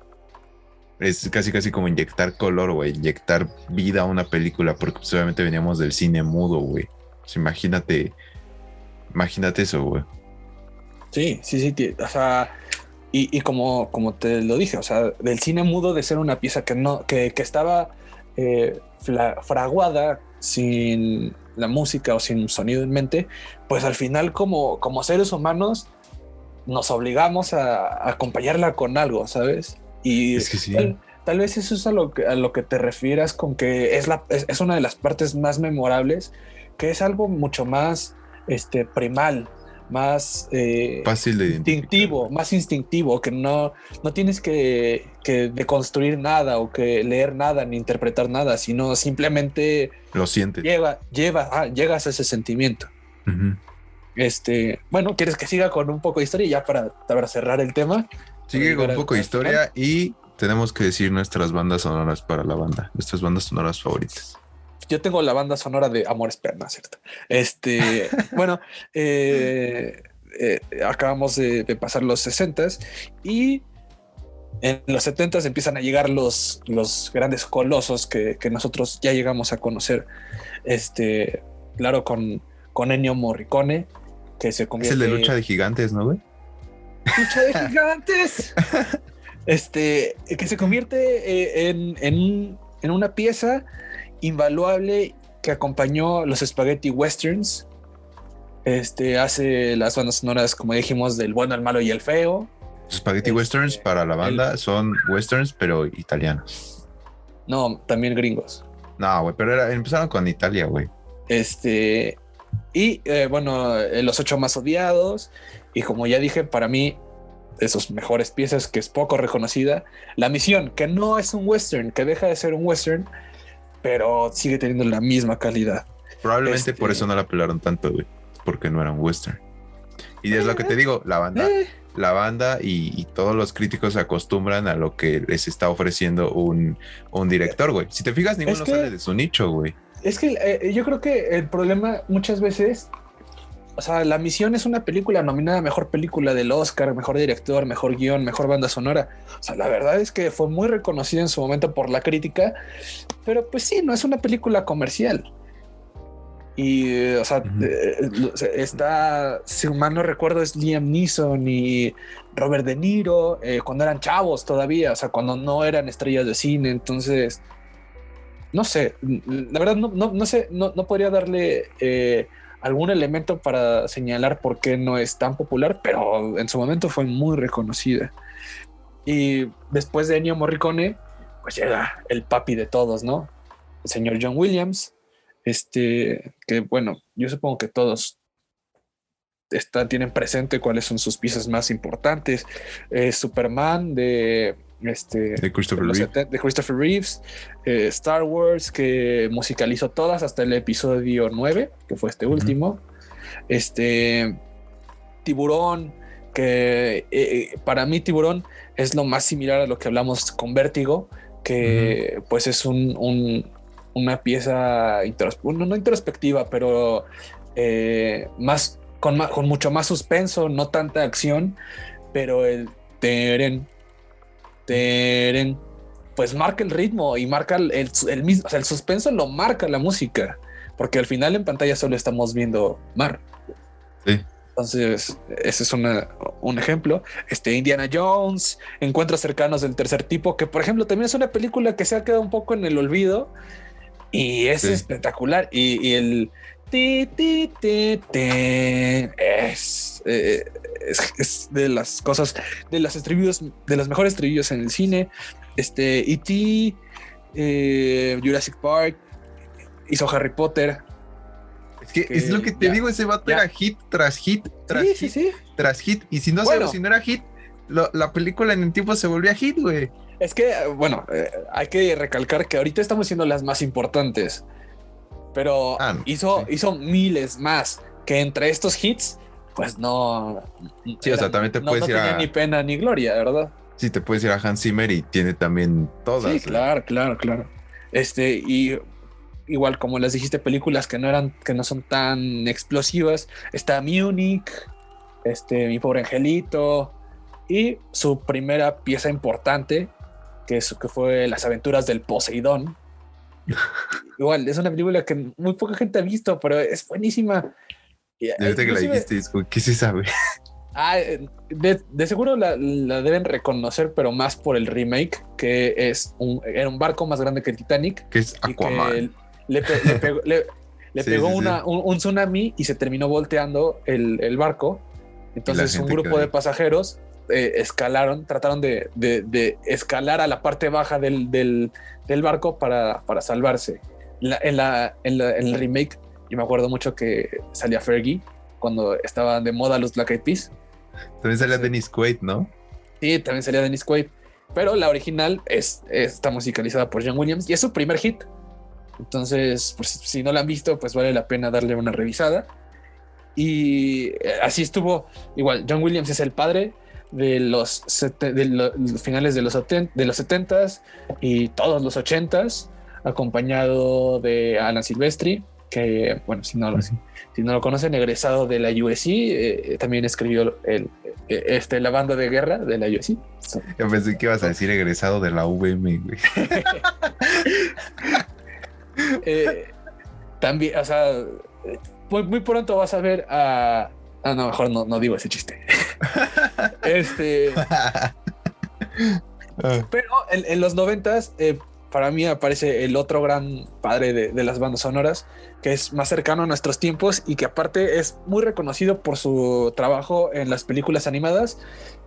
es 1.00 1.30
casi 1.30 1.52
casi 1.52 1.70
como 1.70 1.88
inyectar 1.88 2.36
color, 2.36 2.72
güey, 2.72 2.96
inyectar 2.96 3.48
vida 3.70 4.02
a 4.02 4.06
una 4.06 4.24
película, 4.24 4.74
porque 4.74 4.98
pues, 4.98 5.14
obviamente 5.14 5.44
veníamos 5.44 5.78
del 5.78 5.92
cine 5.92 6.24
mudo, 6.24 6.58
güey. 6.62 6.88
imagínate, 7.36 8.12
imagínate 9.14 9.62
eso, 9.62 9.84
güey. 9.84 10.04
Sí, 11.12 11.40
sí, 11.44 11.60
sí, 11.60 11.96
o 12.00 12.08
sea, 12.08 12.56
y, 13.14 13.42
como, 13.42 13.90
como 13.92 14.14
te 14.14 14.42
lo 14.42 14.56
dije, 14.58 14.78
o 14.78 14.84
sea, 14.84 15.12
del 15.20 15.40
cine 15.40 15.64
mudo 15.64 15.94
de 15.94 16.02
ser 16.02 16.18
una 16.18 16.40
pieza 16.40 16.64
que 16.64 16.76
no, 16.76 17.06
que, 17.06 17.34
estaba 17.36 17.90
eh, 18.38 18.80
fraguada 19.42 20.22
sin 20.40 21.36
la 21.58 21.68
música 21.68 22.16
o 22.16 22.20
sin 22.22 22.48
sonido 22.48 22.84
en 22.84 22.90
mente, 22.90 23.28
pues 23.68 23.84
al 23.84 23.96
final 23.96 24.32
como, 24.32 24.80
como 24.80 25.04
seres 25.04 25.34
humanos 25.34 25.88
nos 26.66 26.90
obligamos 26.90 27.54
a, 27.54 28.10
acompañarla 28.10 28.76
con 28.76 28.98
algo, 28.98 29.28
¿sabes? 29.28 29.78
Y 30.04 30.38
tal, 31.26 31.40
vez 31.40 31.58
eso 31.58 31.76
es 31.76 31.86
a 31.86 31.92
lo 31.92 32.14
que, 32.14 32.26
a 32.26 32.36
lo 32.36 32.54
que 32.54 32.64
te 32.64 32.78
refieras 32.78 33.34
con 33.34 33.56
que 33.56 33.98
es, 33.98 34.08
la, 34.08 34.24
es, 34.30 34.62
una 34.62 34.76
de 34.76 34.82
las 34.82 34.96
partes 34.96 35.36
más 35.36 35.60
memorables, 35.60 36.32
que 36.78 36.90
es 36.90 37.02
algo 37.02 37.28
mucho 37.28 37.66
más 37.66 38.16
este, 38.48 38.86
primal, 38.86 39.50
más 39.92 40.48
eh, 40.52 41.02
fácil 41.06 41.38
de 41.38 41.56
instintivo, 41.56 42.30
más 42.30 42.54
instintivo, 42.54 43.22
que 43.22 43.32
no, 43.32 43.74
no 44.04 44.14
tienes 44.14 44.42
que, 44.42 45.08
que 45.24 45.50
deconstruir 45.50 46.18
nada 46.18 46.58
o 46.58 46.72
que 46.72 47.04
leer 47.04 47.36
nada 47.36 47.66
ni 47.66 47.78
interpretar 47.78 48.30
nada, 48.30 48.58
sino 48.58 48.96
simplemente 48.96 49.92
lo 50.14 50.28
sientes. 50.28 50.64
Lleva, 50.64 51.00
lleva, 51.12 51.50
ah, 51.52 51.68
llegas 51.68 52.08
a 52.08 52.12
ese 52.12 52.24
sentimiento. 52.24 52.88
Este, 54.16 54.80
bueno, 54.90 55.16
¿quieres 55.16 55.38
que 55.38 55.48
siga 55.48 55.70
con 55.70 55.90
un 55.90 56.02
poco 56.02 56.20
de 56.20 56.26
historia 56.26 56.48
ya 56.48 56.66
para, 56.66 56.94
para 57.08 57.28
cerrar 57.28 57.62
el 57.62 57.74
tema? 57.74 58.10
Sigue 58.48 58.76
con 58.76 58.90
un 58.90 58.96
poco 58.96 59.14
de 59.14 59.22
historia 59.22 59.72
y 59.76 60.14
tenemos 60.38 60.74
que 60.74 60.84
decir 60.86 61.12
nuestras 61.12 61.52
bandas 61.52 61.84
sonoras 61.84 62.22
para 62.22 62.44
la 62.44 62.56
banda, 62.56 62.92
nuestras 62.94 63.22
bandas 63.22 63.46
sonoras 63.46 63.82
favoritas 63.82 64.38
yo 64.88 65.02
tengo 65.02 65.22
la 65.22 65.34
banda 65.34 65.58
sonora 65.58 65.90
de 65.90 66.06
Amores 66.08 66.38
Perna, 66.38 66.70
¿cierto? 66.70 66.98
Este, 67.30 68.10
bueno, 68.32 68.60
eh, 68.94 70.04
eh, 70.40 70.60
acabamos 70.86 71.36
de, 71.36 71.64
pasar 71.80 72.04
los 72.04 72.20
60 72.22 72.68
y 73.24 73.62
en 74.62 74.82
los 74.88 75.04
70 75.04 75.40
empiezan 75.40 75.78
a 75.78 75.82
llegar 75.82 76.10
los, 76.10 76.62
los 76.68 77.12
grandes 77.14 77.46
colosos 77.46 78.08
que, 78.08 78.38
nosotros 78.52 79.00
ya 79.02 79.14
llegamos 79.14 79.54
a 79.54 79.58
conocer. 79.58 80.06
Este, 80.64 81.42
claro, 81.78 82.04
con, 82.04 82.42
con 82.74 82.92
Ennio 82.92 83.16
Morricone, 83.16 83.88
que 84.40 84.52
se 84.52 84.68
convierte. 84.68 84.96
Es 84.96 85.02
el 85.02 85.12
de 85.12 85.18
lucha 85.18 85.34
de 85.34 85.42
gigantes, 85.42 85.94
¿no, 85.94 86.06
güey? 86.06 86.22
Lucha 87.18 87.42
de 87.42 87.54
gigantes. 87.70 88.54
este, 89.46 90.16
que 90.38 90.48
se 90.48 90.58
convierte 90.58 90.98
eh, 90.98 91.70
en, 91.70 91.96
en, 92.02 92.60
en 92.82 92.92
una 92.92 93.16
pieza 93.16 93.66
invaluable 94.22 95.16
que 95.42 95.52
acompañó 95.52 96.26
los 96.26 96.40
spaghetti 96.40 96.90
westerns. 96.90 97.68
Este 98.64 99.18
hace 99.18 99.76
las 99.76 99.96
bandas 99.96 100.16
sonoras, 100.16 100.56
como 100.56 100.74
dijimos, 100.74 101.18
del 101.18 101.34
bueno, 101.34 101.56
el 101.56 101.62
malo 101.62 101.82
y 101.82 101.92
el 101.92 102.02
feo. 102.02 102.48
Los 102.86 102.96
spaghetti 102.98 103.30
este, 103.30 103.32
westerns 103.32 103.78
para 103.78 104.06
la 104.06 104.16
banda 104.16 104.56
son 104.58 104.94
westerns, 105.10 105.54
pero 105.54 105.86
italianos. 105.86 106.88
No, 107.48 107.82
también 107.88 108.16
gringos. 108.16 108.64
No, 108.98 109.24
güey, 109.24 109.36
pero 109.36 109.70
empezaron 109.70 110.08
con 110.08 110.28
Italia, 110.28 110.66
güey. 110.66 110.88
Este, 111.28 112.18
y 112.74 113.02
eh, 113.06 113.28
bueno, 113.30 113.80
eh, 113.80 114.04
los 114.04 114.20
ocho 114.20 114.38
más 114.38 114.56
odiados. 114.58 115.32
Y 115.74 115.82
como 115.82 116.06
ya 116.06 116.20
dije, 116.20 116.44
para 116.44 116.68
mí, 116.68 116.98
de 117.60 117.68
sus 117.68 117.92
mejores 117.92 118.32
piezas, 118.32 118.68
que 118.68 118.80
es 118.80 118.90
poco 118.90 119.18
reconocida, 119.18 119.84
La 120.16 120.30
Misión, 120.30 120.72
que 120.72 120.88
no 120.88 121.18
es 121.18 121.34
un 121.34 121.48
western, 121.48 121.92
que 121.92 122.06
deja 122.06 122.28
de 122.28 122.36
ser 122.36 122.54
un 122.54 122.66
western, 122.66 123.08
pero 123.82 124.32
sigue 124.34 124.58
teniendo 124.58 124.84
la 124.86 125.02
misma 125.02 125.38
calidad. 125.38 125.86
Probablemente 126.22 126.74
por 126.74 126.92
este, 126.92 127.00
eso 127.00 127.08
no 127.08 127.16
la 127.16 127.28
pelaron 127.28 127.60
tanto, 127.60 127.92
güey, 127.92 128.06
porque 128.46 128.70
no 128.70 128.82
era 128.82 128.92
un 128.92 129.00
western. 129.00 129.40
Y 130.24 130.34
es 130.34 130.46
lo 130.46 130.56
que 130.56 130.64
te 130.64 130.76
digo, 130.76 131.02
la 131.06 131.18
banda, 131.20 131.50
eh. 131.50 131.68
la 131.96 132.12
banda 132.12 132.60
y, 132.62 133.06
todos 133.14 133.36
los 133.36 133.54
críticos 133.54 133.94
se 133.94 134.00
acostumbran 134.00 134.68
a 134.68 134.76
lo 134.76 134.96
que 134.96 135.24
les 135.28 135.48
está 135.48 135.70
ofreciendo 135.70 136.32
un, 136.32 136.78
un 137.12 137.30
director, 137.30 137.72
güey. 137.72 137.88
Si 137.90 138.04
te 138.04 138.14
fijas, 138.14 138.38
ninguno 138.38 138.66
sale 138.66 138.92
de 138.92 139.00
su 139.00 139.14
nicho, 139.14 139.50
güey. 139.50 139.74
Es 140.04 140.20
que 140.20 140.38
eh, 140.40 140.74
yo 140.74 140.84
creo 140.84 141.02
que 141.02 141.30
el 141.32 141.48
problema 141.48 142.02
muchas 142.08 142.40
veces 142.40 142.90
o 143.82 143.84
sea, 143.84 144.06
La 144.06 144.20
Misión 144.20 144.54
es 144.54 144.68
una 144.68 144.86
película 144.86 145.24
nominada 145.24 145.58
a 145.58 145.62
Mejor 145.64 145.90
Película 145.90 146.36
del 146.36 146.52
Oscar, 146.52 146.94
Mejor 146.94 147.18
Director, 147.18 147.66
Mejor 147.66 147.96
Guión, 147.96 148.24
Mejor 148.24 148.46
Banda 148.48 148.70
Sonora. 148.70 149.10
O 149.40 149.42
sea, 149.42 149.56
la 149.56 149.68
verdad 149.68 150.00
es 150.00 150.12
que 150.12 150.30
fue 150.30 150.48
muy 150.50 150.68
reconocida 150.68 151.22
en 151.22 151.28
su 151.28 151.42
momento 151.42 151.74
por 151.74 151.90
la 151.90 152.02
crítica, 152.02 152.54
pero 153.26 153.50
pues 153.50 153.64
sí, 153.64 153.82
no 153.84 153.92
es 153.92 154.04
una 154.04 154.22
película 154.22 154.66
comercial. 154.66 155.34
Y, 156.56 157.16
o 157.16 157.26
sea, 157.26 157.42
eh, 157.60 158.12
está, 158.54 159.42
si 159.46 159.68
mal 159.70 159.96
no 159.96 160.04
recuerdo, 160.04 160.44
es 160.44 160.56
Liam 160.56 160.92
Neeson 160.92 161.48
y 161.48 161.96
Robert 162.36 162.64
De 162.64 162.76
Niro, 162.76 163.40
eh, 163.42 163.62
cuando 163.64 163.84
eran 163.84 164.00
chavos 164.00 164.46
todavía, 164.46 164.92
o 164.92 164.96
sea, 164.96 165.10
cuando 165.10 165.36
no 165.36 165.64
eran 165.64 165.90
estrellas 165.90 166.28
de 166.28 166.36
cine. 166.36 166.70
Entonces, 166.70 167.42
no 168.54 168.64
sé, 168.64 168.94
la 169.02 169.60
verdad 169.60 169.76
no, 169.76 169.90
no, 169.90 170.26
sé, 170.28 170.50
no, 170.52 170.72
no 170.76 170.86
podría 170.86 171.10
darle... 171.10 171.66
Eh, 171.80 172.28
algún 172.62 172.90
elemento 172.90 173.40
para 173.42 173.88
señalar 173.88 174.40
por 174.40 174.60
qué 174.60 174.78
no 174.78 174.98
es 174.98 175.18
tan 175.18 175.36
popular, 175.36 175.82
pero 175.84 176.38
en 176.38 176.48
su 176.48 176.58
momento 176.58 176.90
fue 176.90 177.06
muy 177.06 177.38
reconocida. 177.38 178.14
Y 179.06 179.48
después 179.72 180.08
de 180.08 180.18
Ennio 180.18 180.36
Morricone, 180.36 180.98
pues 181.42 181.56
llega 181.56 182.04
el 182.10 182.24
papi 182.24 182.56
de 182.56 182.68
todos, 182.68 183.04
¿no? 183.04 183.30
El 183.84 183.90
señor 183.90 184.20
John 184.22 184.38
Williams, 184.38 184.94
este, 185.44 186.36
que 186.46 186.60
bueno, 186.60 187.02
yo 187.16 187.30
supongo 187.30 187.58
que 187.58 187.68
todos 187.68 188.20
están, 189.50 189.90
tienen 189.90 190.12
presente 190.12 190.60
cuáles 190.60 190.86
son 190.86 191.00
sus 191.00 191.18
piezas 191.18 191.48
más 191.48 191.72
importantes. 191.72 192.46
Superman 193.12 193.96
de 193.96 194.56
este, 194.84 195.36
de 195.36 195.52
Christopher, 195.52 196.76
Reeves, 196.76 197.22
eh, 197.66 197.88
Star 197.88 198.24
Wars, 198.24 198.72
que 198.72 199.30
musicalizó 199.32 199.92
todas 199.92 200.24
hasta 200.24 200.44
el 200.44 200.54
episodio 200.54 201.30
9, 201.30 201.72
que 201.88 201.96
fue 201.96 202.10
este 202.10 202.26
último. 202.26 202.80
Este, 203.48 204.36
Tiburón, 205.24 205.94
que 206.34 206.98
eh, 206.98 207.06
eh, 207.12 207.60
para 207.64 207.86
mí 207.86 208.00
Tiburón 208.00 208.44
es 208.76 208.96
lo 208.96 209.04
más 209.04 209.26
similar 209.26 209.62
a 209.62 209.68
lo 209.68 209.78
que 209.78 209.88
hablamos 209.88 210.32
con 210.32 210.54
Vértigo, 210.54 211.10
que 211.44 212.22
pues 212.30 212.48
es 212.48 212.66
un, 212.66 213.46
una 213.94 214.24
pieza, 214.24 215.00
no 215.44 215.76
introspectiva, 215.76 216.50
pero 216.50 217.06
más 218.38 218.80
con, 219.00 219.18
con 219.18 219.48
mucho 219.48 219.72
más 219.72 219.88
suspenso, 219.88 220.50
no 220.50 220.70
tanta 220.70 221.04
acción, 221.04 221.56
pero 222.14 222.46
el 222.46 222.70
teren, 223.00 223.68
pues 226.16 226.34
marca 226.34 226.64
el 226.64 226.70
ritmo 226.70 227.18
y 227.18 227.26
marca 227.26 227.56
el, 227.56 227.72
el, 227.72 228.24
mismo, 228.24 228.44
o 228.46 228.50
sea, 228.50 228.60
el 228.60 228.66
suspenso 228.66 229.12
lo 229.12 229.28
marca 229.28 229.68
la 229.68 229.80
música, 229.80 230.38
porque 230.78 231.00
al 231.00 231.06
final 231.06 231.36
en 231.36 231.46
pantalla 231.46 231.76
solo 231.76 231.96
estamos 231.96 232.34
viendo 232.34 232.80
mar. 232.96 233.20
Sí. 234.06 234.22
Entonces, 234.50 235.18
ese 235.44 235.64
es 235.64 235.74
un 235.74 236.60
ejemplo. 236.60 237.04
Este 237.30 237.54
Indiana 237.54 237.90
Jones, 237.92 238.60
Encuentros 238.82 239.22
cercanos 239.22 239.62
del 239.62 239.76
tercer 239.76 240.04
tipo, 240.04 240.36
que 240.36 240.46
por 240.46 240.62
ejemplo 240.62 240.86
también 240.86 241.06
es 241.06 241.14
una 241.14 241.32
película 241.32 241.76
que 241.76 241.86
se 241.86 241.96
ha 241.96 242.04
quedado 242.04 242.22
un 242.22 242.30
poco 242.30 242.54
en 242.54 242.66
el 242.66 242.78
olvido 242.78 243.34
y 244.12 244.48
es 244.48 244.66
espectacular. 244.66 245.48
Y, 245.52 245.94
el 245.94 246.32
ti, 246.70 247.08
ti, 247.16 247.52
ti, 247.60 248.00
es 249.18 249.91
eh, 250.06 250.46
es, 251.18 251.50
de 251.52 251.70
las 251.70 252.02
cosas, 252.02 252.36
de 252.70 252.80
las 252.80 252.96
estribillos, 252.96 253.44
de 253.68 253.78
los 253.78 253.88
mejores 253.88 254.14
estribillos 254.14 254.52
en 254.52 254.62
el 254.62 254.70
cine. 254.70 255.10
Este, 255.58 256.12
E.T., 256.12 256.76
eh, 257.36 258.20
Jurassic 258.24 258.58
Park, 258.58 258.98
hizo 259.90 260.10
Harry 260.10 260.30
Potter. 260.30 260.80
Es 261.82 261.92
que, 261.92 262.08
es 262.10 262.30
lo 262.30 262.42
que 262.42 262.52
te 262.52 262.70
digo, 262.70 262.88
ese 262.90 263.06
vato 263.06 263.32
era 263.32 263.48
hit 263.48 263.78
tras 263.90 264.18
hit, 264.18 264.48
tras 264.68 264.86
hit, 264.86 265.34
tras 265.56 265.80
hit. 265.80 266.04
Y 266.10 266.20
si 266.20 266.32
no, 266.32 266.44
si 266.68 266.80
no 266.80 266.88
era 266.88 267.02
hit, 267.02 267.24
la 267.68 268.14
película 268.14 268.54
en 268.54 268.64
el 268.64 268.72
tiempo 268.72 268.96
se 268.96 269.08
volvió 269.08 269.32
a 269.32 269.34
hit, 269.34 269.58
güey. 269.60 269.90
Es 270.22 270.36
que, 270.36 270.54
bueno, 270.76 271.04
eh, 271.12 271.32
hay 271.52 271.66
que 271.66 271.96
recalcar 271.96 272.48
que 272.48 272.58
ahorita 272.58 272.80
estamos 272.80 273.08
siendo 273.08 273.26
las 273.26 273.42
más 273.42 273.64
importantes, 273.64 274.46
pero 275.34 275.82
Ah, 275.82 275.94
no, 275.94 276.04
hizo, 276.06 276.46
sí. 276.48 276.54
hizo 276.54 276.76
miles 276.76 277.40
más 277.40 277.82
que 278.06 278.20
entre 278.20 278.52
estos 278.52 278.82
hits, 278.84 279.18
pues 279.56 279.78
no. 279.78 280.42
Sí, 281.00 281.12
o 281.12 281.18
sea, 281.18 281.30
también 281.32 281.52
te 281.52 281.62
puedes 281.62 281.82
no 281.82 281.88
ir 281.90 281.96
tenía 281.96 282.16
a- 282.16 282.18
ni 282.18 282.28
pena 282.28 282.64
ni 282.64 282.78
gloria, 282.78 283.14
¿verdad? 283.16 283.50
Sí, 283.76 283.90
te 283.90 284.00
puedes 284.02 284.24
ir 284.24 284.30
a 284.32 284.36
Hans 284.36 284.62
Zimmer 284.62 284.92
y 284.92 285.02
tiene 285.02 285.34
también 285.34 285.90
todas. 286.06 286.24
Sí, 286.24 286.30
güey. 286.30 286.40
claro, 286.42 286.86
claro, 286.86 287.18
claro. 287.18 287.46
Este, 287.92 288.36
y 288.36 288.80
igual 289.48 289.80
como 289.80 289.98
les 290.00 290.14
dijiste, 290.14 290.38
películas 290.40 290.88
que 290.88 291.00
no 291.00 291.10
eran, 291.10 291.34
que 291.44 291.54
no 291.54 291.64
son 291.64 291.82
tan 291.82 292.48
explosivas. 292.48 293.28
Está 293.54 293.82
Munich, 293.82 294.50
este, 295.24 295.68
Mi 295.68 295.80
pobre 295.80 296.02
angelito, 296.02 296.94
y 297.50 297.80
su 297.92 298.22
primera 298.22 298.78
pieza 298.78 299.10
importante, 299.10 299.90
que, 300.48 300.58
es, 300.58 300.76
que 300.80 300.88
fue 300.88 301.28
Las 301.28 301.44
aventuras 301.46 301.86
del 301.86 302.02
Poseidón. 302.02 302.78
igual, 304.20 304.48
es 304.48 304.58
una 304.58 304.70
película 304.70 305.04
que 305.04 305.32
muy 305.38 305.54
poca 305.54 305.74
gente 305.76 306.00
ha 306.00 306.04
visto, 306.04 306.40
pero 306.40 306.60
es 306.60 306.88
buenísima. 306.88 307.54
Y, 308.22 308.28
que 308.56 308.66
la 308.72 308.80
dijiste, 308.80 309.20
¿qué 309.50 309.60
se 309.60 309.74
sabe? 309.74 310.04
Ah, 310.74 310.98
eh, 311.02 311.28
de, 311.50 311.82
de 311.92 312.08
seguro 312.08 312.38
la, 312.38 312.56
la 312.56 313.02
deben 313.02 313.26
reconocer, 313.26 313.92
pero 313.94 314.14
más 314.14 314.38
por 314.38 314.56
el 314.56 314.68
remake, 314.68 315.22
que 315.38 315.74
es 315.76 316.16
un, 316.18 316.40
era 316.46 316.70
un 316.70 316.80
barco 316.80 317.06
más 317.06 317.20
grande 317.20 317.42
que 317.44 317.52
el 317.52 317.58
Titanic. 317.58 318.08
Que 318.08 318.20
es 318.20 318.36
y 318.36 318.40
que 318.40 318.64
Aquaman. 318.66 319.14
le, 319.50 319.62
pe- 319.64 319.82
le 319.84 319.96
pegó, 319.96 320.22
le- 320.24 320.46
le 320.94 321.04
Sí, 321.04 321.10
pegó 321.10 321.28
sí, 321.28 321.34
sí. 321.34 321.38
una, 321.40 321.66
Un, 321.66 321.82
un 321.84 321.98
tsunami 321.98 322.54
y 322.56 322.64
se 322.64 322.74
terminó 322.76 323.10
volteando 323.10 323.82
el, 323.86 324.24
el 324.24 324.38
barco. 324.38 324.80
Entonces 325.36 325.78
un 325.78 325.88
grupo 325.88 326.18
de 326.18 326.30
pasajeros 326.30 327.00
eh, 327.28 327.52
escalaron, 327.58 328.26
trataron 328.26 328.62
de, 328.62 328.90
de- 328.96 329.24
de 329.24 329.58
escalar 329.66 330.22
a 330.22 330.28
la 330.28 330.42
parte 330.42 330.70
baja 330.70 331.00
del, 331.00 331.30
del- 331.32 331.72
del 332.08 332.22
barco 332.22 332.58
para, 332.60 333.02
para 333.02 333.20
salvarse. 333.20 333.82
La- 334.22 334.40
en, 334.42 334.56
la, 334.56 334.96
en, 335.04 335.18
la- 335.18 335.36
en 335.36 335.48
el 335.48 335.56
remake, 335.56 336.00
yo 336.32 336.38
me 336.38 336.44
acuerdo 336.44 336.70
mucho 336.70 336.96
que 336.96 337.42
salía 337.52 337.82
Fergie 337.82 338.22
cuando 338.60 338.96
estaban 339.04 339.44
de 339.44 339.52
moda 339.52 339.78
los 339.78 339.94
Black 339.94 340.12
Eyed 340.12 340.22
Peas. 340.22 340.52
También 341.22 341.38
salía. 341.38 341.58
Dennis 341.58 341.90
Quaid, 341.90 342.22
¿no? 342.22 342.50
Sí, 343.02 343.20
también 343.20 343.44
salía 343.44 343.62
Dennis 343.62 343.84
Quaid. 343.84 344.08
Pero 344.54 344.76
la 344.76 344.88
original 344.88 345.42
es, 345.46 345.84
está 345.90 346.32
musicalizada 346.32 346.90
por 346.90 347.06
John 347.06 347.18
Williams 347.18 347.50
y 347.50 347.54
es 347.54 347.60
su 347.60 347.74
primer 347.74 347.98
hit. 347.98 348.24
Entonces, 348.98 349.74
pues, 349.76 349.90
si 349.90 350.24
no 350.24 350.32
la 350.32 350.40
han 350.40 350.48
visto, 350.48 350.80
pues 350.80 350.94
vale 350.94 351.14
la 351.14 351.28
pena 351.28 351.52
darle 351.52 351.76
una 351.76 351.92
revisada. 351.92 352.48
Y 353.36 354.08
eh, 354.08 354.40
así 354.42 354.62
estuvo. 354.62 355.08
Igual, 355.36 355.66
John 355.68 355.84
Williams 355.84 356.10
es 356.10 356.22
el 356.22 356.32
padre 356.32 356.74
de 357.12 357.42
los, 357.42 357.84
de 358.20 359.00
finales 359.04 359.36
de 359.36 359.42
los, 359.42 359.54
de 359.54 360.06
los 360.06 360.20
70s 360.20 360.82
y 361.20 361.50
todos 361.50 361.82
los 361.82 361.98
80s, 361.98 362.70
acompañado 363.04 364.20
de 364.22 364.60
Alan 364.60 364.84
Silvestri, 364.84 365.44
que, 365.72 366.22
bueno, 366.28 366.44
si 366.44 366.58
no 366.60 366.70
lo, 366.70 366.82
si, 366.82 366.94
si 367.36 367.42
no 367.42 367.54
lo 367.54 367.62
conocen, 367.62 367.96
egresado 367.96 368.46
de 368.46 368.60
la 368.60 368.70
USC, 368.70 369.08
eh, 369.08 369.78
también 369.80 370.06
escribió 370.06 370.58
el, 370.66 370.90
eh, 371.30 371.44
este, 371.48 371.80
la 371.80 371.90
banda 371.90 372.16
de 372.16 372.30
guerra 372.30 372.60
de 372.60 372.78
la 372.78 372.88
USC. 372.88 373.18
So- 373.40 373.62
Yo 373.80 373.88
pensé 373.88 374.18
que 374.18 374.26
ibas 374.28 374.44
a 374.44 374.50
decir 374.50 374.70
egresado 374.70 375.20
de 375.22 375.32
la 375.32 375.46
VM, 375.46 375.98
güey. 376.00 376.18
eh, 379.26 379.72
también, 380.40 380.78
o 380.78 380.86
sea, 380.86 381.12
muy, 382.10 382.24
muy 382.24 382.40
pronto 382.42 382.78
vas 382.78 382.94
a 382.94 383.02
ver 383.02 383.26
a. 383.30 383.90
Ah, 384.24 384.36
no, 384.36 384.48
mejor 384.48 384.70
no, 384.70 384.86
no 384.86 385.00
digo 385.00 385.16
ese 385.16 385.30
chiste. 385.30 385.60
este, 386.84 387.52
pero 389.90 390.08
en, 390.32 390.44
en 390.46 390.62
los 390.62 390.76
noventas, 390.76 391.34
eh, 391.40 391.58
para 391.92 392.10
mí 392.12 392.26
aparece 392.26 392.86
el 392.86 392.96
otro 392.96 393.22
gran 393.22 393.66
padre 393.82 394.14
de, 394.14 394.32
de 394.32 394.44
las 394.44 394.60
bandas 394.60 394.82
sonoras, 394.82 395.26
que 395.62 395.74
es 395.74 395.94
más 395.94 396.10
cercano 396.10 396.44
a 396.44 396.48
nuestros 396.48 396.80
tiempos 396.80 397.24
y 397.28 397.36
que 397.36 397.46
aparte 397.46 398.00
es 398.00 398.18
muy 398.26 398.44
reconocido 398.44 399.02
por 399.02 399.18
su 399.18 399.74
trabajo 399.76 400.32
en 400.34 400.50
las 400.50 400.64
películas 400.64 401.08
animadas, 401.08 401.58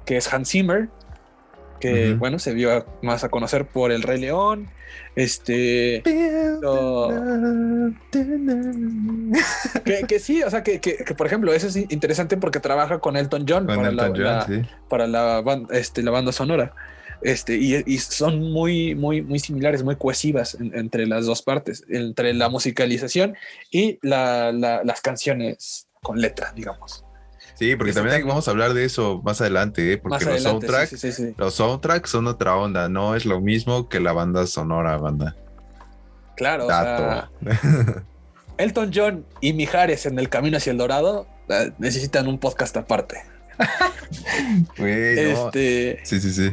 que 0.07 0.17
es 0.17 0.33
Hans 0.33 0.51
Zimmer, 0.51 0.89
que 1.81 2.15
bueno, 2.15 2.39
se 2.39 2.55
dio 2.55 2.73
a- 2.73 2.87
más 3.03 3.25
a 3.25 3.29
conocer 3.29 3.67
por 3.67 3.93
El 3.93 4.03
Rey 4.03 4.19
León, 4.19 4.69
este... 5.17 6.03
Que, 9.85 10.05
que 10.09 10.19
sí, 10.19 10.43
o 10.43 10.51
sea, 10.51 10.63
que, 10.63 10.81
que- 10.81 10.97
que, 10.99 11.15
por 11.15 11.27
ejemplo, 11.27 11.53
eso 11.53 11.67
es 11.67 11.77
interesante 11.77 12.37
porque 12.37 12.61
trabaja 12.61 12.99
con 13.01 13.17
Elton 13.17 13.45
John 13.49 13.67
Con 13.67 13.77
para, 13.77 13.89
Elton 13.91 14.23
la, 14.23 14.45
John, 14.47 14.53
la- 14.57 14.57
sí. 14.63 14.63
para 14.89 15.07
la, 15.07 15.43
este, 15.73 16.03
la 16.03 16.11
banda 16.11 16.33
sonora. 16.33 16.75
Este, 17.25 17.57
y, 17.57 17.83
y 17.87 17.99
son 17.99 18.53
muy, 18.53 18.95
muy, 18.95 19.23
muy 19.23 19.39
similares, 19.41 19.83
muy 19.83 19.97
cohesivas 19.97 20.55
en- 20.55 20.73
entre 20.77 21.07
las 21.07 21.27
dos 21.27 21.43
partes, 21.43 21.83
entre 21.89 22.35
la 22.35 22.49
musicalización 22.51 23.35
y 23.71 23.99
la- 24.03 24.53
la- 24.53 24.85
las 24.85 25.01
canciones 25.01 25.89
con 26.03 26.21
letra, 26.21 26.53
digamos. 26.55 27.05
Sí, 27.55 27.77
porque 27.77 27.93
también 27.93 28.27
vamos 28.27 28.47
a 28.47 28.51
hablar 28.51 28.75
de 28.75 28.85
eso 28.85 29.23
más 29.25 29.41
adelante, 29.41 29.93
¿eh? 29.93 29.97
porque 29.97 30.17
Más 30.17 30.23
los 30.25 30.33
adelante, 30.35 30.67
soundtracks, 30.67 30.91
sí, 30.91 30.97
sí, 30.99 31.13
sí, 31.13 31.27
sí. 31.29 31.35
los 31.39 31.55
soundtracks 31.55 32.11
son 32.11 32.27
otra 32.27 32.57
onda, 32.57 32.89
no 32.89 33.15
es 33.17 33.25
lo 33.25 33.41
mismo 33.41 33.89
que 33.89 34.01
la 34.01 34.13
banda 34.13 34.47
sonora, 34.47 34.97
banda. 34.99 35.37
Claro, 36.37 36.65
o 36.67 36.69
sea, 36.69 36.83
Dato. 36.83 37.31
Elton 38.59 38.91
John 38.95 39.25
y 39.41 39.53
Mijares 39.53 40.05
en 40.07 40.19
el 40.19 40.29
camino 40.29 40.57
hacia 40.59 40.73
el 40.73 40.79
Dorado 40.79 41.27
eh, 41.49 41.71
necesitan 41.79 42.27
un 42.29 42.39
podcast 42.39 42.77
aparte. 42.77 43.19
Este, 44.79 46.01
Sí, 46.03 46.21
sí, 46.21 46.33
sí. 46.33 46.51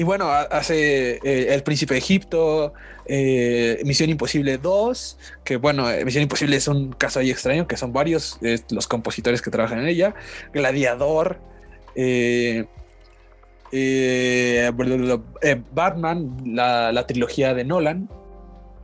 Y 0.00 0.02
bueno, 0.02 0.30
ha- 0.30 0.44
hace 0.44 1.16
eh, 1.22 1.52
El 1.52 1.62
Príncipe 1.62 1.92
de 1.92 1.98
Egipto, 1.98 2.72
eh, 3.04 3.82
Misión 3.84 4.08
Imposible 4.08 4.56
2, 4.56 5.18
que 5.44 5.56
bueno, 5.56 5.90
eh, 5.90 6.06
Misión 6.06 6.22
Imposible 6.22 6.56
es 6.56 6.68
un 6.68 6.90
caso 6.94 7.20
ahí 7.20 7.30
extraño, 7.30 7.68
que 7.68 7.76
son 7.76 7.92
varios 7.92 8.38
los 8.70 8.88
compositores 8.88 9.42
que 9.42 9.50
trabajan 9.50 9.80
en 9.80 9.88
ella, 9.88 10.14
Gladiador, 10.54 11.38
Batman, 15.74 16.36
la 16.46 17.06
trilogía 17.06 17.52
de 17.52 17.64
Nolan, 17.64 18.08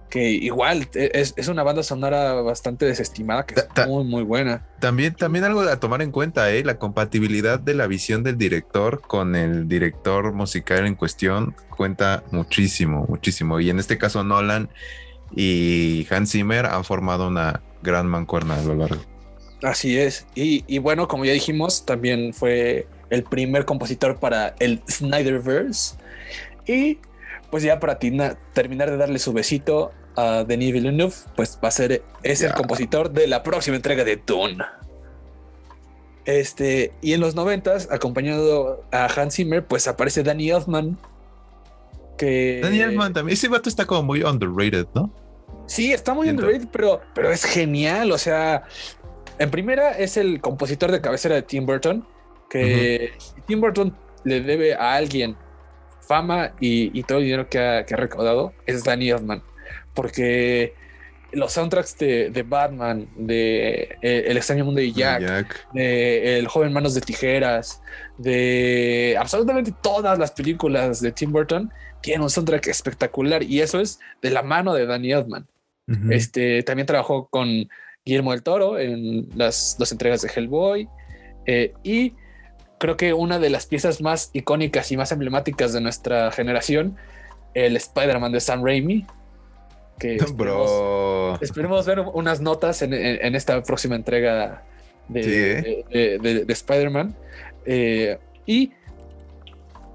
que 0.09 0.31
igual 0.31 0.89
eh, 0.95 1.11
es, 1.15 1.35
es 1.37 1.49
una 1.49 1.63
banda 1.63 1.83
sonora 1.83 2.35
bastante 2.43 2.85
desestimada, 2.87 3.45
que 3.45 3.55
es 3.55 3.67
Ta- 3.69 3.75
ta- 3.75 3.87
muy, 3.87 4.05
muy 4.05 4.23
buena. 4.23 4.67
También, 4.81 5.15
también 5.15 5.45
algo 5.45 5.61
a 5.63 5.81
tomar 5.81 6.03
en 6.03 6.13
cuenta, 6.13 6.51
¿eh? 6.53 6.63
la 6.65 6.79
compatibilidad 6.79 7.59
de 7.59 7.75
la 7.75 7.87
visión 7.87 8.23
del 8.23 8.39
director 8.39 9.01
con 9.01 9.35
el 9.35 9.69
director 9.69 10.33
musical 10.33 10.87
en 10.87 10.95
cuestión 10.95 11.55
cuenta 11.71 12.23
muchísimo, 12.31 13.05
muchísimo. 13.09 13.61
Y 13.61 13.69
en 13.71 13.79
este 13.79 13.99
caso 13.99 14.23
Nolan 14.25 14.69
y 15.35 16.07
Hans 16.11 16.31
Zimmer 16.33 16.67
han 16.67 16.85
formado 16.85 17.29
una 17.29 17.61
gran 17.83 18.07
mancuerna 18.07 18.55
a 18.59 18.63
lo 18.63 18.75
largo. 18.75 19.03
Así 19.63 19.99
es. 19.99 20.27
Y, 20.35 20.65
y 20.67 20.79
bueno, 20.79 21.09
como 21.09 21.25
ya 21.25 21.33
dijimos, 21.33 21.85
también 21.85 22.33
fue 22.33 22.87
el 23.11 23.23
primer 23.25 23.65
compositor 23.65 24.19
para 24.19 24.55
el 24.61 24.83
Snyderverse. 24.89 25.97
Y 26.67 26.99
pues 27.51 27.63
ya 27.63 27.79
para 27.81 27.99
tina- 27.99 28.39
terminar 28.53 28.91
de 28.91 28.97
darle 28.97 29.19
su 29.19 29.33
besito 29.33 29.93
a 30.17 30.45
Denis 30.45 30.73
Villeneuve, 30.73 31.15
pues 31.35 31.59
va 31.63 31.69
a 31.69 31.71
ser, 31.71 32.03
es 32.23 32.43
el 32.43 32.53
compositor 32.55 33.11
de 33.11 33.27
la 33.27 33.43
próxima 33.43 33.77
entrega 33.77 34.03
de 34.05 34.17
Dune. 34.17 34.59
Este, 36.25 36.93
y 37.03 37.13
en 37.13 37.21
los 37.21 37.35
noventas, 37.35 37.89
acompañado 37.91 38.85
a 38.91 39.07
Hans 39.07 39.35
Zimmer, 39.37 39.65
pues 39.65 39.87
aparece 39.87 40.23
Danny 40.23 40.51
Elfman. 40.51 40.99
Que 42.19 42.61
Daniel 42.63 42.93
Mann 42.97 43.13
también, 43.13 43.35
ese 43.35 43.47
vato 43.49 43.69
está 43.69 43.85
como 43.85 44.03
muy 44.03 44.23
underrated, 44.23 44.87
¿no? 44.95 45.13
Sí, 45.67 45.93
está 45.93 46.15
muy 46.15 46.25
Siento. 46.27 46.43
underrated, 46.45 46.69
pero, 46.73 47.01
pero 47.15 47.31
es 47.31 47.45
genial. 47.45 48.11
O 48.11 48.19
sea, 48.19 48.65
en 49.39 49.51
primera 49.51 49.93
es 49.93 50.17
el 50.17 50.41
compositor 50.41 50.91
de 50.91 51.01
cabecera 51.01 51.35
de 51.35 51.43
Tim 51.43 51.67
Burton, 51.67 52.07
que 52.49 53.13
Tim 53.47 53.61
Burton 53.61 53.95
le 54.25 54.41
debe 54.41 54.75
a 54.75 54.95
alguien 54.95 55.37
fama 56.07 56.53
y, 56.61 56.99
y 56.99 57.03
todo 57.03 57.19
el 57.19 57.25
dinero 57.25 57.49
que 57.49 57.59
ha, 57.59 57.85
que 57.85 57.95
ha 57.95 57.97
recaudado, 57.97 58.53
es 58.67 58.85
Danny 58.85 59.11
Elfman. 59.11 59.43
Porque 59.95 60.75
los 61.33 61.53
soundtracks 61.53 61.99
de, 61.99 62.31
de 62.31 62.43
Batman, 62.43 63.09
de 63.17 63.97
eh, 64.03 64.25
El 64.29 64.37
extraño 64.37 64.65
mundo 64.65 64.81
de 64.81 64.93
Jack, 64.93 65.21
Jack. 65.21 65.73
de 65.73 66.39
El 66.39 66.47
joven 66.49 66.73
manos 66.73 66.95
de 66.95 67.01
tijeras, 67.01 67.83
de 68.19 69.17
absolutamente 69.19 69.73
todas 69.83 70.19
las 70.19 70.31
películas 70.31 71.01
de 71.01 71.13
Tim 71.13 71.33
Burton, 71.33 71.71
tienen 72.03 72.23
un 72.23 72.31
soundtrack 72.31 72.69
espectacular 72.69 73.43
y 73.43 73.61
eso 73.61 73.81
es 73.81 73.99
de 74.23 74.31
la 74.31 74.43
mano 74.43 74.73
de 74.75 74.87
Danny 74.87 75.13
Elfman. 75.13 75.47
Este 76.11 76.63
también 76.65 76.87
trabajó 76.87 77.29
con 77.29 77.69
Guillermo 78.05 78.33
del 78.33 78.43
Toro 78.43 78.79
en 78.79 79.29
las 79.37 79.77
dos 79.79 79.93
entregas 79.93 80.23
de 80.23 80.29
Hellboy. 80.35 80.89
eh, 81.47 81.73
y 81.85 82.15
creo 82.79 82.97
que 82.97 83.13
una 83.13 83.39
de 83.39 83.51
las 83.51 83.67
piezas 83.67 84.01
más 84.01 84.31
icónicas 84.33 84.91
y 84.93 84.97
más 84.97 85.13
emblemáticas 85.13 85.73
de 85.73 85.81
nuestra 85.81 86.31
generación, 86.33 86.97
el 87.55 87.77
Spider-Man 87.77 88.33
de 88.33 88.41
Sam 88.41 88.65
Raimi. 88.65 89.07
Que 89.99 90.17
esperemos, 91.41 91.87
ver 91.87 92.01
unas 92.01 92.41
notas 92.41 92.83
en, 92.83 92.93
en- 92.93 93.25
en 93.25 93.35
esta 93.35 93.63
próxima 93.63 93.97
entrega 93.97 94.63
de, 95.09 95.23
Sí, 95.23 95.31
¿eh? 95.31 95.85
de- 95.91 96.19
de- 96.19 96.19
de- 96.19 96.45
de 96.45 96.53
Spider-Man. 96.53 97.15
Eh, 97.65 98.19
y 98.45 98.73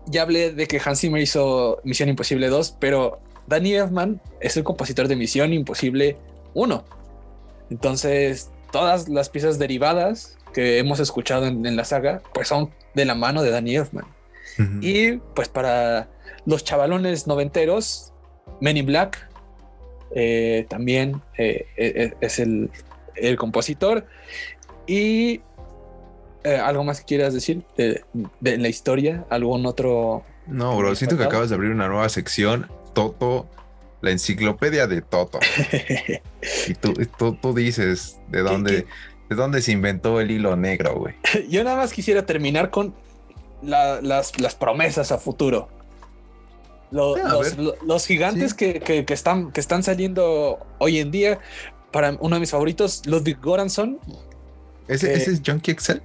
ya 0.08 0.24
hablé 0.24 0.52
de 0.52 0.68
que 0.68 0.82
Hans 0.84 1.00
Zimmer 1.02 1.22
hizo 1.22 1.80
Misión 1.84 2.10
Imposible 2.10 2.48
2, 2.48 2.78
pero 2.80 3.20
Danny 3.48 3.74
Elfman 3.76 4.20
es 4.40 4.58
el 4.58 4.64
compositor 4.64 5.08
de 5.08 5.16
Misión 5.16 5.54
Imposible 5.54 6.18
1. 6.56 6.84
Entonces, 7.70 8.50
todas 8.72 9.08
las 9.08 9.30
piezas 9.30 9.60
derivadas 9.60 10.38
que 10.54 10.78
hemos 10.78 11.00
escuchado 11.00 11.48
en, 11.48 11.76
la 11.76 11.86
saga, 11.86 12.22
pues 12.34 12.48
son 12.48 12.72
de 12.94 13.06
la 13.06 13.16
mano 13.16 13.44
de 13.44 13.52
Danny 13.52 13.76
Elfman. 13.76 14.06
Y 14.82 15.14
pues 15.34 15.50
para 15.50 16.08
los 16.46 16.64
chavalones 16.64 17.26
noventeros, 17.26 18.14
Men 18.60 18.78
in 18.78 18.86
Black 18.86 19.28
eh, 20.14 20.66
también 20.70 21.22
eh, 21.38 21.66
eh, 21.78 22.14
es 22.20 22.40
el, 22.40 22.70
el, 23.16 23.38
compositor. 23.38 24.06
Y 24.86 25.42
algo 26.44 26.84
más 26.84 27.00
que 27.00 27.06
quieras 27.06 27.34
decir 27.34 27.64
de, 27.78 28.04
de, 28.40 28.58
la 28.58 28.68
historia, 28.68 29.26
algún 29.30 29.66
otro. 29.66 30.24
No, 30.48 30.76
bro, 30.78 30.96
siento 30.96 31.18
que 31.18 31.24
acabas 31.24 31.50
de 31.50 31.56
abrir 31.56 31.72
una 31.72 31.88
nueva 31.88 32.10
sección. 32.10 32.70
Toto, 32.94 33.48
la 34.02 34.12
enciclopedia 34.12 34.88
de 34.88 35.02
Toto. 35.02 35.40
y 36.68 36.74
tú, 36.74 36.94
tú, 37.36 37.54
dices 37.54 38.20
de 38.30 38.42
dónde, 38.42 38.86
de 39.32 39.38
dónde 39.38 39.62
se 39.62 39.72
inventó 39.72 40.20
el 40.20 40.30
hilo 40.30 40.58
negro, 40.58 40.94
güey. 40.94 41.16
Yo 41.50 41.64
nada 41.64 41.78
más 41.78 41.94
quisiera 41.94 42.26
terminar 42.26 42.70
con 42.70 42.94
las, 43.62 44.38
las 44.38 44.56
promesas 44.56 45.14
a 45.14 45.18
futuro. 45.18 45.70
los, 46.92 48.06
gigantes 48.06 48.54
que, 48.54 49.06
están, 49.08 49.54
que 49.54 49.62
están 49.62 49.84
saliendo 49.84 50.60
hoy 50.80 51.00
en 51.00 51.12
día, 51.12 51.40
para 51.94 52.18
uno 52.20 52.36
de 52.36 52.42
mis 52.42 52.52
favoritos, 52.52 53.06
Ludwig 53.06 53.40
Goranson. 53.40 54.00
¿Ese, 54.90 55.14
es 55.14 55.42
Junkie 55.46 55.72
Excel? 55.72 56.02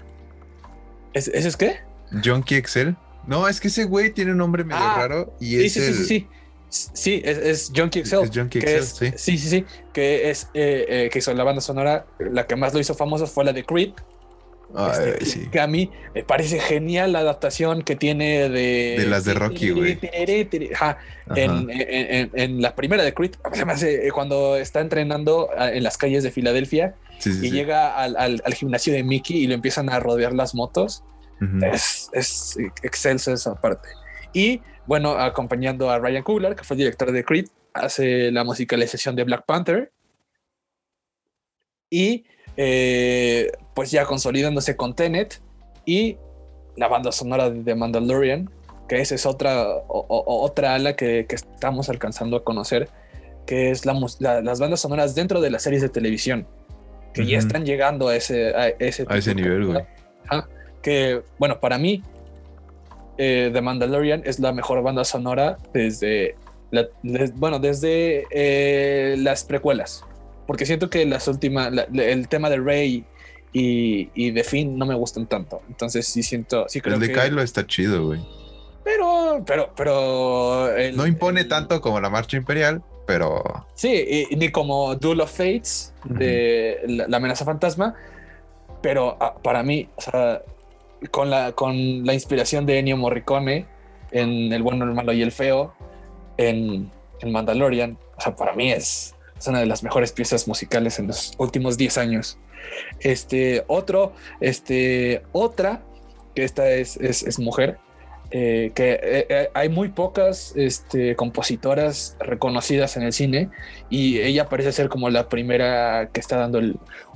¿Ese, 1.13 1.37
es 1.37 1.57
qué? 1.57 1.81
Junkie 2.25 2.55
Excel. 2.55 2.97
No, 3.27 3.49
es 3.49 3.61
que 3.61 3.67
ese 3.67 3.87
güey 3.87 4.13
tiene 4.13 4.31
un 4.31 4.39
nombre 4.39 4.63
medio 4.63 4.85
ah, 4.85 4.95
raro 4.97 5.35
y 5.41 5.65
es 5.65 5.73
sí, 5.73 5.81
sí, 5.81 5.95
sí, 5.95 6.05
sí. 6.05 6.29
Sí, 6.69 7.23
es, 7.25 7.39
es 7.39 7.73
Junkie 7.75 8.01
Excel. 8.01 8.25
Es 8.25 8.31
Junkie 8.37 8.59
Excel, 8.59 8.85
sí. 8.85 9.13
Sí, 9.17 9.39
sí, 9.39 9.49
sí. 9.49 9.65
Que 9.93 10.31
es 10.31 10.49
eh, 10.55 10.87
eh, 10.89 11.09
que 11.13 11.21
hizo 11.21 11.33
la 11.33 11.45
banda 11.45 11.61
sonora. 11.61 12.07
La 12.19 12.47
que 12.47 12.57
más 12.57 12.75
lo 12.75 12.81
hizo 12.81 12.95
famoso 12.95 13.27
fue 13.27 13.45
la 13.45 13.53
de 13.53 13.65
Creep, 13.65 13.97
este, 15.21 15.49
que 15.51 15.61
a 15.61 15.67
mí 15.67 15.91
me 16.15 16.25
parece 16.25 16.59
genial 16.59 17.13
la 17.13 17.21
adaptación 17.21 17.83
que 17.83 17.95
tiene 17.95 18.49
de. 18.49 18.97
De 18.99 19.07
las 19.07 19.25
de 19.25 19.35
Rocky, 19.35 19.71
güey. 19.71 19.99
En, 21.35 22.61
la 22.61 22.75
primera 22.75 23.05
de 23.05 23.15
Creed, 23.15 23.37
eh, 23.83 24.11
cuando 24.13 24.57
está 24.57 24.81
entrenando 24.81 25.49
ah, 25.57 25.71
en 25.71 25.83
las 25.83 25.97
calles 25.97 26.25
de 26.25 26.31
Filadelfia 26.33 26.97
y 27.25 27.51
llega 27.51 27.97
al, 27.97 28.43
gimnasio 28.55 28.93
de 28.93 29.03
Mickey 29.05 29.37
y 29.37 29.47
lo 29.47 29.55
empiezan 29.55 29.89
a 29.89 30.01
rodear 30.01 30.33
las 30.33 30.55
motos. 30.55 31.05
Es, 31.73 32.09
es 32.13 32.57
excelso 32.83 33.33
esa 33.33 33.61
parte. 33.61 33.89
Y 34.33 34.63
bueno, 34.87 35.13
acompañando 35.13 35.91
a 35.91 35.99
Ryan 35.99 36.23
Coogler, 36.23 36.57
que 36.57 36.65
fue 36.65 36.75
el 36.75 36.79
director 36.79 37.13
de 37.13 37.25
Creed, 37.25 37.47
hace 37.73 38.31
la 38.31 38.45
musicalización 38.45 39.17
de 39.17 39.25
Black 39.25 39.45
Panther. 39.45 39.93
Y 41.91 42.25
eh, 42.57 43.53
pues 43.75 43.91
ya 43.91 44.05
consolidándose 44.07 44.77
con 44.77 44.95
Tenet 44.95 45.41
y 45.85 46.17
la 46.77 46.89
banda 46.89 47.13
sonora 47.13 47.51
de 47.51 47.75
Mandalorian, 47.75 48.51
que 48.89 49.01
esa 49.01 49.15
es 49.15 49.27
otra, 49.27 49.67
otra 49.89 50.75
ala 50.75 50.95
que, 50.97 51.27
estamos 51.29 51.89
alcanzando 51.89 52.37
a 52.37 52.45
conocer, 52.45 52.89
que 53.47 53.71
es 53.71 53.85
las 53.87 54.61
bandas 54.61 54.81
sonoras 54.81 55.15
dentro 55.15 55.41
de 55.41 55.51
las 55.51 55.63
series 55.63 55.83
de 55.83 55.89
televisión, 55.89 56.47
que 57.13 57.27
ya 57.27 57.39
están 57.39 57.65
llegando 57.65 58.09
a 58.09 58.17
ese, 58.17 58.55
a 58.55 58.69
ese, 58.69 59.35
nivel, 59.35 59.67
güey. 59.67 59.85
que, 60.83 61.23
bueno, 61.39 61.61
para 61.61 61.79
mí, 61.79 62.03
eh, 63.19 63.51
The 63.53 63.61
Mandalorian 63.61 64.23
es 64.25 64.39
la 64.39 64.53
mejor 64.53 64.83
banda 64.83 65.05
sonora 65.05 65.59
desde, 65.73 66.37
bueno, 67.35 67.59
desde 67.59 68.27
eh, 68.31 69.17
las 69.19 69.45
precuelas 69.45 70.05
porque 70.47 70.65
siento 70.65 70.89
que 70.89 71.05
las 71.05 71.29
últimas, 71.29 71.73
el 71.93 72.29
tema 72.29 72.49
de 72.49 72.59
Rey 72.59 73.05
y, 73.53 74.11
y, 74.15 74.31
de 74.31 74.45
Finn 74.45 74.79
no 74.79 74.87
me 74.87 74.95
gustan 74.95 75.27
tanto. 75.27 75.63
Entonces 75.69 76.07
sí 76.07 76.23
siento, 76.23 76.67
sí 76.69 76.81
creo 76.81 76.95
El 76.95 77.01
de 77.01 77.13
Kylo 77.13 77.43
está 77.43 77.67
chido, 77.67 78.07
güey. 78.07 78.21
Pero, 78.85 79.43
pero, 79.45 79.73
pero. 79.77 80.69
no 80.95 81.07
impone 81.07 81.45
tanto 81.45 81.81
como 81.81 82.01
la 82.01 82.09
Marcha 82.09 82.37
Imperial, 82.37 82.83
pero. 83.07 83.67
Sí, 83.75 84.29
ni 84.37 84.51
como 84.51 84.95
Duel 84.95 85.21
of 85.21 85.37
Fates 85.37 85.93
de 86.05 86.81
la, 86.87 87.17
amenaza 87.17 87.45
fantasma. 87.45 87.95
Pero 88.83 89.17
ah, 89.21 89.35
para 89.43 89.63
mí, 89.63 89.89
o 89.97 90.01
sea, 90.01 90.43
con 91.11 91.31
la, 91.31 91.53
con 91.53 92.05
la 92.05 92.15
inspiración 92.15 92.67
de 92.67 92.79
Ennio 92.79 92.97
Morricone 92.97 93.67
en 94.11 94.53
El 94.53 94.63
bueno, 94.63 94.85
el 94.85 94.93
malo 94.93 95.13
y 95.13 95.23
el 95.23 95.33
feo, 95.33 95.75
en, 96.37 96.91
en 97.21 97.33
Mandalorian, 97.33 97.99
o 98.17 98.21
sea, 98.21 98.35
para 98.35 98.53
mí 98.55 98.73
es 98.73 99.17
es 99.39 99.47
una 99.47 99.61
de 99.61 99.67
las 99.67 99.83
mejores 99.83 100.13
piezas 100.13 100.49
musicales 100.49 100.99
en 100.99 101.09
los 101.09 101.33
últimos 101.39 101.77
10 101.77 101.99
años. 101.99 102.39
Este 103.01 103.65
otro, 103.67 104.13
este 104.41 105.23
otra, 105.33 105.83
que 106.35 106.45
esta 106.45 106.71
es, 106.71 106.97
es, 106.97 107.39
mujer, 107.39 107.79
eh, 108.31 108.73
que 108.75 108.93
eh, 108.93 109.27
eh, 109.29 109.49
hay 109.55 109.69
muy 109.69 109.89
pocas 109.91 110.53
este, 110.57 111.15
compositoras 111.15 112.17
reconocidas 112.19 112.97
en 112.97 113.05
el 113.05 113.13
cine 113.13 113.51
y 113.89 114.19
ella 114.19 114.49
parece 114.49 114.73
ser 114.73 114.89
como 114.89 115.11
la 115.11 115.29
primera 115.29 116.11
que 116.13 116.21
está 116.21 116.37
dando 116.37 116.61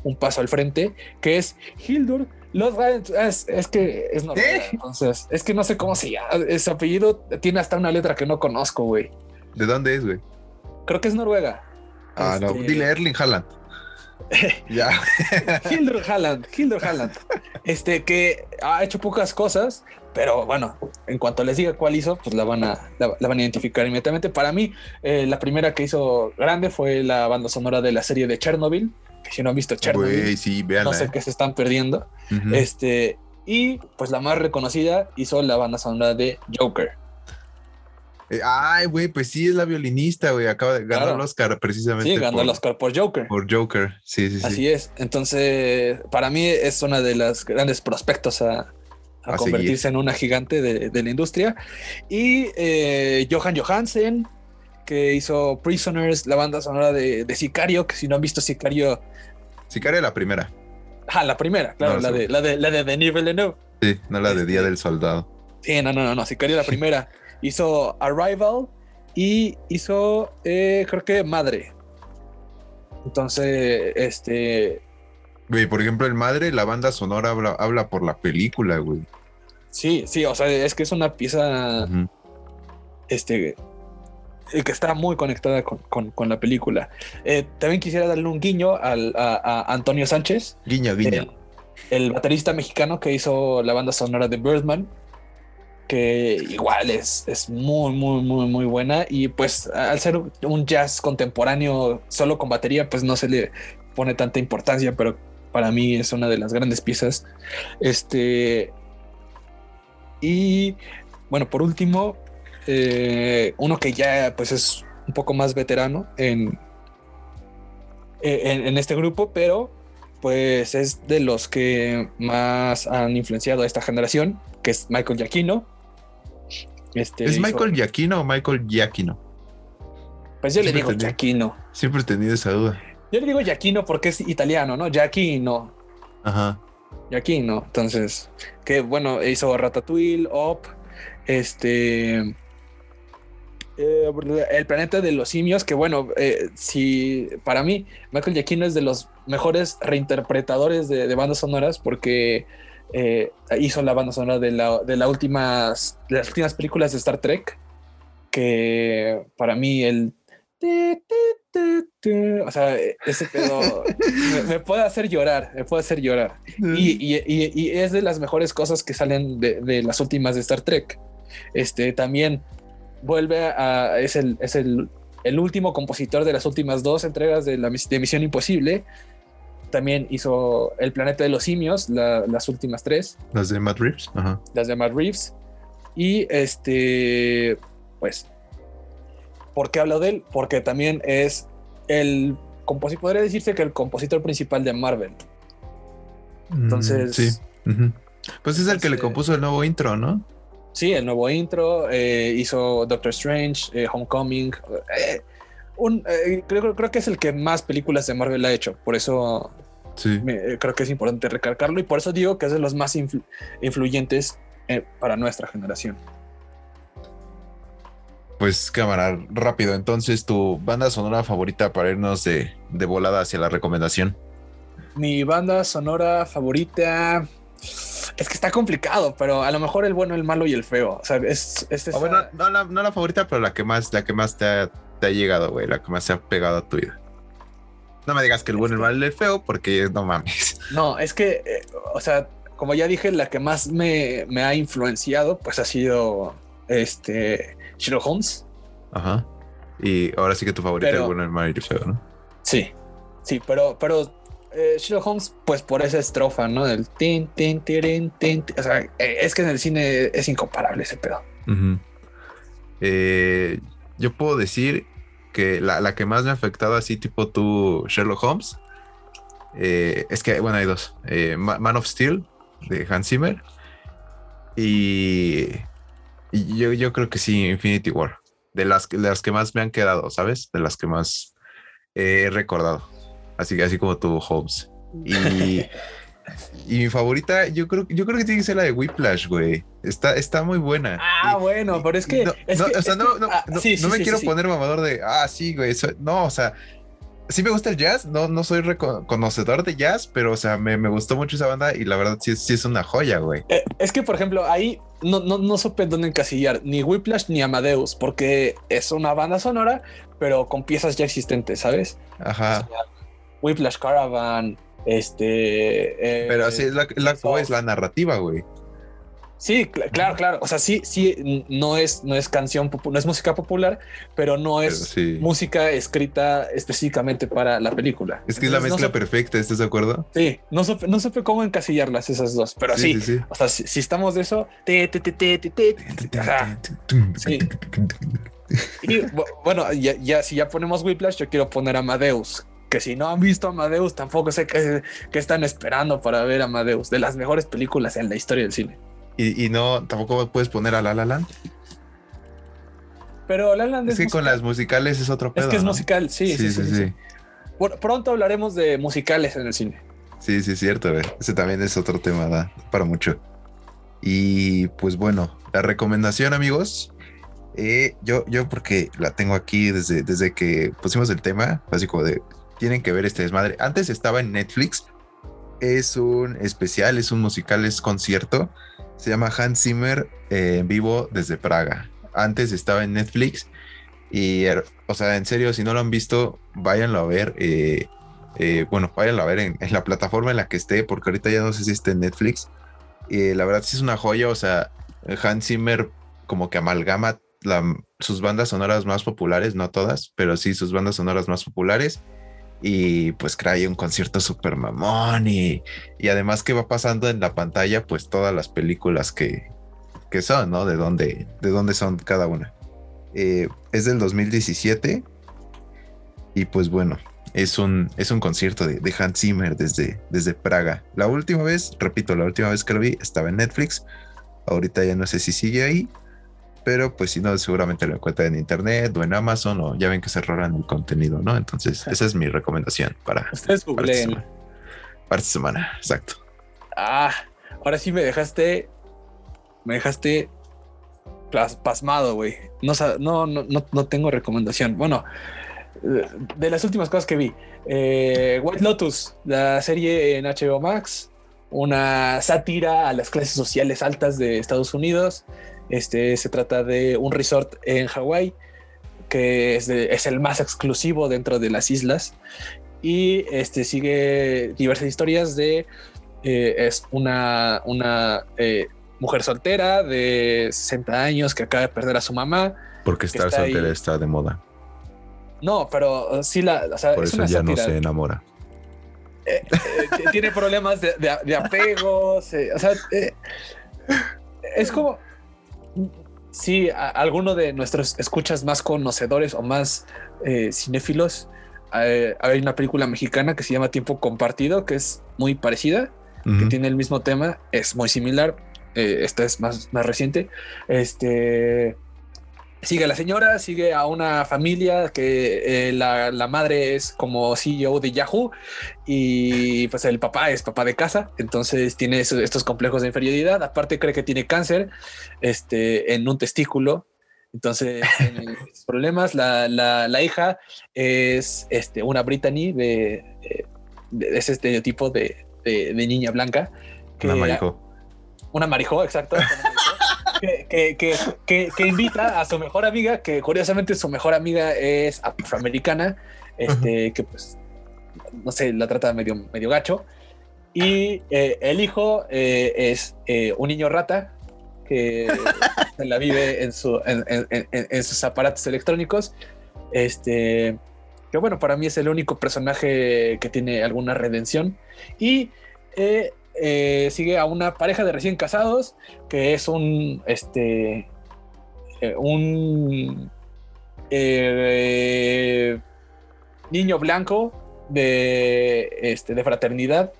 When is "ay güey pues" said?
38.44-39.28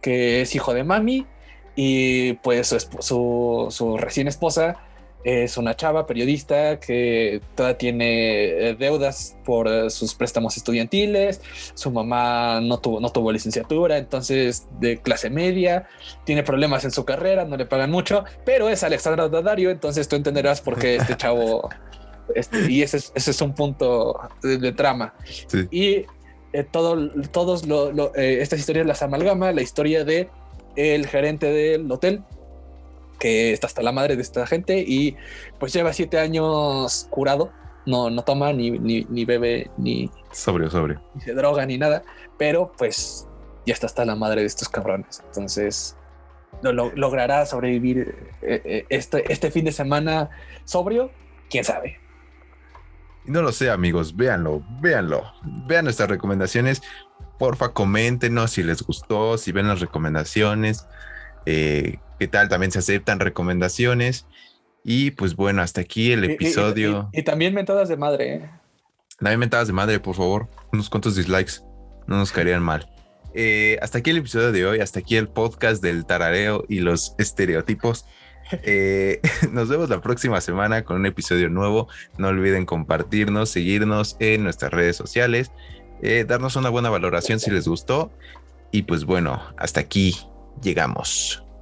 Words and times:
que 0.00 0.42
es 0.42 0.54
hijo 0.54 0.74
de 0.74 0.84
mami 0.84 1.26
y 1.74 2.34
pues 2.34 2.68
su, 3.00 3.66
su 3.70 3.96
recién 3.96 4.28
esposa 4.28 4.76
es 5.24 5.56
una 5.56 5.76
chava 5.76 6.06
periodista 6.06 6.80
que 6.80 7.40
toda 7.54 7.78
tiene 7.78 8.44
eh, 8.70 8.74
deudas 8.78 9.36
por 9.44 9.68
eh, 9.68 9.88
sus 9.90 10.14
préstamos 10.14 10.56
estudiantiles. 10.56 11.40
Su 11.74 11.90
mamá 11.92 12.60
no 12.60 12.78
tuvo, 12.78 12.98
no 13.00 13.08
tuvo 13.10 13.30
licenciatura, 13.30 13.98
entonces 13.98 14.66
de 14.80 15.00
clase 15.00 15.30
media, 15.30 15.86
tiene 16.24 16.42
problemas 16.42 16.84
en 16.84 16.90
su 16.90 17.04
carrera, 17.04 17.44
no 17.44 17.56
le 17.56 17.66
pagan 17.66 17.90
mucho, 17.90 18.24
pero 18.44 18.68
es 18.68 18.82
Alexandra 18.82 19.28
Daddario, 19.28 19.70
entonces 19.70 20.08
tú 20.08 20.16
entenderás 20.16 20.60
por 20.60 20.78
qué 20.78 20.96
este 20.96 21.16
chavo. 21.16 21.68
este, 22.34 22.70
y 22.70 22.82
ese 22.82 22.96
es, 22.96 23.12
ese 23.14 23.30
es 23.30 23.40
un 23.40 23.54
punto 23.54 24.18
de, 24.42 24.58
de 24.58 24.72
trama. 24.72 25.14
Sí. 25.46 25.68
Y 25.70 26.06
eh, 26.52 26.64
todo, 26.70 27.10
todos 27.30 27.66
lo- 27.66 27.92
lo- 27.92 28.14
eh, 28.16 28.42
estas 28.42 28.58
historias 28.58 28.86
las 28.86 29.02
amalgama, 29.02 29.52
la 29.52 29.62
historia 29.62 30.04
de 30.04 30.28
el 30.74 31.06
gerente 31.06 31.46
del 31.46 31.90
hotel 31.92 32.22
que 33.22 33.52
está 33.52 33.68
hasta 33.68 33.82
la 33.82 33.92
madre 33.92 34.16
de 34.16 34.22
esta 34.22 34.44
gente 34.48 34.80
y 34.84 35.16
pues 35.60 35.72
lleva 35.72 35.92
siete 35.92 36.18
años 36.18 37.06
curado, 37.08 37.52
no, 37.86 38.10
no 38.10 38.22
toma 38.24 38.52
ni, 38.52 38.72
ni, 38.72 39.06
ni 39.08 39.24
bebe 39.24 39.70
ni, 39.76 40.10
Sobrio, 40.32 40.68
sobrio. 40.68 41.00
ni 41.14 41.20
se 41.20 41.32
droga 41.34 41.64
ni 41.64 41.78
nada, 41.78 42.02
pero 42.36 42.72
pues 42.76 43.28
ya 43.64 43.74
está 43.74 43.86
hasta 43.86 44.04
la 44.04 44.16
madre 44.16 44.40
de 44.40 44.48
estos 44.48 44.68
cabrones. 44.68 45.22
Entonces 45.26 45.96
lo, 46.62 46.72
lo- 46.72 46.90
logrará 46.96 47.46
sobrevivir 47.46 48.16
eh, 48.42 48.60
eh, 48.64 48.86
este, 48.88 49.32
este 49.32 49.52
fin 49.52 49.64
de 49.66 49.72
semana 49.72 50.30
sobrio, 50.64 51.12
quién 51.48 51.62
sabe. 51.62 51.98
No 53.24 53.40
lo 53.40 53.52
sé, 53.52 53.70
amigos, 53.70 54.16
véanlo, 54.16 54.64
véanlo. 54.80 55.22
Vean 55.68 55.84
nuestras 55.84 56.08
recomendaciones. 56.08 56.82
Porfa, 57.38 57.68
coméntenos 57.72 58.50
si 58.50 58.64
les 58.64 58.82
gustó, 58.82 59.38
si 59.38 59.52
ven 59.52 59.68
las 59.68 59.78
recomendaciones. 59.80 60.86
eh, 61.46 61.98
¿Qué 62.22 62.28
tal? 62.28 62.48
También 62.48 62.70
se 62.70 62.78
aceptan 62.78 63.18
recomendaciones. 63.18 64.26
Y 64.84 65.10
pues 65.10 65.34
bueno, 65.34 65.60
hasta 65.60 65.80
aquí 65.80 66.12
el 66.12 66.20
Y- 66.24 66.26
y- 66.28 66.30
y- 66.30 66.34
episodio. 66.34 67.10
Y, 67.12 67.18
y 67.18 67.22
también 67.24 67.52
mentadas 67.52 67.88
de 67.88 67.96
madre. 67.96 68.34
¿eh? 68.36 69.36
Mentadas 69.36 69.66
de 69.66 69.72
madre, 69.72 69.98
por 69.98 70.14
favor. 70.14 70.48
Unos 70.72 70.88
cuantos 70.88 71.16
dislikes. 71.16 71.54
No 72.06 72.18
nos 72.18 72.30
caerían 72.30 72.62
mal. 72.62 72.88
Eh, 73.34 73.76
hasta 73.82 73.98
aquí 73.98 74.10
el 74.10 74.18
episodio 74.18 74.52
de 74.52 74.64
hoy. 74.64 74.78
Hasta 74.78 75.00
aquí 75.00 75.16
el 75.16 75.26
podcast 75.26 75.82
del 75.82 76.06
tarareo 76.06 76.64
y 76.68 76.78
los 76.78 77.16
estereotipos. 77.18 78.04
Eh, 78.62 79.20
nos 79.50 79.68
vemos 79.68 79.90
la 79.90 80.00
próxima 80.00 80.40
semana 80.40 80.84
con 80.84 80.98
un 80.98 81.06
episodio 81.06 81.48
nuevo. 81.48 81.88
No 82.18 82.28
olviden 82.28 82.66
compartirnos, 82.66 83.48
seguirnos 83.48 84.14
en 84.20 84.44
nuestras 84.44 84.70
redes 84.70 84.94
sociales, 84.94 85.50
eh, 86.02 86.24
darnos 86.24 86.54
una 86.54 86.68
buena 86.68 86.88
valoración 86.88 87.40
si 87.40 87.50
les 87.50 87.66
gustó. 87.66 88.12
Y 88.70 88.82
pues 88.82 89.06
bueno, 89.06 89.42
hasta 89.56 89.80
aquí 89.80 90.16
llegamos. 90.62 91.41